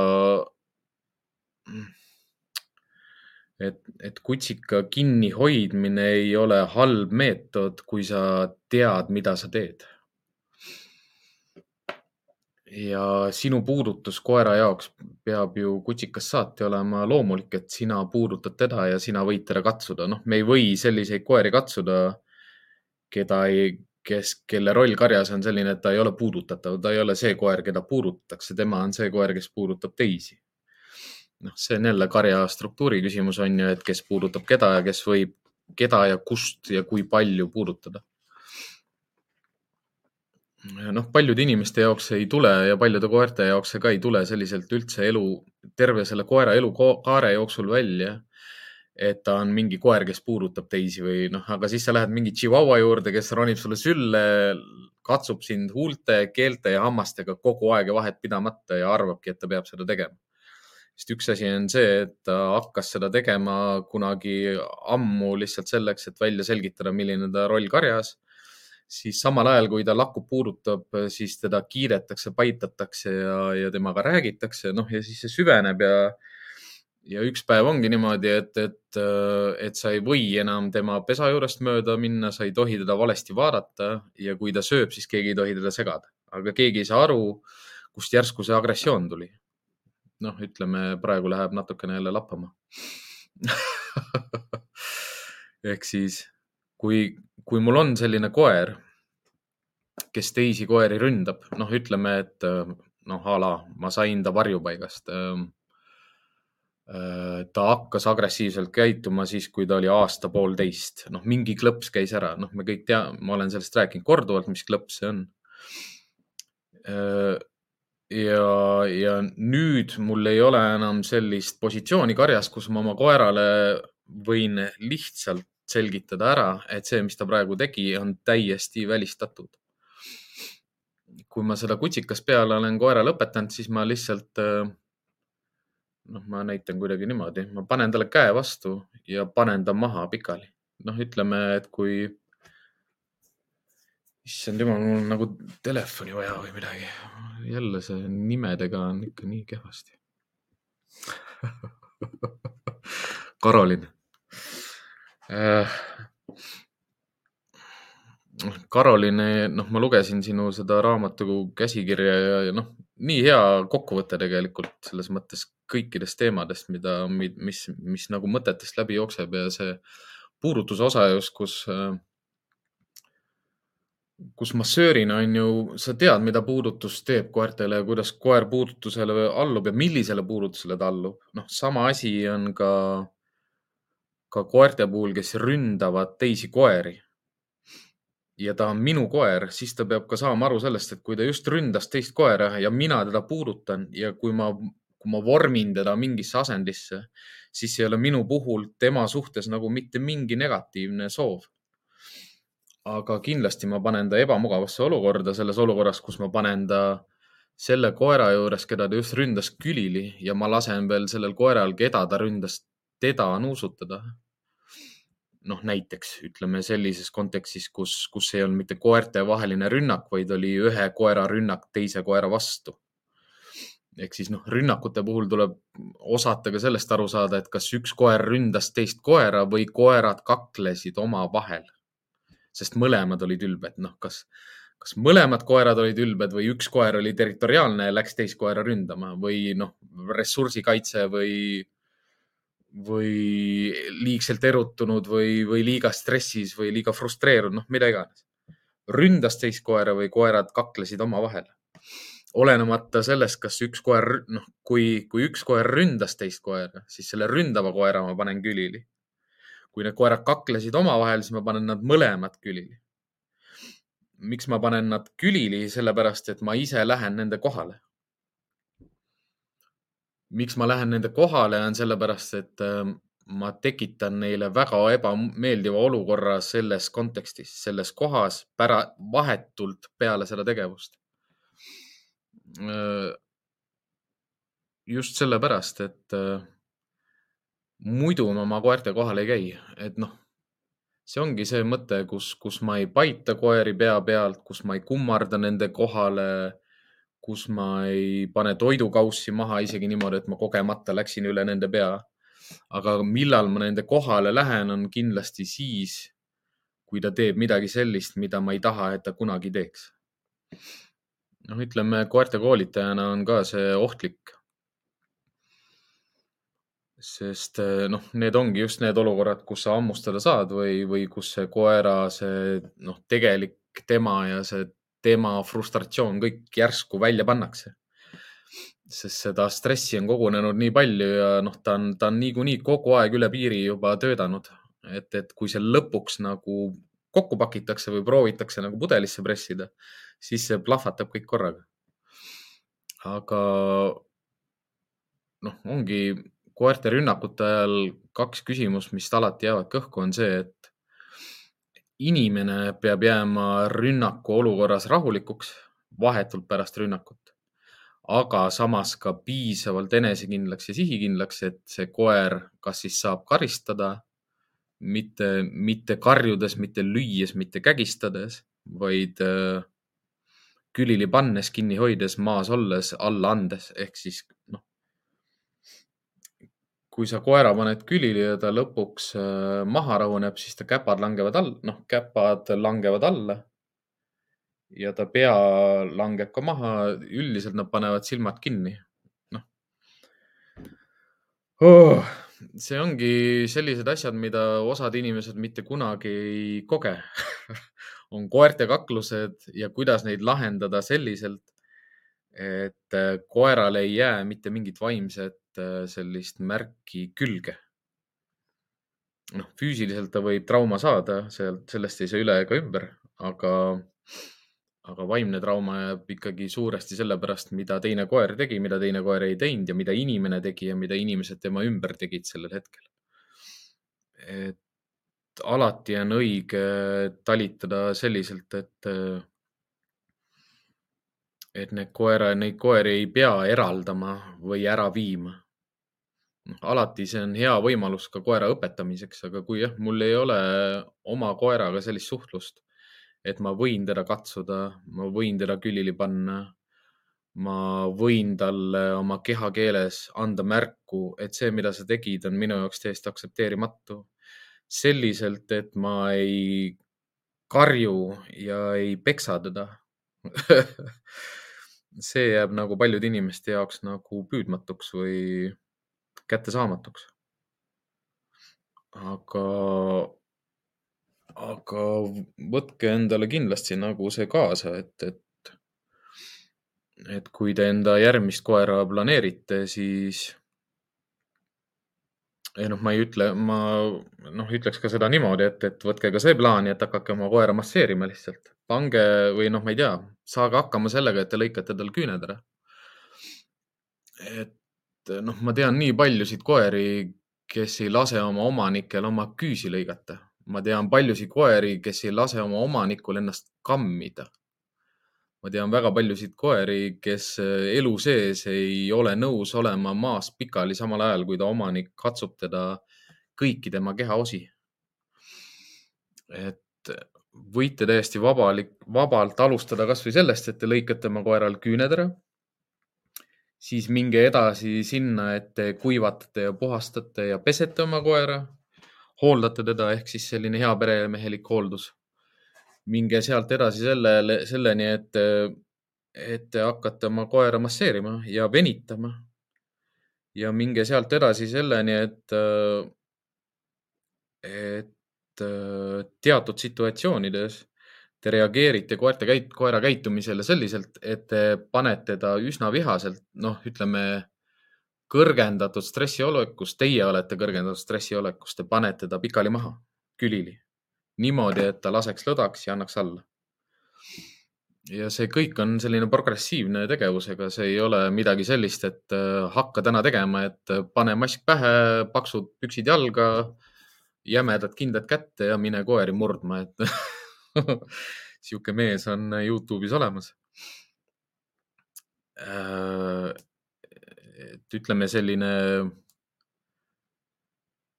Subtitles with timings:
[3.59, 8.21] et, et kutsika kinnihoidmine ei ole halb meetod, kui sa
[8.71, 9.83] tead, mida sa teed
[12.71, 14.91] ja sinu puudutus koera jaoks
[15.25, 20.09] peab ju kutsikast saati olema loomulik, et sina puudutad teda ja sina võid teda katsuda.
[20.09, 21.99] noh, me ei või selliseid koeri katsuda,
[23.11, 27.01] keda ei, kes, kelle roll karjas on selline, et ta ei ole puudutatav, ta ei
[27.01, 30.39] ole see koer, keda puudutatakse, tema on see koer, kes puudutab teisi.
[31.41, 35.05] noh, see on jälle karja struktuuri küsimus on ju, et kes puudutab keda ja kes
[35.07, 35.37] võib
[35.77, 38.03] keda ja kust ja kui palju puudutada
[40.95, 44.73] noh, paljude inimeste jaoks ei tule ja paljude koerte jaoks see ka ei tule selliselt
[44.75, 45.25] üldse elu,
[45.79, 48.19] terve selle koera elukaare jooksul välja.
[48.99, 52.33] et ta on mingi koer, kes puudutab teisi või noh, aga siis sa lähed mingi
[52.35, 54.23] tšivauva juurde, kes ronib sulle sülle,
[55.07, 59.47] katsub sind huulte, keelte ja hammastega kogu aeg ja vahet pidamata ja arvabki, et ta
[59.47, 60.19] peab seda tegema.
[60.99, 64.57] sest üks asi on see, et ta hakkas seda tegema kunagi
[64.91, 68.17] ammu lihtsalt selleks, et välja selgitada, milline ta roll karjas
[68.89, 74.73] siis samal ajal, kui ta lakku puudutab, siis teda kiidetakse, paitatakse ja, ja temaga räägitakse,
[74.77, 75.97] noh ja siis see süveneb ja,
[77.13, 79.01] ja üks päev ongi niimoodi, et, et,
[79.69, 83.37] et sa ei või enam tema pesa juurest mööda minna, sa ei tohi teda valesti
[83.37, 83.91] vaadata
[84.25, 87.21] ja kui ta sööb, siis keegi ei tohi teda segada, aga keegi ei saa aru,
[87.93, 89.29] kust järsku see agressioon tuli.
[90.25, 92.49] noh, ütleme praegu läheb natukene jälle lappama
[95.71, 96.25] ehk siis
[96.81, 97.13] kui,
[97.49, 98.75] kui mul on selline koer,
[100.13, 102.45] kes teisi koeri ründab, noh, ütleme, et
[103.09, 105.09] noh, a la ma sain ta varjupaigast.
[105.15, 105.49] Ähm,
[106.93, 112.35] äh, ta hakkas agressiivselt käituma siis, kui ta oli aasta-poolteist, noh, mingi klõps käis ära,
[112.41, 115.23] noh, me kõik teame, ma olen sellest rääkinud korduvalt, mis klõps see on.
[116.89, 117.37] Äh,
[118.15, 118.49] ja,
[118.93, 123.47] ja nüüd mul ei ole enam sellist positsiooni karjas, kus ma oma koerale
[124.25, 129.51] võin lihtsalt selgitada ära, et see, mis ta praegu tegi, on täiesti välistatud.
[131.29, 134.71] kui ma seda kutsikas peale olen koerale õpetanud, siis ma lihtsalt, äh,
[136.15, 140.49] noh, ma näitan kuidagi niimoodi, ma panen talle käe vastu ja panen ta maha pikali.
[140.87, 142.07] noh, ütleme, et kui,
[144.25, 145.27] issand jumal, mul on nagu
[145.63, 146.87] telefoni vaja või midagi.
[147.51, 149.99] jälle see nimedega on ikka nii kehvasti
[153.43, 153.89] Karolin
[158.71, 162.69] Karoline, noh, ma lugesin sinu seda raamatu käsikirja ja, ja noh,
[163.03, 169.35] nii hea kokkuvõte tegelikult selles mõttes kõikidest teemadest, mida, mis, mis nagu mõtetest läbi jookseb
[169.35, 169.75] ja see
[170.43, 171.99] puudutuse osa just, kus, äh,
[174.39, 179.67] kus massöörina on ju, sa tead, mida puudutus teeb koertele ja kuidas koer puudutusele allub
[179.67, 181.19] ja millisele puudutusele ta allub.
[181.35, 182.71] noh, sama asi on ka,
[184.29, 186.99] ka koerte puhul, kes ründavad teisi koeri.
[188.39, 191.25] ja ta on minu koer, siis ta peab ka saama aru sellest, et kui ta
[191.27, 194.53] just ründas teist koera ja mina teda puudutan ja kui ma,
[194.99, 197.01] kui ma vormin teda mingisse asendisse,
[197.53, 201.49] siis ei ole minu puhul tema suhtes nagu mitte mingi negatiivne soov
[202.89, 206.81] aga kindlasti ma panen ta ebamugavasse olukorda selles olukorras, kus ma panen ta
[207.59, 212.05] selle koera juures, keda ta just ründas külili ja ma lasen veel sellel koeral, keda
[212.07, 212.61] ta ründas,
[213.01, 214.03] teda nuusutada.
[215.49, 220.91] noh, näiteks ütleme sellises kontekstis, kus, kus ei olnud mitte koertevaheline rünnak, vaid oli ühe
[220.97, 222.79] koera rünnak teise koera vastu.
[223.99, 225.57] ehk siis noh, rünnakute puhul tuleb
[225.99, 230.99] osata ka sellest aru saada, et kas üks koer ründas teist koera või koerad kaklesid
[230.99, 231.67] omavahel
[232.59, 234.23] sest mõlemad olid ülbed, noh, kas,
[234.83, 239.15] kas mõlemad koerad olid ülbed või üks koer oli territoriaalne ja läks teist koera ründama
[239.21, 239.77] või noh,
[240.17, 241.33] ressursikaitse või,
[242.89, 248.27] või liigselt erutunud või, või liiga stressis või liiga frustreerunud, noh, mida iganes.
[248.89, 251.45] ründas teist koera või koerad kaklesid omavahel.
[252.35, 257.27] olenemata sellest, kas üks koer, noh, kui, kui üks koer ründas teist koera, siis selle
[257.27, 258.85] ründava koera ma panen külili
[259.79, 262.81] kui need koerad kaklesid omavahel, siis ma panen nad mõlemad külili.
[264.19, 267.77] miks ma panen nad külili, sellepärast et ma ise lähen nende kohale.
[270.31, 272.97] Miks ma lähen nende kohale, on sellepärast, et ähm,
[273.29, 280.97] ma tekitan neile väga ebameeldiva olukorra selles kontekstis, selles kohas, pära, vahetult peale seda tegevust.
[282.61, 283.11] Äh,
[284.87, 286.41] just sellepärast, et äh,
[287.85, 290.15] muidu ma oma koerte kohal ei käi, et noh,
[291.09, 294.85] see ongi see mõte, kus, kus ma ei paita koeri pea pealt, kus ma ei
[294.85, 296.29] kummarda nende kohale,
[297.29, 301.99] kus ma ei pane toidukaussi maha isegi niimoodi, et ma kogemata läksin üle nende pea.
[302.73, 305.97] aga millal ma nende kohale lähen, on kindlasti siis,
[306.89, 309.85] kui ta teeb midagi sellist, mida ma ei taha, et ta kunagi teeks.
[311.51, 314.33] noh, ütleme koerte koolitajana on ka see ohtlik
[316.99, 317.61] sest
[317.93, 322.09] noh, need ongi just need olukorrad, kus sa hammustada saad või, või kus see koera,
[322.11, 322.59] see
[322.89, 324.67] noh, tegelik tema ja see
[325.05, 327.75] tema frustratsioon kõik järsku välja pannakse.
[328.89, 332.95] sest seda stressi on kogunenud nii palju ja noh, ta on, ta on niikuinii kogu
[332.97, 334.49] aeg üle piiri juba töötanud,
[334.89, 336.71] et, et kui see lõpuks nagu
[337.13, 339.69] kokku pakitakse või proovitakse nagu pudelisse pressida,
[340.21, 341.67] siis see plahvatab kõik korraga.
[343.05, 343.43] aga
[345.47, 346.01] noh, ongi
[346.59, 347.75] koerte rünnakute ajal
[348.17, 350.58] kaks küsimust, mis alati jäävad kõhku, on see, et
[351.99, 355.51] inimene peab jääma rünnaku olukorras rahulikuks
[356.01, 357.33] vahetult pärast rünnakut,
[358.09, 363.97] aga samas ka piisavalt enesekindlaks ja sihikindlaks, et see koer kas siis saab karistada,
[364.79, 368.45] mitte, mitte karjudes, mitte lüües, mitte kägistades,
[368.79, 369.65] vaid äh,
[370.73, 374.23] külili pannes, kinni hoides, maas olles, alla andes ehk siis
[376.99, 381.37] kui sa koera paned külili ja ta lõpuks äh, maha rahuneb, siis ta käpad langevad
[381.39, 383.37] all, noh, käpad langevad alla.
[384.83, 385.35] ja ta pea
[385.87, 388.75] langeb ka maha, üldiselt nad panevad silmad kinni.
[389.31, 389.45] noh
[391.63, 392.03] oh,.
[392.67, 396.97] see ongi sellised asjad, mida osad inimesed mitte kunagi ei koge
[398.19, 401.45] on koerte kaklused ja kuidas neid lahendada selliselt,
[402.35, 407.57] et äh, koerale ei jää mitte mingit vaimset Äh, sellist märki külge.
[409.37, 412.85] noh, füüsiliselt ta võib trauma saada, sealt, sellest ei saa üle ega ümber,
[413.29, 413.51] aga,
[414.89, 419.37] aga vaimne trauma jääb ikkagi suuresti sellepärast, mida teine koer tegi, mida teine koer ei
[419.37, 422.87] teinud ja mida inimene tegi ja mida inimesed tema ümber tegid sellel hetkel.
[424.29, 426.63] et alati on õige
[427.25, 428.89] talitada selliselt, et
[431.59, 435.37] et need koera, neid koeri ei pea eraldama või ära viima
[436.63, 440.39] alati see on hea võimalus ka koera õpetamiseks, aga kui jah, mul ei ole
[441.13, 442.63] oma koeraga sellist suhtlust,
[443.25, 444.61] et ma võin teda katsuda,
[444.97, 446.41] ma võin teda külili panna,
[447.45, 447.59] ma
[447.95, 453.13] võin talle oma kehakeeles anda märku, et see, mida sa tegid, on minu jaoks täiesti
[453.13, 454.05] aktsepteerimatu.
[454.69, 456.77] selliselt, et ma ei
[457.49, 459.65] karju ja ei peksa teda
[462.09, 465.23] see jääb nagu paljude inimeste jaoks nagu püüdmatuks või
[466.29, 467.09] kättesaamatuks.
[468.99, 469.45] aga
[471.39, 471.85] aga
[472.53, 475.53] võtke endale kindlasti nagu see kaasa, et, et,
[477.19, 480.25] et kui te enda järgmist koera planeerite, siis
[482.59, 483.59] ei noh, ma ei ütle, ma
[484.35, 487.55] noh, ütleks ka seda niimoodi, et, et võtke ka see plaani, et hakake oma koera
[487.55, 488.55] masseerima lihtsalt.
[488.69, 489.03] pange
[489.37, 489.93] või noh, ma ei tea,
[490.29, 492.41] saage hakkama sellega, et te lõikate tal küüned ära.
[494.35, 494.58] et
[495.25, 496.89] noh, ma tean nii paljusid koeri,
[497.49, 500.19] kes ei lase oma omanikel oma küüsi lõigata.
[500.49, 504.25] ma tean paljusid koeri, kes ei lase oma omanikul ennast kammida
[505.43, 510.75] ma tean väga paljusid koeri, kes eh, elu sees ei ole nõus olema maas pikali,
[510.75, 512.63] samal ajal kui ta omanik katsub teda
[513.39, 514.43] kõiki tema kehaosi.
[516.29, 516.91] et
[517.55, 522.09] võite täiesti vabalik, vabalt alustada kasvõi sellest, et te lõikate oma koeral küüned ära.
[523.59, 528.47] Siis minge edasi sinna, et te kuivatate ja puhastate ja pesete oma koera.
[529.23, 531.89] hooldate teda ehk siis selline hea peremehelik hooldus
[532.89, 535.19] minge sealt edasi sellele, selleni, et,
[536.15, 539.13] et te hakkate oma koera masseerima ja venitama.
[540.39, 542.35] ja minge sealt edasi selleni, et,
[544.47, 545.43] et
[546.23, 547.57] teatud situatsioonides
[548.21, 551.43] te reageerite koerte käit-, koera käitumisele selliselt, et te
[551.73, 554.05] panete ta üsna vihaselt, noh, ütleme
[555.09, 559.73] kõrgendatud stressiolekus, teie olete kõrgendatud stressiolekus, te panete ta pikali maha,
[560.19, 560.59] külili
[561.23, 563.23] niimoodi, et ta laseks lõdvaks ja annaks alla.
[564.89, 569.49] ja see kõik on selline progressiivne tegevus, ega see ei ole midagi sellist, et äh,
[569.53, 573.29] hakka täna tegema, et äh, pane mask pähe, paksud püksid jalga,
[574.25, 576.89] jämedad kindad kätte ja mine koeri murdma, et
[578.47, 580.33] sihuke mees on Youtube'is olemas.
[582.39, 583.33] Äh,
[584.39, 585.53] et ütleme, selline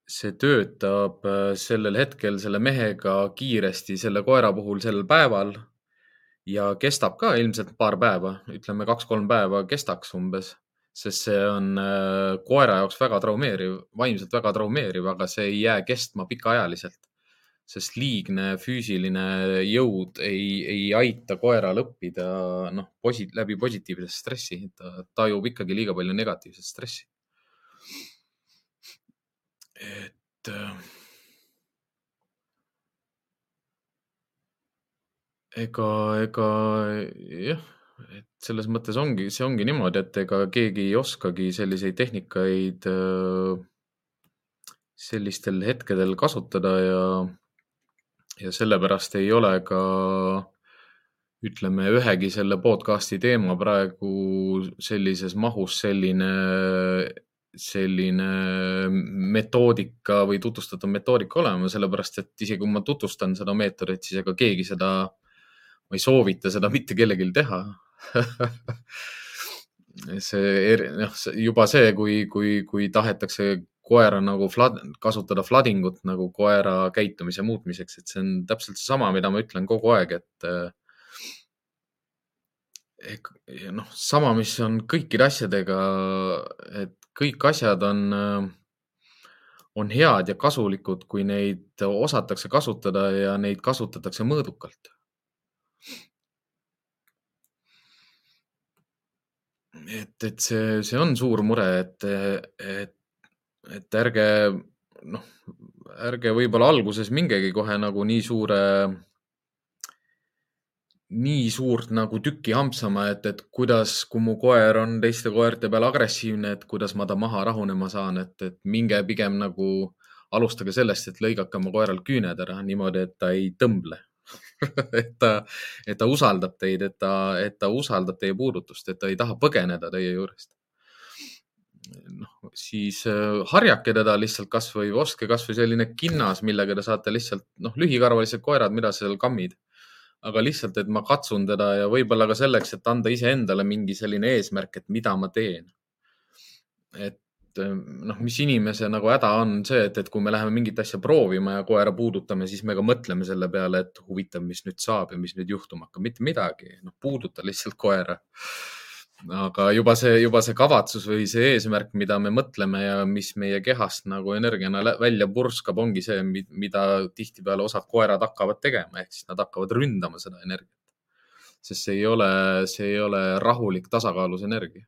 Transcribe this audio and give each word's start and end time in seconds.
see 0.10 0.32
töötab 0.42 1.26
äh, 1.28 1.52
sellel 1.60 1.98
hetkel 2.00 2.40
selle 2.42 2.62
mehega 2.64 3.18
kiiresti 3.38 3.98
selle 4.00 4.24
koera 4.26 4.50
puhul 4.56 4.82
sel 4.82 5.04
päeval 5.10 5.54
ja 6.50 6.72
kestab 6.82 7.20
ka 7.20 7.36
ilmselt 7.38 7.76
paar 7.78 8.00
päeva, 8.02 8.40
ütleme 8.50 8.88
kaks-kolm 8.90 9.28
päeva 9.30 9.62
kestaks 9.70 10.16
umbes, 10.18 10.56
sest 10.96 11.28
see 11.28 11.44
on 11.46 11.76
äh, 11.78 12.40
koera 12.48 12.80
jaoks 12.82 12.98
väga 13.02 13.20
traumeeriv, 13.26 13.76
vaimselt 13.98 14.34
väga 14.34 14.56
traumeeriv, 14.58 15.12
aga 15.14 15.28
see 15.30 15.46
ei 15.52 15.62
jää 15.62 15.84
kestma 15.86 16.26
pikaajaliselt. 16.32 16.98
Sest 17.70 17.98
liigne 18.02 18.56
füüsiline 18.62 19.24
jõud 19.68 20.22
ei, 20.26 20.46
ei 20.74 20.86
aita 20.98 21.38
koeral 21.42 21.84
õppida, 21.84 22.26
noh, 22.74 22.88
posi-, 23.04 23.30
läbi 23.38 23.58
positiivse 23.62 24.10
stressi, 24.10 24.64
ta 24.78 25.06
tajub 25.22 25.46
ikkagi 25.52 25.78
liiga 25.78 25.94
palju 25.98 26.16
negatiivset 26.18 26.66
stressi. 26.66 27.06
Et 29.80 30.50
äh, 30.50 30.88
ega, 35.66 35.90
ega 36.26 36.48
jah, 37.46 37.62
et 38.18 38.28
selles 38.42 38.68
mõttes 38.72 38.98
ongi, 38.98 39.30
see 39.34 39.46
ongi 39.46 39.68
niimoodi, 39.70 40.02
et 40.02 40.20
ega 40.24 40.42
keegi 40.54 40.90
ei 40.90 40.96
oskagi 40.98 41.52
selliseid 41.56 41.98
tehnikaid 42.02 42.90
äh, 42.90 43.62
sellistel 45.00 45.62
hetkedel 45.64 46.18
kasutada 46.20 46.74
ja, 46.84 47.04
ja 48.40 48.52
sellepärast 48.56 49.16
ei 49.20 49.32
ole 49.36 49.52
ka 49.68 49.82
ütleme, 51.46 51.88
ühegi 51.96 52.30
selle 52.34 52.58
podcast'i 52.60 53.20
teema 53.22 53.56
praegu 53.60 54.12
sellises 54.84 55.36
mahus 55.40 55.80
selline 55.84 56.30
selline 57.60 58.28
metoodika 59.36 60.22
või 60.30 60.40
tutvustatav 60.42 60.92
metoodika 60.92 61.40
olema, 61.42 61.70
sellepärast 61.72 62.22
et 62.22 62.44
isegi 62.46 62.60
kui 62.62 62.70
ma 62.72 62.84
tutvustan 62.86 63.34
seda 63.40 63.56
meetodit, 63.58 64.04
siis 64.06 64.22
ega 64.22 64.36
keegi 64.38 64.68
seda, 64.68 64.92
ma 65.90 65.98
ei 65.98 66.04
soovita 66.04 66.52
seda 66.54 66.70
mitte 66.76 66.98
kellelgi 66.98 67.32
teha. 67.40 67.64
See, 70.00 70.76
noh, 70.96 71.16
juba 71.36 71.66
see, 71.68 71.90
kui, 71.98 72.22
kui, 72.32 72.62
kui 72.64 72.86
tahetakse 72.94 73.50
koera 73.90 74.20
nagu 74.24 74.50
flad, 74.54 74.78
kasutada 75.04 75.44
fladingut 75.46 76.04
nagu 76.08 76.30
koera 76.36 76.92
käitumise 76.96 77.46
muutmiseks, 77.46 78.00
et 78.00 78.12
see 78.12 78.22
on 78.24 78.30
täpselt 78.50 78.80
seesama, 78.80 79.12
mida 79.16 79.32
ma 79.34 79.42
ütlen 79.44 79.68
kogu 79.70 79.94
aeg, 79.96 80.20
et 80.20 80.48
noh, 83.76 83.90
sama, 83.96 84.34
mis 84.38 84.54
on 84.66 84.82
kõikide 84.90 85.28
asjadega, 85.30 85.80
et 86.84 86.96
kõik 87.20 87.50
asjad 87.52 87.84
on, 87.88 88.06
on 89.80 89.92
head 89.94 90.32
ja 90.32 90.38
kasulikud, 90.40 91.06
kui 91.12 91.26
neid 91.28 91.84
osatakse 91.88 92.52
kasutada 92.52 93.10
ja 93.16 93.36
neid 93.42 93.62
kasutatakse 93.66 94.28
mõõdukalt. 94.28 94.94
et, 99.90 100.24
et 100.24 100.40
see, 100.44 100.80
see 100.86 101.00
on 101.00 101.16
suur 101.18 101.42
mure, 101.46 101.66
et, 101.82 102.06
et, 102.60 102.96
et 103.76 103.96
ärge 103.96 104.26
noh, 105.10 105.26
ärge 106.10 106.34
võib-olla 106.36 106.72
alguses 106.74 107.12
mingegi 107.12 107.52
kohe 107.56 107.78
nagu 107.82 108.04
nii 108.08 108.26
suure 108.26 108.64
nii 111.10 111.50
suurt 111.50 111.90
nagu 111.90 112.20
tükki 112.22 112.54
hampsama, 112.54 113.08
et, 113.10 113.26
et 113.26 113.42
kuidas, 113.52 114.04
kui 114.06 114.22
mu 114.22 114.36
koer 114.42 114.78
on 114.78 115.00
teiste 115.02 115.32
koerte 115.34 115.70
peal 115.74 115.88
agressiivne, 115.88 116.52
et 116.54 116.66
kuidas 116.70 116.94
ma 116.96 117.08
ta 117.10 117.18
maha 117.18 117.48
rahunema 117.50 117.90
saan, 117.90 118.20
et, 118.22 118.36
et 118.46 118.60
minge 118.64 119.00
pigem 119.08 119.40
nagu 119.42 119.70
alustage 120.38 120.76
sellest, 120.76 121.10
et 121.10 121.24
lõigake 121.26 121.58
oma 121.58 121.74
koeral 121.74 122.04
küüned 122.06 122.46
ära 122.46 122.60
niimoodi, 122.62 123.08
et 123.08 123.18
ta 123.18 123.32
ei 123.34 123.50
tõmble 123.58 123.98
et 125.02 125.16
ta, 125.18 125.32
et 125.88 125.98
ta 125.98 126.06
usaldab 126.06 126.58
teid, 126.62 126.84
et 126.86 126.98
ta, 127.02 127.14
et 127.42 127.58
ta 127.58 127.72
usaldab 127.74 128.20
teie 128.22 128.36
puudutust, 128.38 128.92
et 128.92 129.00
ta 129.02 129.10
ei 129.10 129.18
taha 129.18 129.38
põgeneda 129.42 129.90
teie 129.94 130.12
juurest. 130.14 130.52
noh, 132.20 132.29
siis 132.60 133.04
äh, 133.08 133.40
harjake 133.54 133.94
teda 133.96 134.16
lihtsalt 134.20 134.50
kasvõi, 134.52 134.92
ostke 135.04 135.30
kasvõi 135.30 135.56
selline 135.58 135.90
kinnas, 136.00 136.44
millega 136.48 136.76
te 136.76 136.84
saate 136.86 137.14
lihtsalt, 137.14 137.46
noh, 137.66 137.76
lühikarvalised 137.80 138.44
koerad, 138.44 138.76
mida 138.76 138.92
sa 138.94 139.06
seal 139.06 139.18
kammid. 139.22 139.56
Aga 140.28 140.42
lihtsalt, 140.44 140.76
et 140.82 140.90
ma 140.92 141.00
katsun 141.08 141.46
teda 141.48 141.70
ja 141.80 141.88
võib-olla 141.92 142.28
ka 142.28 142.36
selleks, 142.36 142.76
et 142.76 142.88
anda 142.92 143.12
iseendale 143.14 143.64
mingi 143.64 143.96
selline 143.96 144.34
eesmärk, 144.36 144.82
et 144.82 144.88
mida 144.92 145.16
ma 145.16 145.30
teen. 145.32 145.70
et 147.00 147.20
noh, 147.60 148.18
mis 148.24 148.36
inimese 148.44 148.88
nagu 148.90 149.10
häda 149.12 149.30
on 149.42 149.60
see, 149.68 149.84
et, 149.88 149.98
et 150.02 150.10
kui 150.12 150.24
me 150.24 150.32
läheme 150.34 150.52
mingit 150.54 150.80
asja 150.82 151.00
proovima 151.02 151.58
ja 151.58 151.66
koera 151.68 151.94
puudutame, 151.96 152.48
siis 152.50 152.64
me 152.68 152.76
ka 152.78 152.84
mõtleme 152.86 153.28
selle 153.28 153.50
peale, 153.52 153.84
et 153.86 154.02
huvitav, 154.08 154.44
mis 154.46 154.64
nüüd 154.66 154.80
saab 154.82 155.14
ja 155.14 155.20
mis 155.22 155.36
nüüd 155.38 155.54
juhtuma 155.54 155.88
hakkab, 155.88 156.04
mitte 156.06 156.26
midagi, 156.26 156.76
noh, 156.84 156.96
puuduta 157.00 157.46
lihtsalt 157.46 157.78
koera 157.80 158.18
aga 159.28 159.72
juba 159.76 159.96
see, 160.00 160.22
juba 160.24 160.40
see 160.46 160.56
kavatsus 160.56 161.06
või 161.10 161.26
see 161.28 161.54
eesmärk, 161.54 161.92
mida 162.00 162.20
me 162.24 162.32
mõtleme 162.32 162.82
ja 162.84 163.00
mis 163.10 163.34
meie 163.36 163.60
kehast 163.64 164.08
nagu 164.08 164.34
energiana 164.38 164.84
välja 165.02 165.28
purskab, 165.28 165.82
ongi 165.84 166.04
see, 166.06 166.22
mida 166.24 166.84
tihtipeale 167.16 167.66
osad 167.66 167.88
koerad 167.92 168.24
hakkavad 168.24 168.62
tegema, 168.64 169.02
ehk 169.04 169.12
siis 169.12 169.28
nad 169.28 169.42
hakkavad 169.44 169.76
ründama 169.76 170.22
seda 170.24 170.40
energiat. 170.46 170.76
sest 171.62 171.90
see 171.90 171.98
ei 172.00 172.06
ole, 172.08 172.30
see 172.72 172.88
ei 172.94 173.00
ole 173.04 173.22
rahulik, 173.44 173.90
tasakaalus 173.92 174.44
energia. 174.48 174.86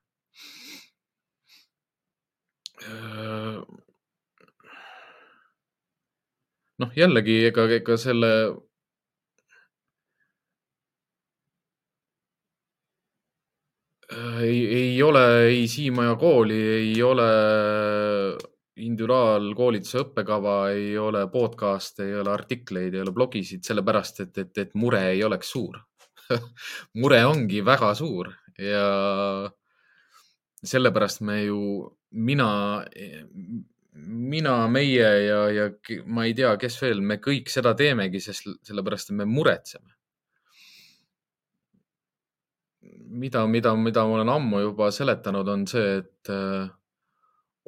noh, 6.81 6.91
jällegi 6.97 7.35
ega, 7.51 7.67
ega 7.75 7.97
selle 7.99 8.31
ei, 14.41 14.57
ei 14.75 15.03
ole 15.03 15.25
ei 15.47 15.67
Siimaja 15.67 16.15
kooli, 16.19 16.57
ei 16.77 17.03
ole 17.03 17.27
individuaalkoolituse 18.81 20.01
õppekava, 20.01 20.55
ei 20.73 20.97
ole 20.97 21.25
podcast'e, 21.31 22.07
ei 22.07 22.19
ole 22.19 22.31
artikleid, 22.33 22.95
ei 22.95 23.03
ole 23.03 23.13
blogisid, 23.15 23.63
sellepärast 23.67 24.23
et, 24.25 24.37
et, 24.37 24.57
et 24.57 24.75
mure 24.75 25.03
ei 25.11 25.23
oleks 25.23 25.51
suur 25.53 25.79
mure 27.01 27.23
ongi 27.27 27.61
väga 27.65 27.93
suur 27.97 28.31
ja 28.61 28.85
sellepärast 30.63 31.23
me 31.25 31.39
ju, 31.43 31.61
mina, 32.11 32.49
mina, 33.93 34.55
meie 34.67 35.09
ja, 35.25 35.39
ja 35.49 35.69
ma 36.05 36.27
ei 36.27 36.35
tea, 36.37 36.53
kes 36.61 36.77
veel, 36.83 37.01
me 37.01 37.17
kõik 37.23 37.49
seda 37.49 37.73
teemegi, 37.77 38.21
sest 38.21 38.51
sellepärast, 38.67 39.11
et 39.11 39.17
me 39.17 39.25
muretseme. 39.29 39.95
Mida, 43.11 43.45
mida, 43.47 43.75
mida 43.75 44.05
ma 44.07 44.19
olen 44.19 44.29
ammu 44.29 44.61
juba 44.65 44.91
seletanud, 44.91 45.47
on 45.47 45.67
see, 45.67 45.97
et 46.01 46.31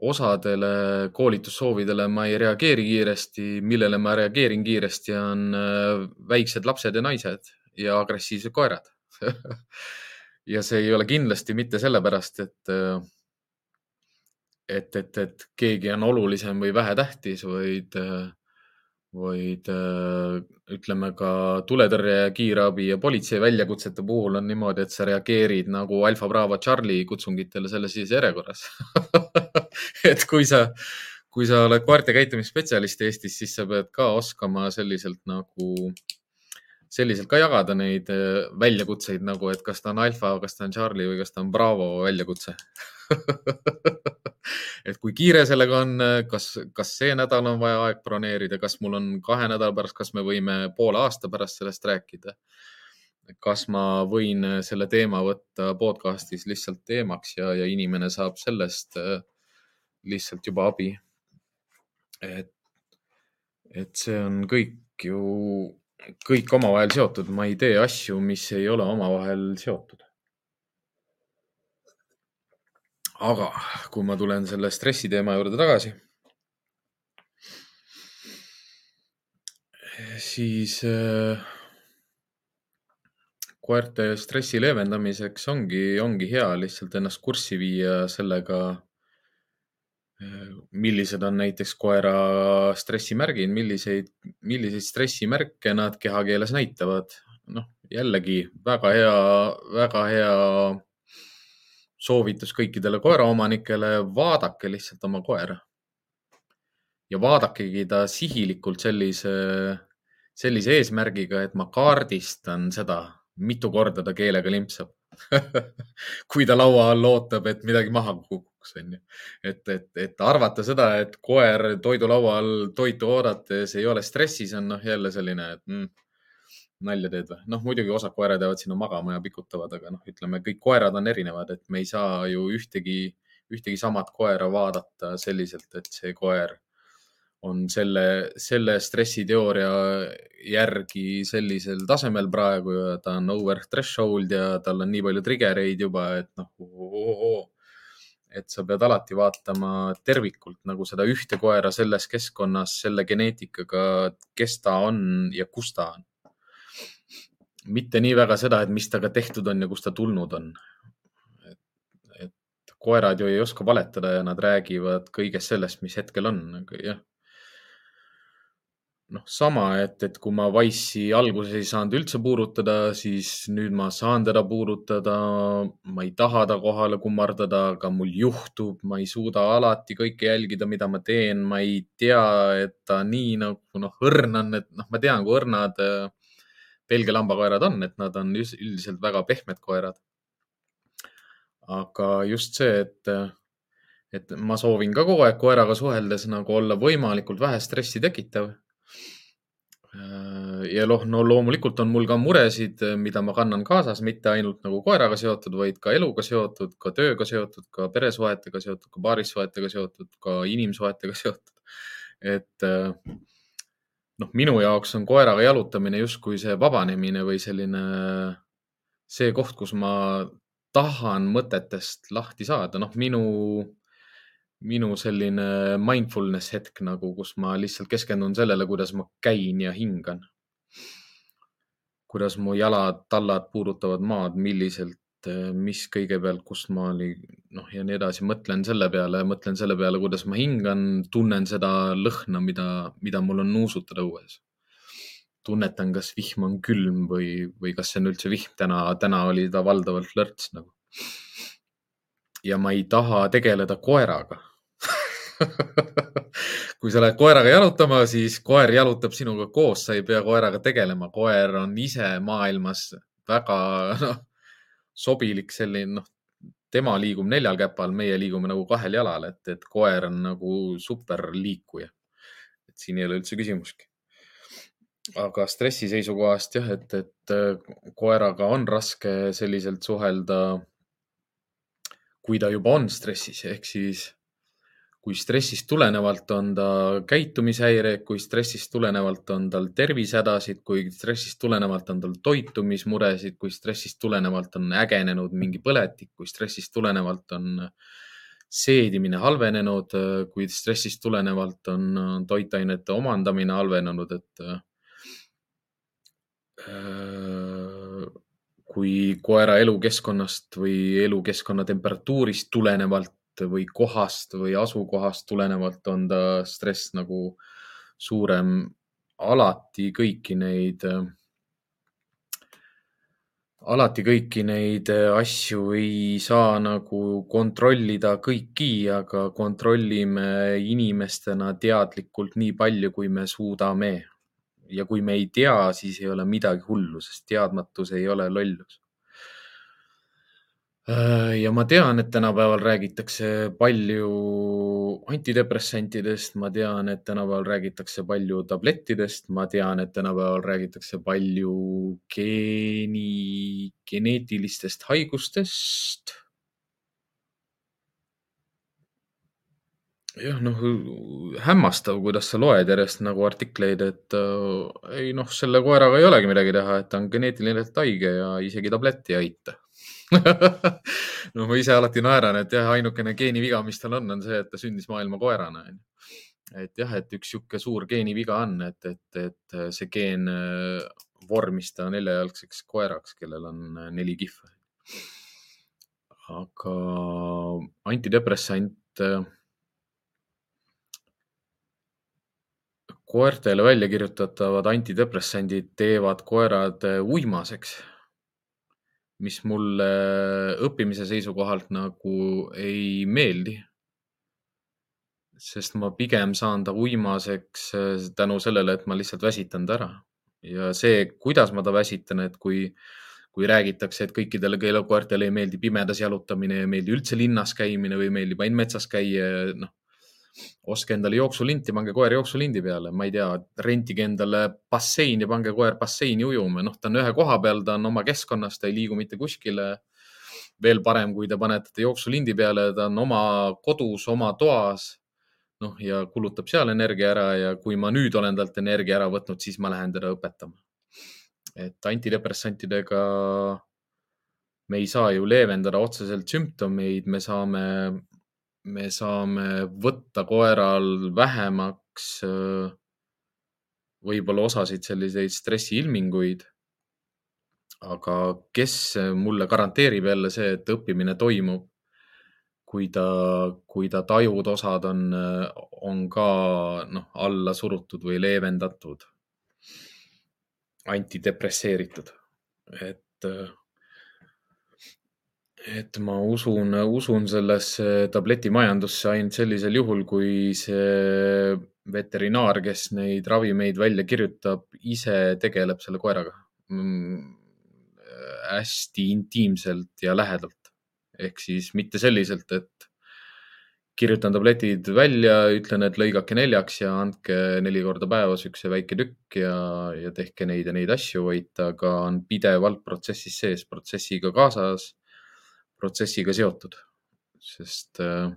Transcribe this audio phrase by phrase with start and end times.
[0.01, 7.03] osadele koolitussoovidele ma ei reageeri kiiresti, millele ma reageerin kiiresti, on äh, väiksed lapsed ja
[7.05, 8.89] naised ja agressiivsed koerad.
[10.43, 12.97] Ja see ei ole kindlasti mitte sellepärast, et, äh,
[14.67, 18.25] et, et, et keegi on olulisem või vähetähtis, vaid äh,
[19.14, 20.39] vaid äh,
[20.74, 21.32] ütleme ka
[21.70, 26.57] tuletõrje ja kiirabi ja politsei väljakutsete puhul on niimoodi, et sa reageerid nagu Alfa Bravo
[26.57, 28.66] Charlie kutsungitele selles järjekorras.
[30.09, 30.66] Et kui sa,
[31.34, 35.70] kui sa oled koerte käitumisspetsialist Eestis, siis sa pead ka oskama selliselt nagu,
[36.93, 40.76] selliselt ka jagada neid äh, väljakutseid nagu, et kas ta on Alfa, kas ta on
[40.76, 42.57] Charlie või kas ta on Bravo väljakutse
[44.85, 48.99] et kui kiire sellega on, kas, kas see nädal on vaja aeg broneerida, kas mul
[48.99, 52.37] on kahe nädala pärast, kas me võime poole aasta pärast sellest rääkida?
[53.39, 59.21] kas ma võin selle teema võtta podcast'is lihtsalt teemaks ja, ja inimene saab sellest äh,
[60.03, 60.89] lihtsalt juba abi.
[62.23, 62.51] et,
[63.71, 65.21] et see on kõik ju,
[66.27, 70.03] kõik omavahel seotud, ma ei tee asju, mis ei ole omavahel seotud
[73.24, 73.49] aga
[73.93, 75.93] kui ma tulen selle stressi teema juurde tagasi,
[80.19, 81.39] siis äh,
[83.63, 88.59] koerte stressi leevendamiseks ongi, ongi hea lihtsalt ennast kurssi viia sellega,
[90.24, 92.15] äh, millised on näiteks koera
[92.80, 94.11] stressimärgid, milliseid,
[94.49, 97.19] milliseid stressimärke nad kehakeeles näitavad.
[97.43, 99.15] noh, jällegi väga hea,
[99.76, 100.36] väga hea
[102.03, 105.57] soovitus kõikidele koeraomanikele, vaadake lihtsalt oma koera.
[107.11, 109.33] ja vaadakegi ta sihilikult sellise,
[110.33, 113.03] sellise eesmärgiga, et ma kaardistan seda,
[113.37, 114.89] mitu korda ta keelega limpsab
[116.31, 118.99] kui ta laua all ootab, et midagi maha kukuks, onju.
[119.43, 124.71] et, et, et arvata seda, et koer toidulaua all toitu oodates ei ole stressis, on
[124.73, 125.89] noh, jälle selline, et mm,
[126.88, 127.41] nalja teed või?
[127.53, 131.07] noh, muidugi osad koerad jäävad sinna magama ja pikutavad, aga noh, ütleme kõik koerad on
[131.11, 132.99] erinevad, et me ei saa ju ühtegi,
[133.53, 136.57] ühtegi samat koera vaadata selliselt, et see koer
[137.43, 138.05] on selle,
[138.39, 139.71] selle stressiteooria
[140.47, 145.84] järgi sellisel tasemel praegu ja ta on over threshold ja tal on nii palju triggereid
[145.84, 147.43] juba, et noh oh,, oh, oh.
[148.31, 149.73] et sa pead alati vaatama
[150.07, 153.86] tervikult nagu seda ühte koera selles keskkonnas, selle geneetikaga,
[154.39, 155.03] kes ta on
[155.36, 156.07] ja kus ta on
[157.66, 160.51] mitte nii väga seda, et mis temaga tehtud on ja kust ta tulnud on.
[161.47, 162.36] et,
[162.84, 167.01] koerad ju ei oska valetada ja nad räägivad kõigest sellest, mis hetkel on, aga jah.
[169.14, 173.91] noh, sama, et, et kui ma Wise'i alguses ei saanud üldse puurutada, siis nüüd ma
[173.93, 175.16] saan teda puurutada.
[175.86, 180.66] ma ei taha ta kohale kummardada, aga mul juhtub, ma ei suuda alati kõike jälgida,
[180.66, 182.26] mida ma teen, ma ei tea,
[182.66, 186.09] et ta nii nagu noh, õrn on, et noh, ma tean, kui õrnad äh,
[186.93, 189.99] Belgia lambakoerad on, et nad on üldiselt väga pehmed koerad.
[191.73, 193.09] aga just see, et,
[194.11, 198.51] et ma soovin ka kogu aeg koeraga suheldes nagu olla võimalikult vähe stressi tekitav.
[200.73, 204.81] ja noh, no loomulikult on mul ka muresid, mida ma kannan kaasas, mitte ainult nagu
[204.85, 210.09] koeraga seotud, vaid ka eluga seotud, ka tööga seotud, ka peresuhetega seotud, ka paarissuhetega seotud,
[210.25, 211.53] ka inimsuhetega seotud.
[212.33, 212.65] et
[214.24, 217.84] noh, minu jaoks on koeraga jalutamine justkui see vabanemine või selline,
[219.07, 219.93] see koht, kus ma
[220.74, 223.24] tahan mõtetest lahti saada, noh, minu,
[224.65, 230.24] minu selline mindfulness hetk nagu, kus ma lihtsalt keskendun sellele, kuidas ma käin ja hingan.
[232.13, 234.99] kuidas mu jalad, tallad puudutavad maad, milliselt
[235.55, 237.19] mis kõigepealt, kust ma olin,
[237.55, 241.69] noh ja nii edasi, mõtlen selle peale, mõtlen selle peale, kuidas ma hingan, tunnen seda
[241.97, 242.67] lõhna, mida,
[243.01, 244.41] mida mul on nuusutada õues.
[245.43, 249.49] tunnetan, kas vihm on külm või, või kas see on üldse vihm, täna, täna oli
[249.51, 250.71] ta valdavalt lörts nagu.
[252.43, 254.39] ja ma ei taha tegeleda koeraga
[256.80, 261.09] kui sa lähed koeraga jalutama, siis koer jalutab sinuga koos, sa ei pea koeraga tegelema.
[261.11, 262.93] koer on ise maailmas
[263.30, 263.57] väga
[264.01, 264.17] noh,
[264.93, 266.09] sobilik selline, noh,
[266.73, 271.89] tema liigub neljal käpal, meie liigume nagu kahel jalal, et, et koer on nagu superliikuja.
[272.69, 273.89] et siin ei ole üldse küsimustki.
[275.19, 280.39] aga stressi seisukohast jah, et, et koeraga on raske selliselt suhelda,
[282.23, 284.07] kui ta juba on stressis, ehk siis
[285.03, 286.65] kui stressist tulenevalt on ta
[287.07, 293.99] käitumishäired, kui stressist tulenevalt on tal tervisehädasid, kui stressist tulenevalt on tal toitumismuresid, kui stressist
[293.99, 297.67] tulenevalt on ägenenud mingi põletik, kui stressist tulenevalt on
[298.53, 299.95] seedimine halvenenud,
[300.31, 304.61] kui stressist tulenevalt on toitainete omandamine halvenenud, et äh,
[308.73, 308.93] kui
[309.25, 313.11] koera elukeskkonnast või elukeskkonna temperatuurist tulenevalt
[313.49, 317.36] või kohast või asukohast tulenevalt on ta stress nagu
[317.97, 318.69] suurem.
[319.23, 320.81] alati kõiki neid,
[323.61, 332.91] alati kõiki neid asju ei saa nagu kontrollida kõiki, aga kontrollime inimestena teadlikult nii palju,
[332.91, 334.05] kui me suudame.
[334.67, 338.82] ja kui me ei tea, siis ei ole midagi hullu, sest teadmatus ei ole lollus
[338.82, 338.82] Äh,
[340.88, 344.09] ja ma tean, et tänapäeval räägitakse palju
[345.07, 351.53] antidepressantidest, ma tean, et tänapäeval räägitakse palju tablettidest, ma tean, et tänapäeval räägitakse palju
[352.15, 356.19] geeni, geneetilistest haigustest.
[360.13, 360.59] jah, noh,
[361.41, 366.29] hämmastav, kuidas sa loed järjest nagu artikleid, et äh, ei noh, selle koeraga ei olegi
[366.29, 369.55] midagi teha, et ta on geneetiliselt haige ja isegi tablett ei aita
[371.36, 374.51] no ma ise alati naeran, et jah, ainukene geeniviga, mis tal on, on see, et
[374.51, 375.80] ta sündis maailma koerana, onju.
[376.64, 380.82] et jah, et üks sihuke suur geeniviga on, et, et, et see geen äh,
[381.30, 384.51] vormis ta neljajalgseks koeraks, kellel on äh, neli kihva.
[386.34, 386.74] aga
[387.91, 389.26] antidepressant äh,
[393.14, 397.76] koertele välja kirjutatavad antidepressandid teevad koerad uimaseks
[399.20, 399.89] mis mulle
[400.66, 403.59] õppimise seisukohalt nagu ei meeldi.
[405.43, 409.89] sest ma pigem saan ta uimaseks äh, tänu sellele, et ma lihtsalt väsitan ta ära
[410.43, 412.68] ja see, kuidas ma ta väsitan, et kui,
[413.34, 418.11] kui räägitakse, et kõikidele keelukoertele ei meeldi pimedas jalutamine, ei meeldi üldse linnas käimine või
[418.14, 419.74] meeldib ainult metsas käia, noh
[420.73, 423.27] ostke endale jooksulinti, pange koer jooksulindi peale, ma ei tea,
[423.65, 427.77] rentige endale bassein ja pange koer basseini ujuma, noh, ta on ühe koha peal, ta
[427.77, 429.75] on oma keskkonnas, ta ei liigu mitte kuskile.
[430.63, 433.21] veel parem, kui te panete ta jooksulindi peale, ta on oma
[433.61, 434.99] kodus, oma toas.
[435.63, 439.39] noh, ja kulutab seal energia ära ja kui ma nüüd olen talt energia ära võtnud,
[439.39, 440.57] siis ma lähen teda õpetama.
[441.55, 443.03] et antidepressantidega
[444.69, 447.63] me ei saa ju leevendada otseselt sümptomeid, me saame
[448.64, 452.72] me saame võtta koeral vähemaks äh,
[454.03, 456.49] võib-olla osasid selliseid stressiilminguid.
[457.84, 458.14] aga
[458.55, 458.74] kes
[459.20, 461.66] mulle garanteerib jälle see, et õppimine toimub,
[462.64, 463.03] kui ta,
[463.68, 465.01] kui ta tajud osad on,
[465.89, 466.28] on ka
[466.88, 469.03] noh, alla surutud või leevendatud,
[470.95, 472.14] antidepresseeritud,
[472.88, 473.28] et
[475.64, 481.53] et ma usun, usun sellesse tabletimajandusse ainult sellisel juhul, kui see
[481.93, 486.34] veterinaar, kes neid ravimeid välja kirjutab, ise tegeleb selle koeraga
[486.72, 487.22] mm,
[488.51, 490.59] hästi intiimselt ja lähedalt.
[491.20, 492.88] ehk siis mitte selliselt, et
[493.95, 499.38] kirjutan tabletid välja, ütlen, et lõigake neljaks ja andke neli korda päevas üks väike tükk
[499.38, 499.53] ja,
[499.93, 504.89] ja tehke neid ja neid asju, vaid ta ka on pidevalt protsessis sees, protsessiga kaasas
[505.84, 506.77] protsessiga seotud,
[507.43, 508.31] sest äh,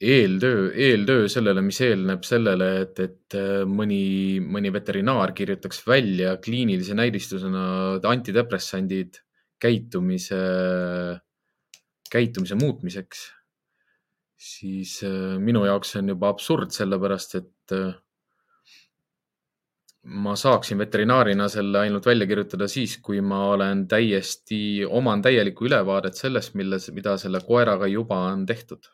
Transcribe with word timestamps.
eeltöö, 0.00 0.70
eeltöö 0.74 1.28
sellele, 1.30 1.62
mis 1.62 1.80
eelneb 1.86 2.26
sellele, 2.26 2.70
et, 2.82 3.02
et 3.04 3.38
äh, 3.38 3.62
mõni, 3.68 4.40
mõni 4.42 4.72
veterinaar 4.74 5.34
kirjutaks 5.36 5.84
välja 5.86 6.34
kliinilise 6.42 6.96
näidistusena 6.98 7.64
antidepressandid 8.10 9.20
käitumise, 9.60 10.40
käitumise 12.10 12.56
muutmiseks, 12.58 13.26
siis 14.50 14.98
äh, 15.06 15.36
minu 15.38 15.66
jaoks 15.68 15.94
see 15.94 16.02
on 16.02 16.14
juba 16.16 16.32
absurd, 16.32 16.72
sellepärast 16.74 17.38
et 17.42 17.80
ma 20.02 20.36
saaksin 20.36 20.78
veterinaarina 20.78 21.48
selle 21.48 21.78
ainult 21.84 22.06
välja 22.06 22.26
kirjutada 22.26 22.68
siis, 22.68 22.96
kui 23.04 23.20
ma 23.20 23.40
olen 23.52 23.86
täiesti, 23.88 24.84
oman 24.86 25.22
täielikku 25.22 25.66
ülevaadet 25.68 26.16
sellest, 26.16 26.54
milles, 26.54 26.88
mida 26.96 27.16
selle 27.20 27.42
koeraga 27.46 27.86
juba 27.86 28.24
on 28.32 28.46
tehtud. 28.46 28.88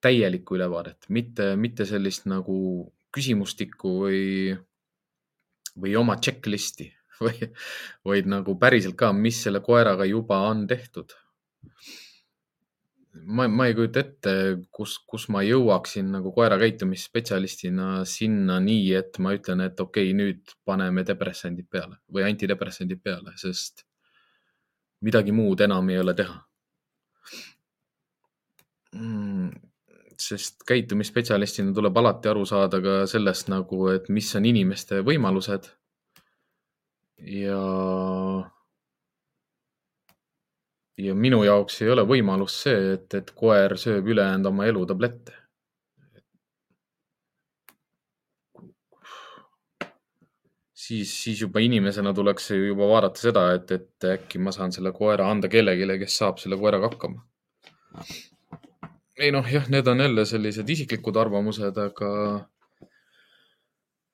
täielikku 0.00 0.54
ülevaadet, 0.56 1.04
mitte, 1.08 1.56
mitte 1.60 1.84
sellist 1.84 2.24
nagu 2.24 2.54
küsimustikku 3.12 3.90
või, 4.00 4.22
või 5.76 5.92
oma 6.00 6.16
checklist'i 6.16 6.86
või, 7.24 7.50
vaid 8.08 8.30
nagu 8.32 8.54
päriselt 8.58 8.96
ka, 8.96 9.12
mis 9.12 9.42
selle 9.44 9.60
koeraga 9.60 10.06
juba 10.08 10.40
on 10.48 10.66
tehtud. 10.66 11.12
Ma, 13.12 13.46
ma 13.48 13.66
ei 13.66 13.74
kujuta 13.74 14.02
ette, 14.04 14.34
kus, 14.74 14.96
kus 15.08 15.28
ma 15.32 15.42
jõuaksin 15.46 16.10
nagu 16.14 16.32
koera 16.34 16.58
käitumisspetsialistina 16.60 18.04
sinna 18.08 18.58
nii, 18.62 18.92
et 18.98 19.18
ma 19.22 19.34
ütlen, 19.36 19.64
et 19.66 19.80
okei 19.80 20.10
okay,, 20.10 20.18
nüüd 20.18 20.54
paneme 20.66 21.04
depressandid 21.06 21.68
peale 21.70 22.00
või 22.12 22.26
antidepressandid 22.28 23.02
peale, 23.02 23.34
sest 23.40 23.84
midagi 25.06 25.32
muud 25.34 25.60
enam 25.64 25.88
ei 25.90 25.98
ole 26.00 26.14
teha 26.14 26.38
mm,. 28.94 29.50
sest 30.20 30.64
käitumisspetsialistina 30.68 31.74
tuleb 31.74 31.96
alati 31.96 32.30
aru 32.30 32.46
saada 32.46 32.80
ka 32.84 32.96
sellest 33.10 33.50
nagu, 33.52 33.86
et 33.94 34.08
mis 34.12 34.30
on 34.36 34.46
inimeste 34.50 35.00
võimalused. 35.06 35.70
ja 37.40 37.60
ja 41.04 41.14
minu 41.14 41.42
jaoks 41.44 41.82
ei 41.82 41.90
ole 41.94 42.04
võimalus 42.08 42.56
see, 42.64 42.94
et, 42.96 43.14
et 43.14 43.30
koer 43.36 43.76
sööb 43.80 44.08
ülejäänud 44.14 44.50
oma 44.52 44.66
elu 44.70 44.86
tablette. 44.86 45.36
siis, 50.90 51.10
siis 51.22 51.40
juba 51.44 51.60
inimesena 51.62 52.12
tuleks 52.14 52.50
juba 52.50 52.88
vaadata 52.90 53.22
seda, 53.22 53.44
et, 53.54 53.70
et 53.76 54.06
äkki 54.14 54.40
ma 54.42 54.50
saan 54.54 54.72
selle 54.74 54.90
koera 54.96 55.28
anda 55.30 55.50
kellelegi, 55.52 55.86
kes 56.02 56.16
saab 56.22 56.40
selle 56.42 56.58
koeraga 56.58 56.90
hakkama. 56.90 57.22
ei 59.20 59.30
noh, 59.34 59.46
jah, 59.54 59.68
need 59.70 59.86
on 59.92 60.00
jälle 60.00 60.24
sellised 60.26 60.72
isiklikud 60.74 61.16
arvamused, 61.20 61.78
aga 61.78 62.10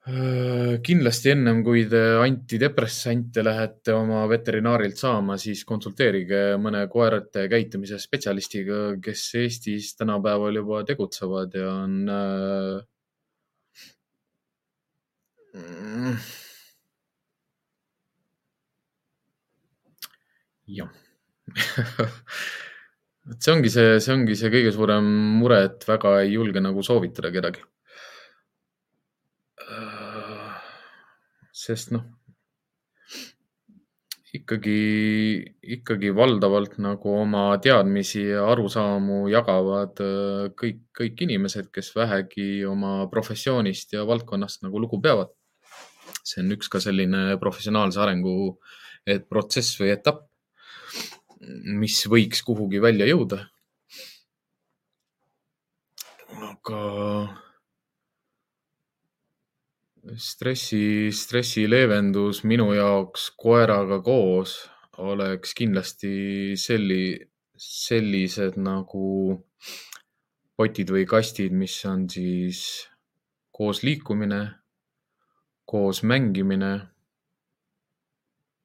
kindlasti 0.06 1.32
ennem 1.32 1.64
kui 1.66 1.80
te 1.90 2.00
antidepressante 2.22 3.42
lähete 3.42 3.90
oma 3.96 4.20
veterinaarilt 4.30 5.00
saama, 5.00 5.34
siis 5.34 5.64
konsulteerige 5.66 6.54
mõne 6.62 6.84
koerte 6.92 7.48
käitumise 7.50 7.98
spetsialistiga, 7.98 9.00
kes 9.02 9.24
Eestis 9.42 9.96
tänapäeval 9.98 10.60
juba 10.60 10.84
tegutsevad 10.86 11.58
ja 11.58 11.72
on 11.82 12.08
äh,. 12.08 12.86
jah 20.66 20.90
et 23.30 23.42
see 23.42 23.52
ongi 23.54 23.70
see, 23.74 23.98
see 24.02 24.14
ongi 24.14 24.34
see 24.38 24.50
kõige 24.54 24.70
suurem 24.74 25.06
mure, 25.40 25.64
et 25.66 25.86
väga 25.88 26.20
ei 26.22 26.36
julge 26.36 26.62
nagu 26.62 26.82
soovitada 26.86 27.34
kedagi 27.34 27.62
sest 31.56 31.92
noh, 31.94 32.04
ikkagi, 34.36 34.80
ikkagi 35.76 36.12
valdavalt 36.16 36.76
nagu 36.82 37.14
oma 37.22 37.46
teadmisi 37.62 38.26
ja 38.28 38.44
arusaamu 38.52 39.24
jagavad 39.32 40.02
äh, 40.04 40.50
kõik, 40.58 40.82
kõik 40.96 41.24
inimesed, 41.26 41.70
kes 41.72 41.92
vähegi 41.96 42.66
oma 42.68 43.06
professioonist 43.12 43.96
ja 43.96 44.04
valdkonnast 44.08 44.66
nagu 44.66 44.82
lugu 44.82 45.00
peavad. 45.00 45.32
see 46.26 46.42
on 46.42 46.52
üks 46.56 46.68
ka 46.70 46.80
selline 46.82 47.36
professionaalse 47.38 48.00
arengu 48.02 48.58
protsess 49.30 49.76
või 49.78 49.92
etapp, 49.94 50.24
mis 51.78 52.00
võiks 52.10 52.42
kuhugi 52.46 52.82
välja 52.82 53.06
jõuda. 53.06 53.44
aga 56.36 56.80
stressi, 60.14 61.10
stressi 61.12 61.66
leevendus 61.68 62.42
minu 62.44 62.70
jaoks 62.76 63.30
koeraga 63.40 63.98
koos 64.04 64.56
oleks 65.02 65.54
kindlasti 65.56 66.56
selli, 66.56 67.16
sellised 67.56 68.56
nagu 68.60 69.36
potid 70.56 70.92
või 70.94 71.04
kastid, 71.08 71.52
mis 71.52 71.74
on 71.88 72.06
siis 72.08 72.60
koos 73.52 73.82
liikumine, 73.82 74.40
koos 75.68 76.02
mängimine 76.02 76.72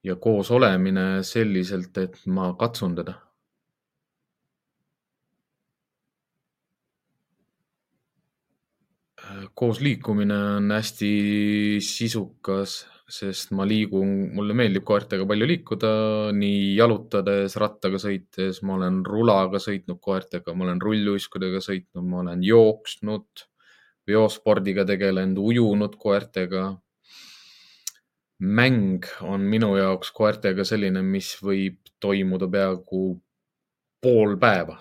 ja 0.03 0.15
koos 0.15 0.51
olemine 0.51 1.23
selliselt, 1.23 1.97
et 1.97 2.21
ma 2.25 2.53
katsun 2.59 2.95
teda 2.95 3.17
koos 9.55 9.79
liikumine 9.83 10.37
on 10.57 10.71
hästi 10.71 11.11
sisukas, 11.83 12.81
sest 13.11 13.51
ma 13.57 13.65
liigun, 13.67 14.11
mulle 14.35 14.55
meeldib 14.57 14.85
koertega 14.87 15.25
palju 15.27 15.47
liikuda, 15.49 15.91
nii 16.37 16.75
jalutades, 16.77 17.57
rattaga 17.59 17.99
sõites, 18.01 18.61
ma 18.67 18.77
olen 18.77 19.01
rulaga 19.07 19.59
sõitnud 19.61 19.99
koertega, 20.03 20.55
ma 20.55 20.67
olen 20.67 20.81
rulluiskudega 20.83 21.61
sõitnud, 21.63 22.05
ma 22.07 22.21
olen 22.23 22.45
jooksnud, 22.47 23.45
veospordiga 24.07 24.85
tegelenud, 24.87 25.41
ujunud 25.51 25.97
koertega. 25.99 26.69
mäng 28.41 29.05
on 29.21 29.43
minu 29.45 29.75
jaoks 29.77 30.09
koertega 30.17 30.63
selline, 30.65 31.03
mis 31.05 31.35
võib 31.45 31.77
toimuda 32.01 32.47
peaaegu 32.49 33.01
pool 34.01 34.37
päeva 34.41 34.79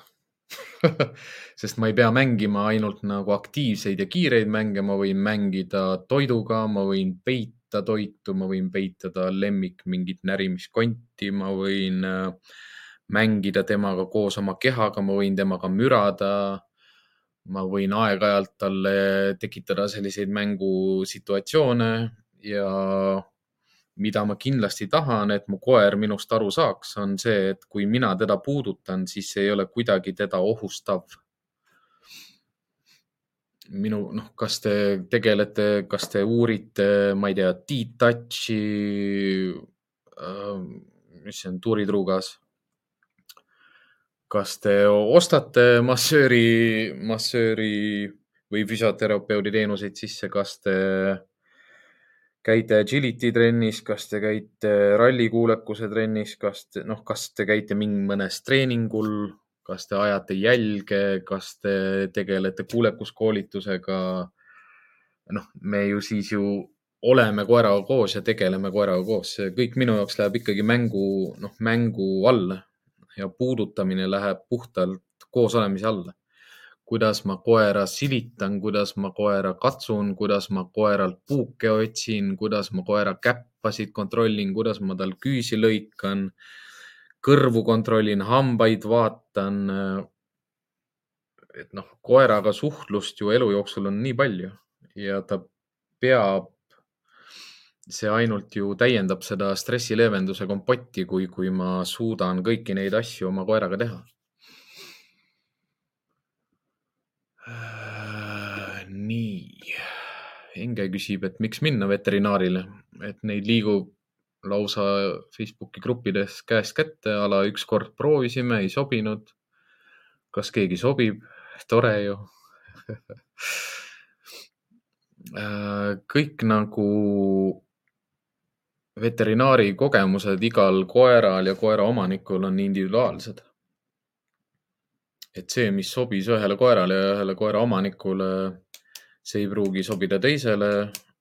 sest 1.60 1.78
ma 1.78 1.90
ei 1.90 1.94
pea 1.96 2.10
mängima 2.14 2.66
ainult 2.70 3.04
nagu 3.06 3.34
aktiivseid 3.36 4.00
ja 4.00 4.08
kiireid 4.10 4.50
mänge, 4.50 4.82
ma 4.82 4.96
võin 4.98 5.20
mängida 5.22 5.84
toiduga, 6.10 6.64
ma 6.66 6.84
võin 6.88 7.14
peita 7.24 7.84
toitu, 7.86 8.34
ma 8.34 8.48
võin 8.50 8.70
peita 8.72 9.12
ta 9.14 9.28
lemmik 9.30 9.84
mingit 9.86 10.24
närimiskonti, 10.26 11.30
ma 11.36 11.52
võin 11.54 12.04
äh, 12.06 12.56
mängida 13.10 13.64
temaga 13.66 14.06
koos 14.10 14.38
oma 14.40 14.56
kehaga, 14.60 15.02
ma 15.02 15.18
võin 15.18 15.36
temaga 15.38 15.70
mürada. 15.70 16.34
ma 17.50 17.62
võin 17.64 17.90
aeg-ajalt 17.96 18.50
talle 18.60 19.34
tekitada 19.40 19.86
selliseid 19.88 20.28
mängusituatsioone 20.30 21.88
ja 22.46 22.66
mida 24.00 24.24
ma 24.24 24.36
kindlasti 24.40 24.88
tahan, 24.90 25.34
et 25.36 25.48
mu 25.48 25.60
koer 25.62 25.96
minust 26.00 26.32
aru 26.32 26.50
saaks, 26.54 26.96
on 27.02 27.16
see, 27.20 27.50
et 27.54 27.66
kui 27.68 27.86
mina 27.86 28.14
teda 28.18 28.38
puudutan, 28.42 29.06
siis 29.08 29.32
see 29.34 29.46
ei 29.46 29.54
ole 29.54 29.66
kuidagi 29.70 30.14
teda 30.16 30.40
ohustav. 30.40 31.04
minu, 33.70 34.00
noh, 34.10 34.32
kas 34.34 34.56
te 34.64 34.72
tegelete, 35.06 35.86
kas 35.86 36.08
te 36.10 36.24
uurite, 36.26 37.14
ma 37.14 37.28
ei 37.30 37.36
tea, 37.38 37.52
T-Touchi 37.54 38.62
äh,, 40.18 40.64
mis 41.22 41.38
see 41.38 41.52
on, 41.52 41.60
tuuritruugas 41.62 42.32
kas 44.30 44.58
te 44.62 44.74
ostate 44.86 45.80
massööri, 45.82 46.92
massööri 46.94 48.06
või 48.50 48.62
füsioterapeudi 48.68 49.50
teenuseid 49.54 49.98
sisse, 49.98 50.30
kas 50.30 50.58
te 50.62 50.76
käite 52.44 52.80
agility 52.80 53.32
trennis, 53.36 53.82
kas 53.84 54.08
te 54.08 54.20
käite 54.22 54.72
rallikuulekuse 55.00 55.90
trennis, 55.92 56.36
kas 56.40 56.66
te, 56.72 56.84
noh, 56.88 57.04
kas 57.06 57.30
te 57.36 57.46
käite 57.48 57.76
mingi 57.76 58.02
mõnes 58.08 58.40
treeningul, 58.46 59.30
kas 59.66 59.86
te 59.86 59.98
ajate 60.00 60.34
jälge, 60.38 61.20
kas 61.26 61.54
te 61.60 61.72
tegelete 62.14 62.66
kuulekuskoolitusega? 62.70 64.00
noh, 65.30 65.46
me 65.62 65.84
ju 65.86 66.00
siis 66.02 66.32
ju 66.32 66.42
oleme 67.06 67.44
koeraga 67.46 67.84
koos 67.86 68.16
ja 68.16 68.22
tegeleme 68.22 68.70
koeraga 68.74 69.04
koos, 69.06 69.36
see 69.36 69.52
kõik 69.56 69.76
minu 69.80 69.94
jaoks 70.00 70.18
läheb 70.18 70.40
ikkagi 70.40 70.64
mängu, 70.66 71.04
noh, 71.40 71.52
mängu 71.62 72.08
alla 72.28 72.60
ja 73.16 73.28
puudutamine 73.28 74.08
läheb 74.10 74.42
puhtalt 74.48 75.28
koosolemise 75.30 75.86
alla 75.86 76.14
kuidas 76.90 77.20
ma 77.24 77.36
koera 77.38 77.84
silitan, 77.86 78.56
kuidas 78.60 78.96
ma 78.98 79.12
koera 79.14 79.52
katsun, 79.62 80.08
kuidas 80.18 80.48
ma 80.50 80.64
koeralt 80.74 81.20
puuke 81.28 81.70
otsin, 81.70 82.32
kuidas 82.40 82.72
ma 82.74 82.82
koera 82.88 83.14
käppasid 83.26 83.92
kontrollin, 83.94 84.50
kuidas 84.56 84.80
ma 84.82 84.96
tal 84.98 85.14
küüsi 85.22 85.60
lõikan, 85.60 86.26
kõrvu 87.26 87.62
kontrollin, 87.70 88.26
hambaid 88.32 88.88
vaatan. 88.94 89.62
et 91.60 91.72
noh, 91.74 91.86
koeraga 92.02 92.52
suhtlust 92.54 93.20
ju 93.20 93.30
elu 93.34 93.50
jooksul 93.52 93.86
on 93.90 93.96
nii 94.02 94.14
palju 94.18 94.50
ja 95.04 95.18
ta 95.22 95.40
peab, 96.00 96.46
see 97.98 98.10
ainult 98.10 98.54
ju 98.54 98.74
täiendab 98.78 99.26
seda 99.26 99.50
stressileevenduse 99.58 100.46
kompotti, 100.46 101.04
kui, 101.10 101.26
kui 101.26 101.50
ma 101.50 101.82
suudan 101.84 102.42
kõiki 102.46 102.74
neid 102.78 102.94
asju 102.94 103.28
oma 103.30 103.44
koeraga 103.46 103.78
teha 103.82 103.98
nii, 108.90 109.74
Enge 110.60 110.88
küsib, 110.92 111.24
et 111.24 111.38
miks 111.40 111.62
minna 111.64 111.88
veterinaarile, 111.88 112.64
et 113.06 113.18
neid 113.26 113.46
liigub 113.48 113.88
lausa 114.50 114.84
Facebooki 115.36 115.80
gruppides 115.84 116.42
käest 116.48 116.76
kätte, 116.76 117.12
a 117.12 117.28
la 117.28 117.42
ükskord 117.48 117.94
proovisime, 117.96 118.60
ei 118.60 118.68
sobinud. 118.68 119.28
kas 120.30 120.50
keegi 120.54 120.76
sobib? 120.78 121.22
tore 121.68 122.02
ju 122.02 122.14
kõik 126.14 126.42
nagu 126.48 126.86
veterinaari 129.00 129.74
kogemused 129.76 130.42
igal 130.42 130.86
koeral 130.88 131.46
ja 131.46 131.54
koeraomanikul 131.54 132.44
on 132.48 132.58
individuaalsed 132.58 133.42
et 135.36 135.50
see, 135.50 135.70
mis 135.74 135.90
sobis 135.92 136.28
ühele 136.30 136.56
koerale 136.58 136.96
ja 136.96 137.10
ühele 137.14 137.36
koera 137.38 137.62
omanikule, 137.62 138.30
see 139.30 139.44
ei 139.44 139.50
pruugi 139.50 139.84
sobida 139.86 140.18
teisele. 140.22 140.70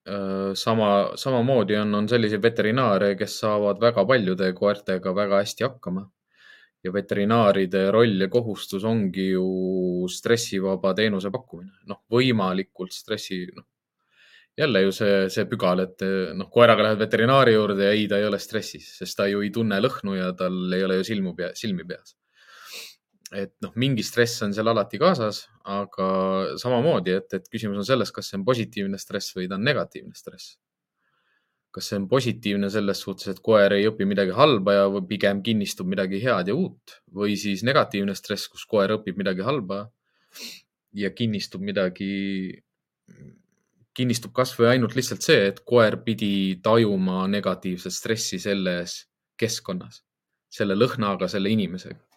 Äh, 0.09 0.51
sama, 0.57 1.15
samamoodi 1.19 1.77
on, 1.77 1.93
on 1.99 2.07
selliseid 2.09 2.43
veterinaare, 2.43 3.13
kes 3.19 3.39
saavad 3.43 3.81
väga 3.81 4.05
paljude 4.09 4.53
koertega 4.57 5.13
väga 5.15 5.43
hästi 5.43 5.67
hakkama. 5.67 6.09
ja 6.79 6.93
veterinaaride 6.95 7.79
roll 7.91 8.21
ja 8.23 8.29
kohustus 8.31 8.85
ongi 8.87 9.25
ju 9.33 10.05
stressivaba 10.07 10.93
teenuse 10.95 11.27
pakkumine, 11.27 11.73
noh, 11.91 11.97
võimalikult 12.15 12.95
stressi, 12.95 13.41
noh, 13.51 13.65
jälle 14.55 14.85
ju 14.85 14.93
see, 14.95 15.17
see 15.27 15.43
pügal, 15.51 15.83
et 15.83 16.05
noh, 16.39 16.47
koeraga 16.53 16.85
lähed 16.85 17.01
veterinaari 17.03 17.57
juurde 17.57 17.83
ja 17.83 17.97
ei, 17.97 18.07
ta 18.07 18.21
ei 18.21 18.29
ole 18.29 18.39
stressis, 18.39 18.87
sest 19.01 19.19
ta 19.19 19.27
ju 19.27 19.43
ei 19.43 19.51
tunne 19.51 19.81
lõhnu 19.83 20.15
ja 20.15 20.31
tal 20.39 20.55
ei 20.71 20.87
ole 20.87 21.01
ju 21.01 21.09
silmu 21.11 21.35
pea, 21.35 21.51
silmi 21.59 21.83
peas 21.83 22.15
et 23.35 23.51
noh, 23.61 23.73
mingi 23.77 24.03
stress 24.05 24.41
on 24.45 24.53
seal 24.55 24.69
alati 24.71 24.99
kaasas, 25.01 25.43
aga 25.69 26.07
samamoodi, 26.59 27.13
et, 27.19 27.35
et 27.37 27.51
küsimus 27.51 27.81
on 27.81 27.85
selles, 27.85 28.11
kas 28.13 28.31
see 28.31 28.39
on 28.39 28.45
positiivne 28.47 28.97
stress 29.01 29.35
või 29.37 29.49
ta 29.49 29.59
on 29.59 29.67
negatiivne 29.67 30.17
stress. 30.17 30.57
kas 31.69 31.85
see 31.91 31.99
on 31.99 32.07
positiivne 32.09 32.65
selles 32.73 32.97
suhtes, 33.05 33.27
et 33.29 33.39
koer 33.45 33.75
ei 33.75 33.85
õpi 33.85 34.07
midagi 34.09 34.33
halba 34.33 34.73
ja 34.73 34.87
pigem 35.05 35.43
kinnistub 35.45 35.85
midagi 35.87 36.17
head 36.23 36.49
ja 36.49 36.55
uut 36.57 36.95
või 37.13 37.35
siis 37.37 37.61
negatiivne 37.61 38.15
stress, 38.17 38.49
kus 38.49 38.65
koer 38.65 38.95
õpib 38.95 39.19
midagi 39.21 39.45
halba 39.45 39.83
ja 40.97 41.13
kinnistub 41.13 41.61
midagi, 41.61 42.57
kinnistub 43.93 44.33
kasvõi 44.33 44.71
ainult 44.71 44.97
lihtsalt 44.97 45.21
see, 45.21 45.45
et 45.51 45.61
koer 45.61 45.99
pidi 46.01 46.57
tajuma 46.63 47.27
negatiivset 47.29 47.93
stressi 47.93 48.41
selles 48.41 49.03
keskkonnas, 49.37 50.01
selle 50.49 50.73
lõhnaga, 50.73 51.29
selle 51.29 51.53
inimesega 51.53 52.08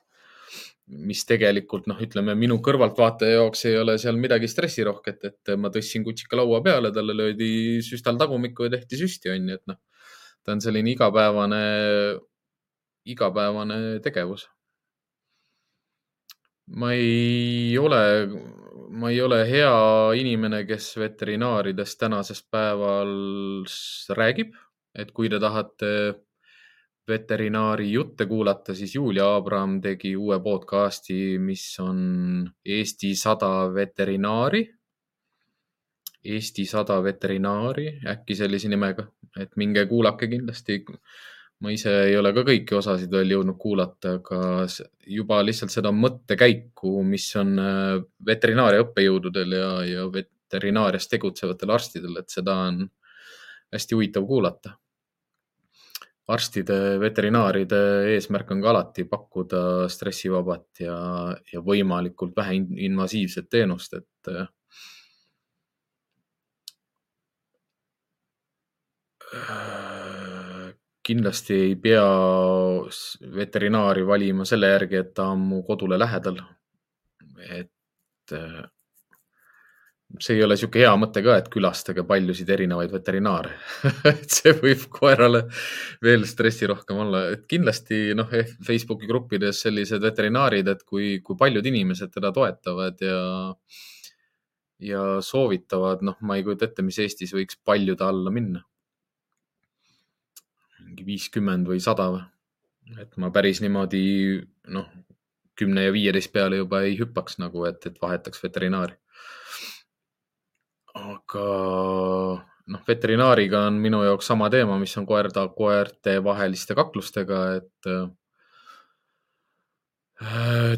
mis 0.92 1.24
tegelikult 1.28 1.86
noh, 1.88 1.98
ütleme 2.04 2.34
minu 2.38 2.58
kõrvaltvaataja 2.64 3.38
jaoks 3.38 3.64
ei 3.70 3.76
ole 3.80 3.96
seal 4.00 4.18
midagi 4.20 4.48
stressirohket, 4.50 5.24
et 5.28 5.52
ma 5.60 5.70
tõstsin 5.72 6.04
kutsika 6.04 6.36
laua 6.38 6.60
peale, 6.64 6.92
talle 6.92 7.16
löödi 7.16 7.80
süstal 7.84 8.18
tagumikku 8.20 8.68
ja 8.68 8.74
tehti 8.76 9.00
süsti, 9.00 9.32
onju, 9.32 9.56
et 9.56 9.64
noh, 9.70 9.78
ta 10.44 10.56
on 10.56 10.60
selline 10.64 10.92
igapäevane, 10.92 11.62
igapäevane 13.08 13.78
tegevus. 14.04 14.48
ma 16.72 16.92
ei 16.94 17.76
ole, 17.76 18.02
ma 18.88 19.10
ei 19.10 19.18
ole 19.20 19.42
hea 19.48 19.72
inimene, 20.16 20.62
kes 20.64 20.92
veterinaaridest 20.96 21.98
tänasest 22.00 22.46
päeval 22.54 23.10
räägib, 24.16 24.54
et 24.94 25.10
kui 25.12 25.28
te 25.28 25.40
tahate 25.42 25.90
veterinaari 27.08 27.92
jutte 27.92 28.26
kuulata, 28.26 28.74
siis 28.74 28.94
Julia 28.94 29.34
Abram 29.36 29.80
tegi 29.80 30.14
uue 30.16 30.38
podcasti, 30.42 31.38
mis 31.38 31.64
on 31.82 32.44
Eesti 32.64 33.14
sada 33.18 33.50
veterinaari. 33.74 34.62
Eesti 36.24 36.64
sada 36.70 37.00
veterinaari, 37.02 37.88
äkki 38.06 38.36
sellise 38.38 38.70
nimega, 38.70 39.08
et 39.40 39.56
minge 39.56 39.86
kuulake 39.90 40.28
kindlasti. 40.30 40.84
ma 41.62 41.70
ise 41.70 41.90
ei 42.08 42.16
ole 42.18 42.32
ka 42.34 42.42
kõiki 42.42 42.74
osasid 42.74 43.10
veel 43.14 43.36
jõudnud 43.36 43.54
kuulata, 43.58 44.16
aga 44.18 44.38
juba 45.06 45.36
lihtsalt 45.46 45.70
seda 45.70 45.92
mõttekäiku, 45.94 47.04
mis 47.06 47.28
on 47.38 47.52
äh, 47.62 48.00
veterinaaria 48.26 48.82
õppejõududel 48.82 49.54
ja, 49.54 49.68
ja 49.86 50.08
veterinaarias 50.10 51.06
tegutsevatel 51.06 51.70
arstidel, 51.70 52.18
et 52.18 52.34
seda 52.34 52.56
on 52.66 52.82
hästi 53.70 53.94
huvitav 53.94 54.26
kuulata 54.26 54.74
arstide, 56.32 56.78
veterinaaride 57.02 57.78
eesmärk 58.14 58.50
on 58.54 58.62
ka 58.64 58.70
alati 58.72 59.04
pakkuda 59.08 59.62
stressivabat 59.92 60.82
ja, 60.84 60.96
ja 61.52 61.62
võimalikult 61.64 62.36
vähe 62.36 62.58
invasiivset 62.88 63.50
teenust, 63.52 63.94
et 64.00 64.32
äh, 64.32 64.46
kindlasti 71.06 71.54
ei 71.68 71.76
pea 71.76 72.04
veterinaari 73.36 74.04
valima 74.06 74.44
selle 74.48 74.70
järgi, 74.74 75.00
et 75.02 75.14
ta 75.16 75.30
on 75.34 75.40
mu 75.52 75.62
kodule 75.66 75.98
lähedal. 75.98 76.38
et 77.42 78.32
äh, 78.32 78.62
see 80.20 80.36
ei 80.36 80.42
ole 80.44 80.56
niisugune 80.56 80.84
hea 80.84 80.92
mõte 81.00 81.22
ka, 81.24 81.36
et 81.40 81.48
külastage 81.52 82.04
paljusid 82.08 82.50
erinevaid 82.52 82.92
veterinaare 82.92 83.54
et 84.10 84.26
see 84.32 84.52
võib 84.58 84.84
koerale 84.92 85.44
veel 86.04 86.26
stressirohkem 86.28 87.00
olla, 87.04 87.22
et 87.36 87.46
kindlasti 87.50 88.16
noh, 88.18 88.28
Facebooki 88.66 89.08
gruppides 89.08 89.62
sellised 89.64 90.02
veterinaarid, 90.04 90.68
et 90.68 90.82
kui, 90.88 91.14
kui 91.24 91.38
paljud 91.38 91.66
inimesed 91.72 92.12
teda 92.12 92.32
toetavad 92.34 93.00
ja, 93.04 93.22
ja 94.82 95.06
soovitavad, 95.24 96.04
noh, 96.04 96.18
ma 96.20 96.36
ei 96.36 96.44
kujuta 96.46 96.68
ette, 96.68 96.84
mis 96.84 97.00
Eestis 97.02 97.32
võiks 97.36 97.60
paljude 97.64 98.04
alla 98.04 98.34
minna. 98.34 98.66
mingi 100.82 101.06
viiskümmend 101.06 101.68
või 101.68 101.80
sada 101.80 102.10
või? 102.12 102.26
et 103.00 103.14
ma 103.16 103.30
päris 103.32 103.62
niimoodi 103.64 104.02
noh, 104.74 104.90
kümne 105.56 105.86
ja 105.86 105.92
viieteist 105.94 106.32
peale 106.34 106.58
juba 106.58 106.82
ei 106.84 106.98
hüppaks 106.98 107.38
nagu, 107.40 107.64
et, 107.64 107.86
et 107.86 107.96
vahetaks 108.02 108.42
veterinaari 108.42 108.98
aga 110.94 111.46
noh, 112.66 112.82
veterinaariga 112.88 113.66
on 113.68 113.78
minu 113.82 114.02
jaoks 114.06 114.26
sama 114.30 114.50
teema, 114.52 114.78
mis 114.80 114.96
on 115.00 115.06
koerda, 115.06 115.46
koerte 115.56 116.18
vaheliste 116.24 116.74
kaklustega, 116.78 117.40
et 117.58 117.90
äh, 117.90 118.10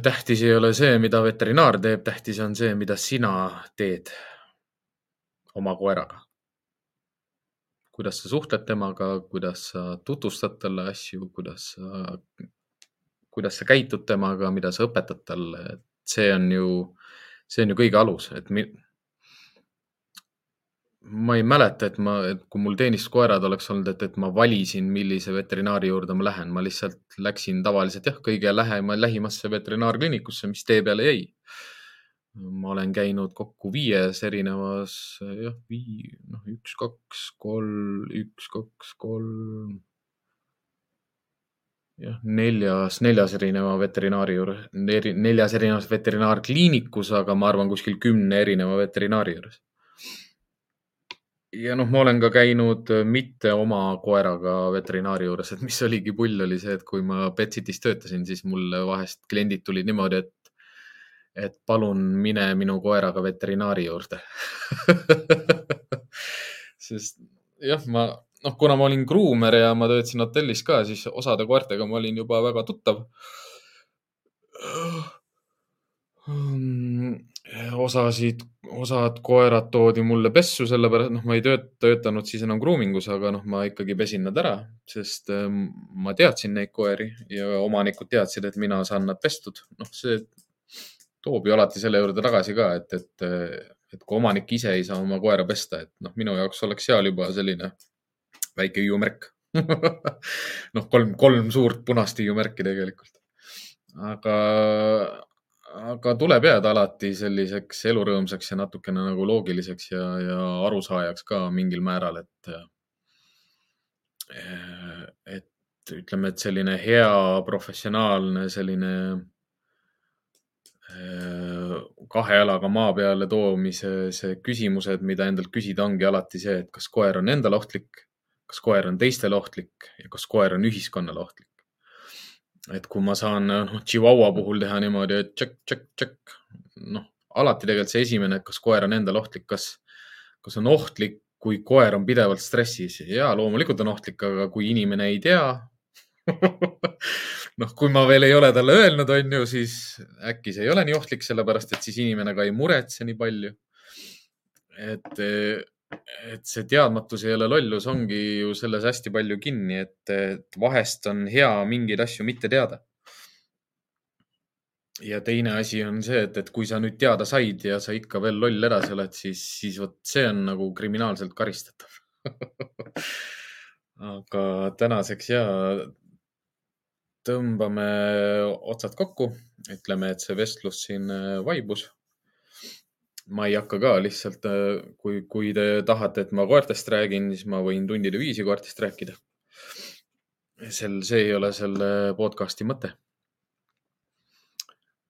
tähtis 0.02 0.42
ei 0.42 0.54
ole 0.56 0.72
see, 0.76 0.98
mida 1.02 1.22
veterinaar 1.24 1.80
teeb, 1.82 2.04
tähtis 2.06 2.40
on 2.44 2.56
see, 2.56 2.74
mida 2.78 2.96
sina 3.00 3.32
teed 3.76 4.12
oma 5.54 5.76
koeraga. 5.76 6.20
kuidas 7.94 8.16
sa 8.18 8.28
suhtled 8.28 8.64
temaga, 8.66 9.20
kuidas 9.30 9.68
sa 9.70 9.80
tutvustad 10.04 10.56
talle 10.58 10.88
asju, 10.90 11.28
kuidas 11.30 11.68
sa, 11.76 12.16
kuidas 13.30 13.58
sa 13.60 13.64
käitud 13.68 14.02
temaga, 14.06 14.50
mida 14.50 14.72
sa 14.74 14.88
õpetad 14.88 15.20
talle, 15.22 15.60
et 15.76 15.84
see 16.02 16.32
on 16.34 16.48
ju, 16.50 16.66
see 17.46 17.62
on 17.62 17.70
ju 17.70 17.76
kõige 17.78 18.00
alus, 18.00 18.32
et 18.34 18.50
mi, 18.50 18.64
ma 21.04 21.36
ei 21.36 21.42
mäleta, 21.42 21.88
et 21.90 21.98
ma, 22.02 22.16
kui 22.50 22.62
mul 22.64 22.76
teenistuskoerad 22.80 23.44
oleks 23.44 23.68
olnud, 23.72 23.88
et, 23.92 24.02
et 24.06 24.16
ma 24.20 24.30
valisin, 24.34 24.86
millise 24.92 25.34
veterinaari 25.34 25.90
juurde 25.90 26.16
ma 26.16 26.28
lähen, 26.30 26.52
ma 26.54 26.62
lihtsalt 26.64 27.18
läksin 27.22 27.62
tavaliselt 27.66 28.08
jah, 28.08 28.20
kõige 28.24 28.52
lähema, 28.54 28.96
lähimasse 28.98 29.50
veterinaarkliinikusse, 29.52 30.48
mis 30.52 30.64
tee 30.64 30.82
peale 30.86 31.08
jäi. 31.10 31.24
ma 32.34 32.72
olen 32.72 32.90
käinud 32.92 33.30
kokku 33.30 33.70
viies 33.72 34.22
erinevas, 34.26 34.94
jah, 35.22 35.54
vii-, 35.70 36.16
noh, 36.32 36.40
üks, 36.50 36.72
kaks, 36.80 37.26
kolm, 37.38 38.08
üks, 38.10 38.48
kaks, 38.50 38.94
kolm. 38.98 39.76
jah, 42.00 42.18
neljas, 42.24 42.98
neljas 43.06 43.36
erineva 43.38 43.76
veterinaari 43.78 44.34
juures, 44.40 44.66
neljas 44.72 45.54
erinevas 45.54 45.86
veterinaarkliinikus, 45.90 47.12
aga 47.20 47.36
ma 47.38 47.52
arvan 47.52 47.70
kuskil 47.70 48.00
kümne 48.02 48.40
erineva 48.42 48.80
veterinaari 48.80 49.36
juures 49.38 49.60
ja 51.62 51.74
noh, 51.78 51.88
ma 51.90 52.02
olen 52.02 52.20
ka 52.22 52.30
käinud 52.34 52.90
äh, 52.94 53.04
mitte 53.06 53.52
oma 53.54 53.82
koeraga 54.02 54.54
veterinaari 54.74 55.28
juures, 55.28 55.52
et 55.54 55.62
mis 55.64 55.80
oligi 55.86 56.14
pull, 56.16 56.40
oli 56.46 56.58
see, 56.62 56.76
et 56.78 56.84
kui 56.86 57.02
ma 57.06 57.28
Betsitis 57.36 57.80
töötasin, 57.84 58.24
siis 58.28 58.44
mulle 58.48 58.84
vahest 58.88 59.22
kliendid 59.30 59.64
tulid 59.66 59.88
niimoodi, 59.88 60.22
et, 60.24 60.52
et 61.46 61.56
palun 61.66 62.00
mine 62.24 62.46
minu 62.58 62.78
koeraga 62.82 63.22
veterinaari 63.24 63.88
juurde 63.88 64.20
sest 66.88 67.18
jah, 67.64 67.82
ma 67.90 68.06
noh, 68.44 68.56
kuna 68.60 68.76
ma 68.78 68.88
olin 68.88 69.04
gruumer 69.08 69.58
ja 69.62 69.74
ma 69.78 69.88
töötasin 69.90 70.24
hotellis 70.26 70.62
ka, 70.66 70.82
siis 70.88 71.06
osade 71.10 71.46
koertega 71.48 71.86
ma 71.88 71.98
olin 72.00 72.22
juba 72.22 72.42
väga 72.44 72.66
tuttav 72.68 73.04
osasid, 77.76 78.40
osad 78.72 79.18
koerad 79.22 79.68
toodi 79.72 80.02
mulle 80.02 80.30
pessu, 80.32 80.66
sellepärast 80.68 81.12
noh, 81.12 81.24
ma 81.28 81.36
ei 81.36 81.42
tööt, 81.44 81.66
töötanud 81.82 82.26
siis 82.28 82.42
enam 82.46 82.60
grooming 82.62 82.96
us, 82.96 83.08
aga 83.12 83.34
noh, 83.34 83.44
ma 83.50 83.64
ikkagi 83.68 83.96
pesin 83.98 84.24
nad 84.24 84.38
ära, 84.40 84.54
sest 84.88 85.30
ähm, 85.34 85.66
ma 86.04 86.14
teadsin 86.16 86.56
neid 86.56 86.72
koeri 86.72 87.10
ja 87.30 87.60
omanikud 87.60 88.08
teadsid, 88.10 88.48
et 88.48 88.56
mina 88.60 88.80
saan 88.88 89.06
nad 89.10 89.20
pestud. 89.22 89.60
noh, 89.78 89.90
see 89.92 90.22
toob 91.24 91.46
ju 91.48 91.54
alati 91.56 91.80
selle 91.80 92.00
juurde 92.00 92.24
tagasi 92.24 92.56
ka, 92.56 92.70
et, 92.80 92.96
et, 92.96 93.28
et 93.94 94.02
kui 94.02 94.18
omanik 94.18 94.50
ise 94.56 94.72
ei 94.76 94.84
saa 94.84 95.00
oma 95.00 95.20
koera 95.20 95.44
pesta, 95.48 95.84
et 95.84 95.92
noh, 96.04 96.16
minu 96.20 96.36
jaoks 96.40 96.64
oleks 96.66 96.88
seal 96.90 97.12
juba 97.12 97.28
selline 97.32 97.74
väike 98.56 98.84
hüüumärk 98.84 99.30
noh, 100.76 100.88
kolm, 100.90 101.14
kolm 101.18 101.52
suurt 101.54 101.84
punast 101.86 102.18
hüüumärki 102.18 102.66
tegelikult. 102.66 103.12
aga, 103.94 104.34
aga 105.74 106.14
tuleb 106.18 106.46
jääda 106.46 106.70
alati 106.70 107.10
selliseks 107.18 107.84
elurõõmsaks 107.90 108.52
ja 108.52 108.58
natukene 108.60 109.04
nagu 109.10 109.26
loogiliseks 109.26 109.90
ja, 109.90 110.04
ja 110.22 110.38
arusaajaks 110.68 111.26
ka 111.28 111.40
mingil 111.54 111.82
määral, 111.84 112.20
et, 112.22 112.50
et 115.26 115.94
ütleme, 115.98 116.30
et 116.30 116.42
selline 116.46 116.76
hea 116.80 117.12
professionaalne 117.46 118.48
selline 118.52 118.92
kahe 122.14 122.36
jalaga 122.38 122.68
maa 122.70 122.92
peale 122.94 123.26
toomise 123.30 123.90
see 124.14 124.36
küsimused, 124.44 125.02
mida 125.02 125.26
endalt 125.30 125.50
küsida, 125.54 125.86
ongi 125.88 126.06
alati 126.06 126.40
see, 126.42 126.60
et 126.64 126.70
kas 126.74 126.86
koer 126.92 127.18
on 127.18 127.32
endale 127.32 127.58
ohtlik, 127.58 128.04
kas 128.50 128.60
koer 128.62 128.86
on 128.90 128.98
teistele 129.00 129.36
ohtlik 129.36 129.90
ja 129.98 130.10
kas 130.12 130.28
koer 130.30 130.54
on 130.54 130.68
ühiskonnale 130.70 131.24
ohtlik. 131.24 131.53
Et 132.72 132.86
kui 132.88 133.04
ma 133.04 133.16
saan 133.18 133.50
noh, 133.50 133.74
Chihuahua 133.84 134.30
puhul 134.36 134.62
teha 134.62 134.78
niimoodi, 134.84 135.20
et 135.20 135.34
tšekk, 135.34 135.58
tšekk, 135.66 135.84
tšekk, 135.98 136.38
noh, 136.94 137.04
alati 137.40 137.68
tegelikult 137.68 137.92
see 137.92 138.04
esimene, 138.06 138.40
et 138.40 138.46
kas 138.46 138.60
koer 138.62 138.86
on 138.86 138.96
endale 138.96 139.20
ohtlik, 139.20 139.44
kas, 139.50 139.68
kas 140.44 140.56
on 140.60 140.70
ohtlik, 140.72 141.20
kui 141.44 141.60
koer 141.66 141.98
on 141.98 142.06
pidevalt 142.08 142.40
stressis 142.40 143.02
ja 143.04 143.28
loomulikult 143.36 143.82
on 143.84 143.92
ohtlik, 143.92 144.22
aga 144.24 144.48
kui 144.52 144.70
inimene 144.72 145.10
ei 145.12 145.18
tea 145.20 145.42
noh, 147.60 147.74
kui 147.76 147.90
ma 147.92 148.06
veel 148.08 148.24
ei 148.28 148.34
ole 148.36 148.48
talle 148.56 148.78
öelnud, 148.80 149.10
on 149.12 149.36
ju, 149.38 149.44
siis 149.48 149.74
äkki 150.30 150.54
see 150.56 150.64
ei 150.64 150.72
ole 150.72 150.86
nii 150.88 150.96
ohtlik, 150.96 151.24
sellepärast 151.26 151.76
et 151.76 151.84
siis 151.84 152.00
inimene 152.00 152.32
ka 152.36 152.46
ei 152.46 152.54
muretse 152.56 153.04
nii 153.04 153.18
palju. 153.20 153.52
et, 154.74 155.20
et 156.32 156.44
see 156.48 156.66
teadmatus 156.70 157.24
ei 157.26 157.34
ole 157.36 157.48
lollus, 157.50 157.86
ongi 157.90 158.20
ju 158.40 158.54
selles 158.58 158.84
hästi 158.88 159.12
palju 159.14 159.38
kinni, 159.42 159.78
et, 159.84 160.00
et 160.10 160.58
vahest 160.60 161.08
on 161.10 161.24
hea 161.30 161.50
mingeid 161.68 162.02
asju 162.04 162.26
mitte 162.26 162.50
teada. 162.52 162.80
ja 165.02 165.18
teine 165.26 165.56
asi 165.58 165.80
on 165.82 165.96
see, 166.06 166.20
et, 166.28 166.36
et 166.38 166.50
kui 166.54 166.68
sa 166.70 166.78
nüüd 166.78 166.94
teada 167.00 167.26
said 167.26 167.64
ja 167.66 167.80
sa 167.82 167.92
ikka 167.96 168.20
veel 168.22 168.36
loll 168.38 168.68
edasi 168.68 168.92
oled, 168.94 169.12
siis, 169.12 169.40
siis 169.60 169.80
vot 169.82 169.96
see 170.06 170.22
on 170.28 170.44
nagu 170.46 170.68
kriminaalselt 170.78 171.34
karistatav 171.34 171.96
aga 174.14 174.44
tänaseks 174.78 175.30
ja 175.32 175.42
tõmbame 177.24 177.88
otsad 178.70 178.94
kokku, 178.98 179.30
ütleme, 179.72 180.12
et 180.12 180.24
see 180.24 180.36
vestlus 180.36 180.82
siin 180.86 181.08
äh, 181.12 181.38
vaibus. 181.44 181.88
Ma 183.26 183.46
ei 183.48 183.56
hakka 183.56 183.78
ka 183.80 183.94
lihtsalt, 184.04 184.44
äh, 184.48 184.82
kui, 185.00 185.22
kui 185.30 185.52
te 185.56 185.82
tahate, 185.86 186.26
et 186.26 186.32
ma 186.36 186.46
koertest 186.48 186.88
räägin, 186.92 187.30
siis 187.32 187.46
ma 187.50 187.62
võin 187.64 187.86
tundide 187.88 188.20
viisi 188.20 188.44
koertest 188.44 188.80
rääkida. 188.84 189.16
sel, 190.70 191.00
see 191.02 191.26
ei 191.26 191.34
ole 191.34 191.52
selle 191.52 192.14
podcast'i 192.16 192.64
mõte. 192.64 192.92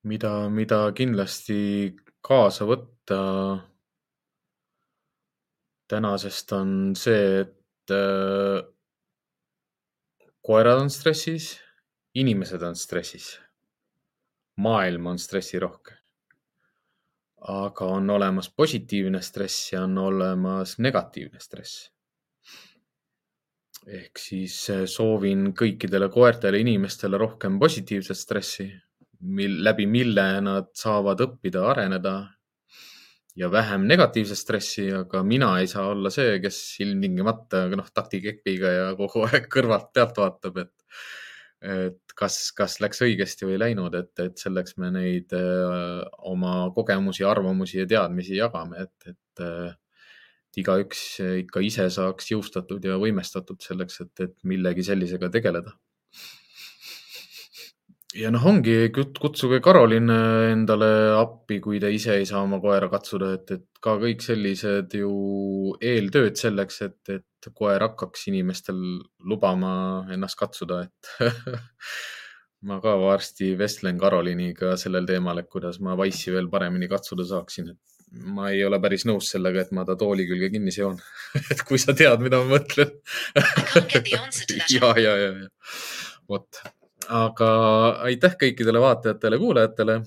mida, 0.03 0.49
mida 0.49 0.91
kindlasti 0.93 1.95
kaasa 2.21 2.65
võtta 2.65 3.19
tänasest 5.89 6.51
on 6.53 6.71
see, 6.95 7.41
et 7.41 7.93
äh, 7.93 8.63
koerad 10.41 10.81
on 10.81 10.89
stressis 10.89 11.55
inimesed 12.15 12.61
on 12.63 12.75
stressis. 12.75 13.39
maailm 14.55 15.05
on 15.11 15.17
stressirohke. 15.19 15.97
Aga 17.41 17.85
on 17.97 18.09
olemas 18.09 18.49
positiivne 18.49 19.21
stress 19.21 19.73
ja 19.73 19.83
on 19.83 19.97
olemas 19.97 20.77
negatiivne 20.79 21.39
stress. 21.39 21.91
ehk 23.85 24.17
siis 24.17 24.53
eh, 24.73 24.85
soovin 24.89 25.51
kõikidele 25.53 26.07
koertele 26.09 26.57
inimestele 26.57 27.17
rohkem 27.21 27.59
positiivset 27.61 28.17
stressi, 28.17 28.65
mil, 29.21 29.59
läbi 29.63 29.85
mille 29.85 30.23
nad 30.41 30.71
saavad 30.73 31.21
õppida, 31.21 31.61
areneda 31.69 32.15
ja 33.35 33.51
vähem 33.51 33.85
negatiivset 33.85 34.39
stressi, 34.39 34.87
aga 34.91 35.21
mina 35.23 35.51
ei 35.59 35.67
saa 35.67 35.89
olla 35.91 36.09
see, 36.09 36.39
kes 36.41 36.57
ilmtingimata 36.85 37.67
noh, 37.75 37.91
taktikepiga 37.93 38.73
ja 38.73 38.89
kogu 38.97 39.27
aeg 39.27 39.45
kõrvalt 39.53 39.91
pealt 39.93 40.17
vaatab, 40.17 40.63
et 40.65 40.73
et 41.61 42.15
kas, 42.19 42.51
kas 42.57 42.79
läks 42.83 43.01
õigesti 43.05 43.47
või 43.47 43.55
ei 43.55 43.61
läinud, 43.61 43.95
et, 43.97 44.11
et 44.21 44.37
selleks 44.41 44.77
me 44.81 44.91
neid 44.93 45.33
öö, 45.35 46.03
oma 46.31 46.57
kogemusi, 46.75 47.23
arvamusi 47.27 47.81
ja 47.81 47.87
teadmisi 47.89 48.37
jagame, 48.37 48.85
et, 48.85 49.13
et, 49.13 49.45
et 49.45 50.61
igaüks 50.61 51.01
ikka 51.45 51.63
ise 51.65 51.89
saaks 51.91 52.31
jõustatud 52.31 52.83
ja 52.85 52.99
võimestatud 53.01 53.59
selleks, 53.63 54.01
et, 54.05 54.13
et 54.27 54.35
millegi 54.47 54.85
sellisega 54.87 55.31
tegeleda. 55.33 55.75
Ja 58.15 58.29
noh, 58.31 58.45
ongi, 58.47 58.93
kutsuge 58.95 59.57
Karolin 59.59 60.07
endale 60.07 60.87
appi, 61.17 61.57
kui 61.59 61.81
te 61.83 61.89
ise 61.91 62.13
ei 62.15 62.27
saa 62.29 62.45
oma 62.45 62.61
koera 62.63 62.87
katsuda, 62.91 63.33
et, 63.35 63.51
et 63.57 63.81
ka 63.83 63.97
kõik 63.99 64.23
sellised 64.23 64.95
ju 64.95 65.11
eeltööd 65.83 66.39
selleks, 66.39 66.79
et, 66.87 67.01
et 67.11 67.25
koer 67.53 67.83
hakkaks 67.85 68.27
inimestel 68.31 68.79
lubama 69.27 69.73
ennast 70.13 70.39
katsuda, 70.39 70.83
et 70.87 71.11
ma 72.67 72.79
ka 72.83 72.95
varsti 73.01 73.53
vestlen 73.59 73.99
Karoliniga 74.01 74.75
sellel 74.79 75.05
teemal, 75.09 75.41
et 75.41 75.51
kuidas 75.51 75.81
ma 75.83 75.97
Wise'i 75.99 76.33
veel 76.33 76.49
paremini 76.51 76.89
katsuda 76.91 77.27
saaksin, 77.29 77.73
et 77.75 77.95
ma 78.35 78.49
ei 78.53 78.63
ole 78.65 78.79
päris 78.81 79.05
nõus 79.07 79.29
sellega, 79.33 79.65
et 79.65 79.73
ma 79.75 79.85
ta 79.87 79.95
tooli 79.99 80.25
külge 80.29 80.49
kinni 80.53 80.73
seon. 80.73 80.97
Et 81.51 81.61
kui 81.67 81.79
sa 81.81 81.95
tead, 81.97 82.21
mida 82.23 82.41
ma 82.41 82.57
mõtlen. 82.57 82.95
Ja, 84.71 84.91
ja, 84.97 85.13
ja, 85.19 85.29
ja. 85.29 85.49
Vot. 86.29 86.61
Aga 87.11 87.49
aitäh 88.07 88.37
kõikidele 88.41 88.81
vaatajatele-kuulajatele. 88.81 89.99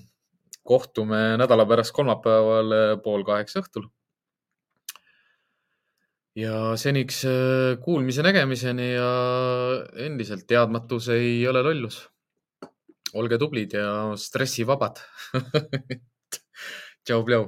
kohtume 0.69 1.19
nädala 1.40 1.65
pärast 1.65 1.94
kolmapäeval 1.97 2.74
pool 3.05 3.23
kaheksa 3.24 3.62
õhtul. 3.62 3.86
Ja 6.39 6.77
seniks 6.78 7.23
äh, 7.27 7.78
kuulmise-nägemiseni 7.82 8.93
ja 8.93 9.10
endiselt 10.06 10.47
teadmatus 10.51 11.10
ei 11.15 11.43
ole 11.51 11.65
lollus. 11.66 12.06
olge 13.16 13.39
tublid 13.40 13.73
ja 13.73 14.15
stressivabad 14.20 15.01
tšau-pljau. 17.09 17.47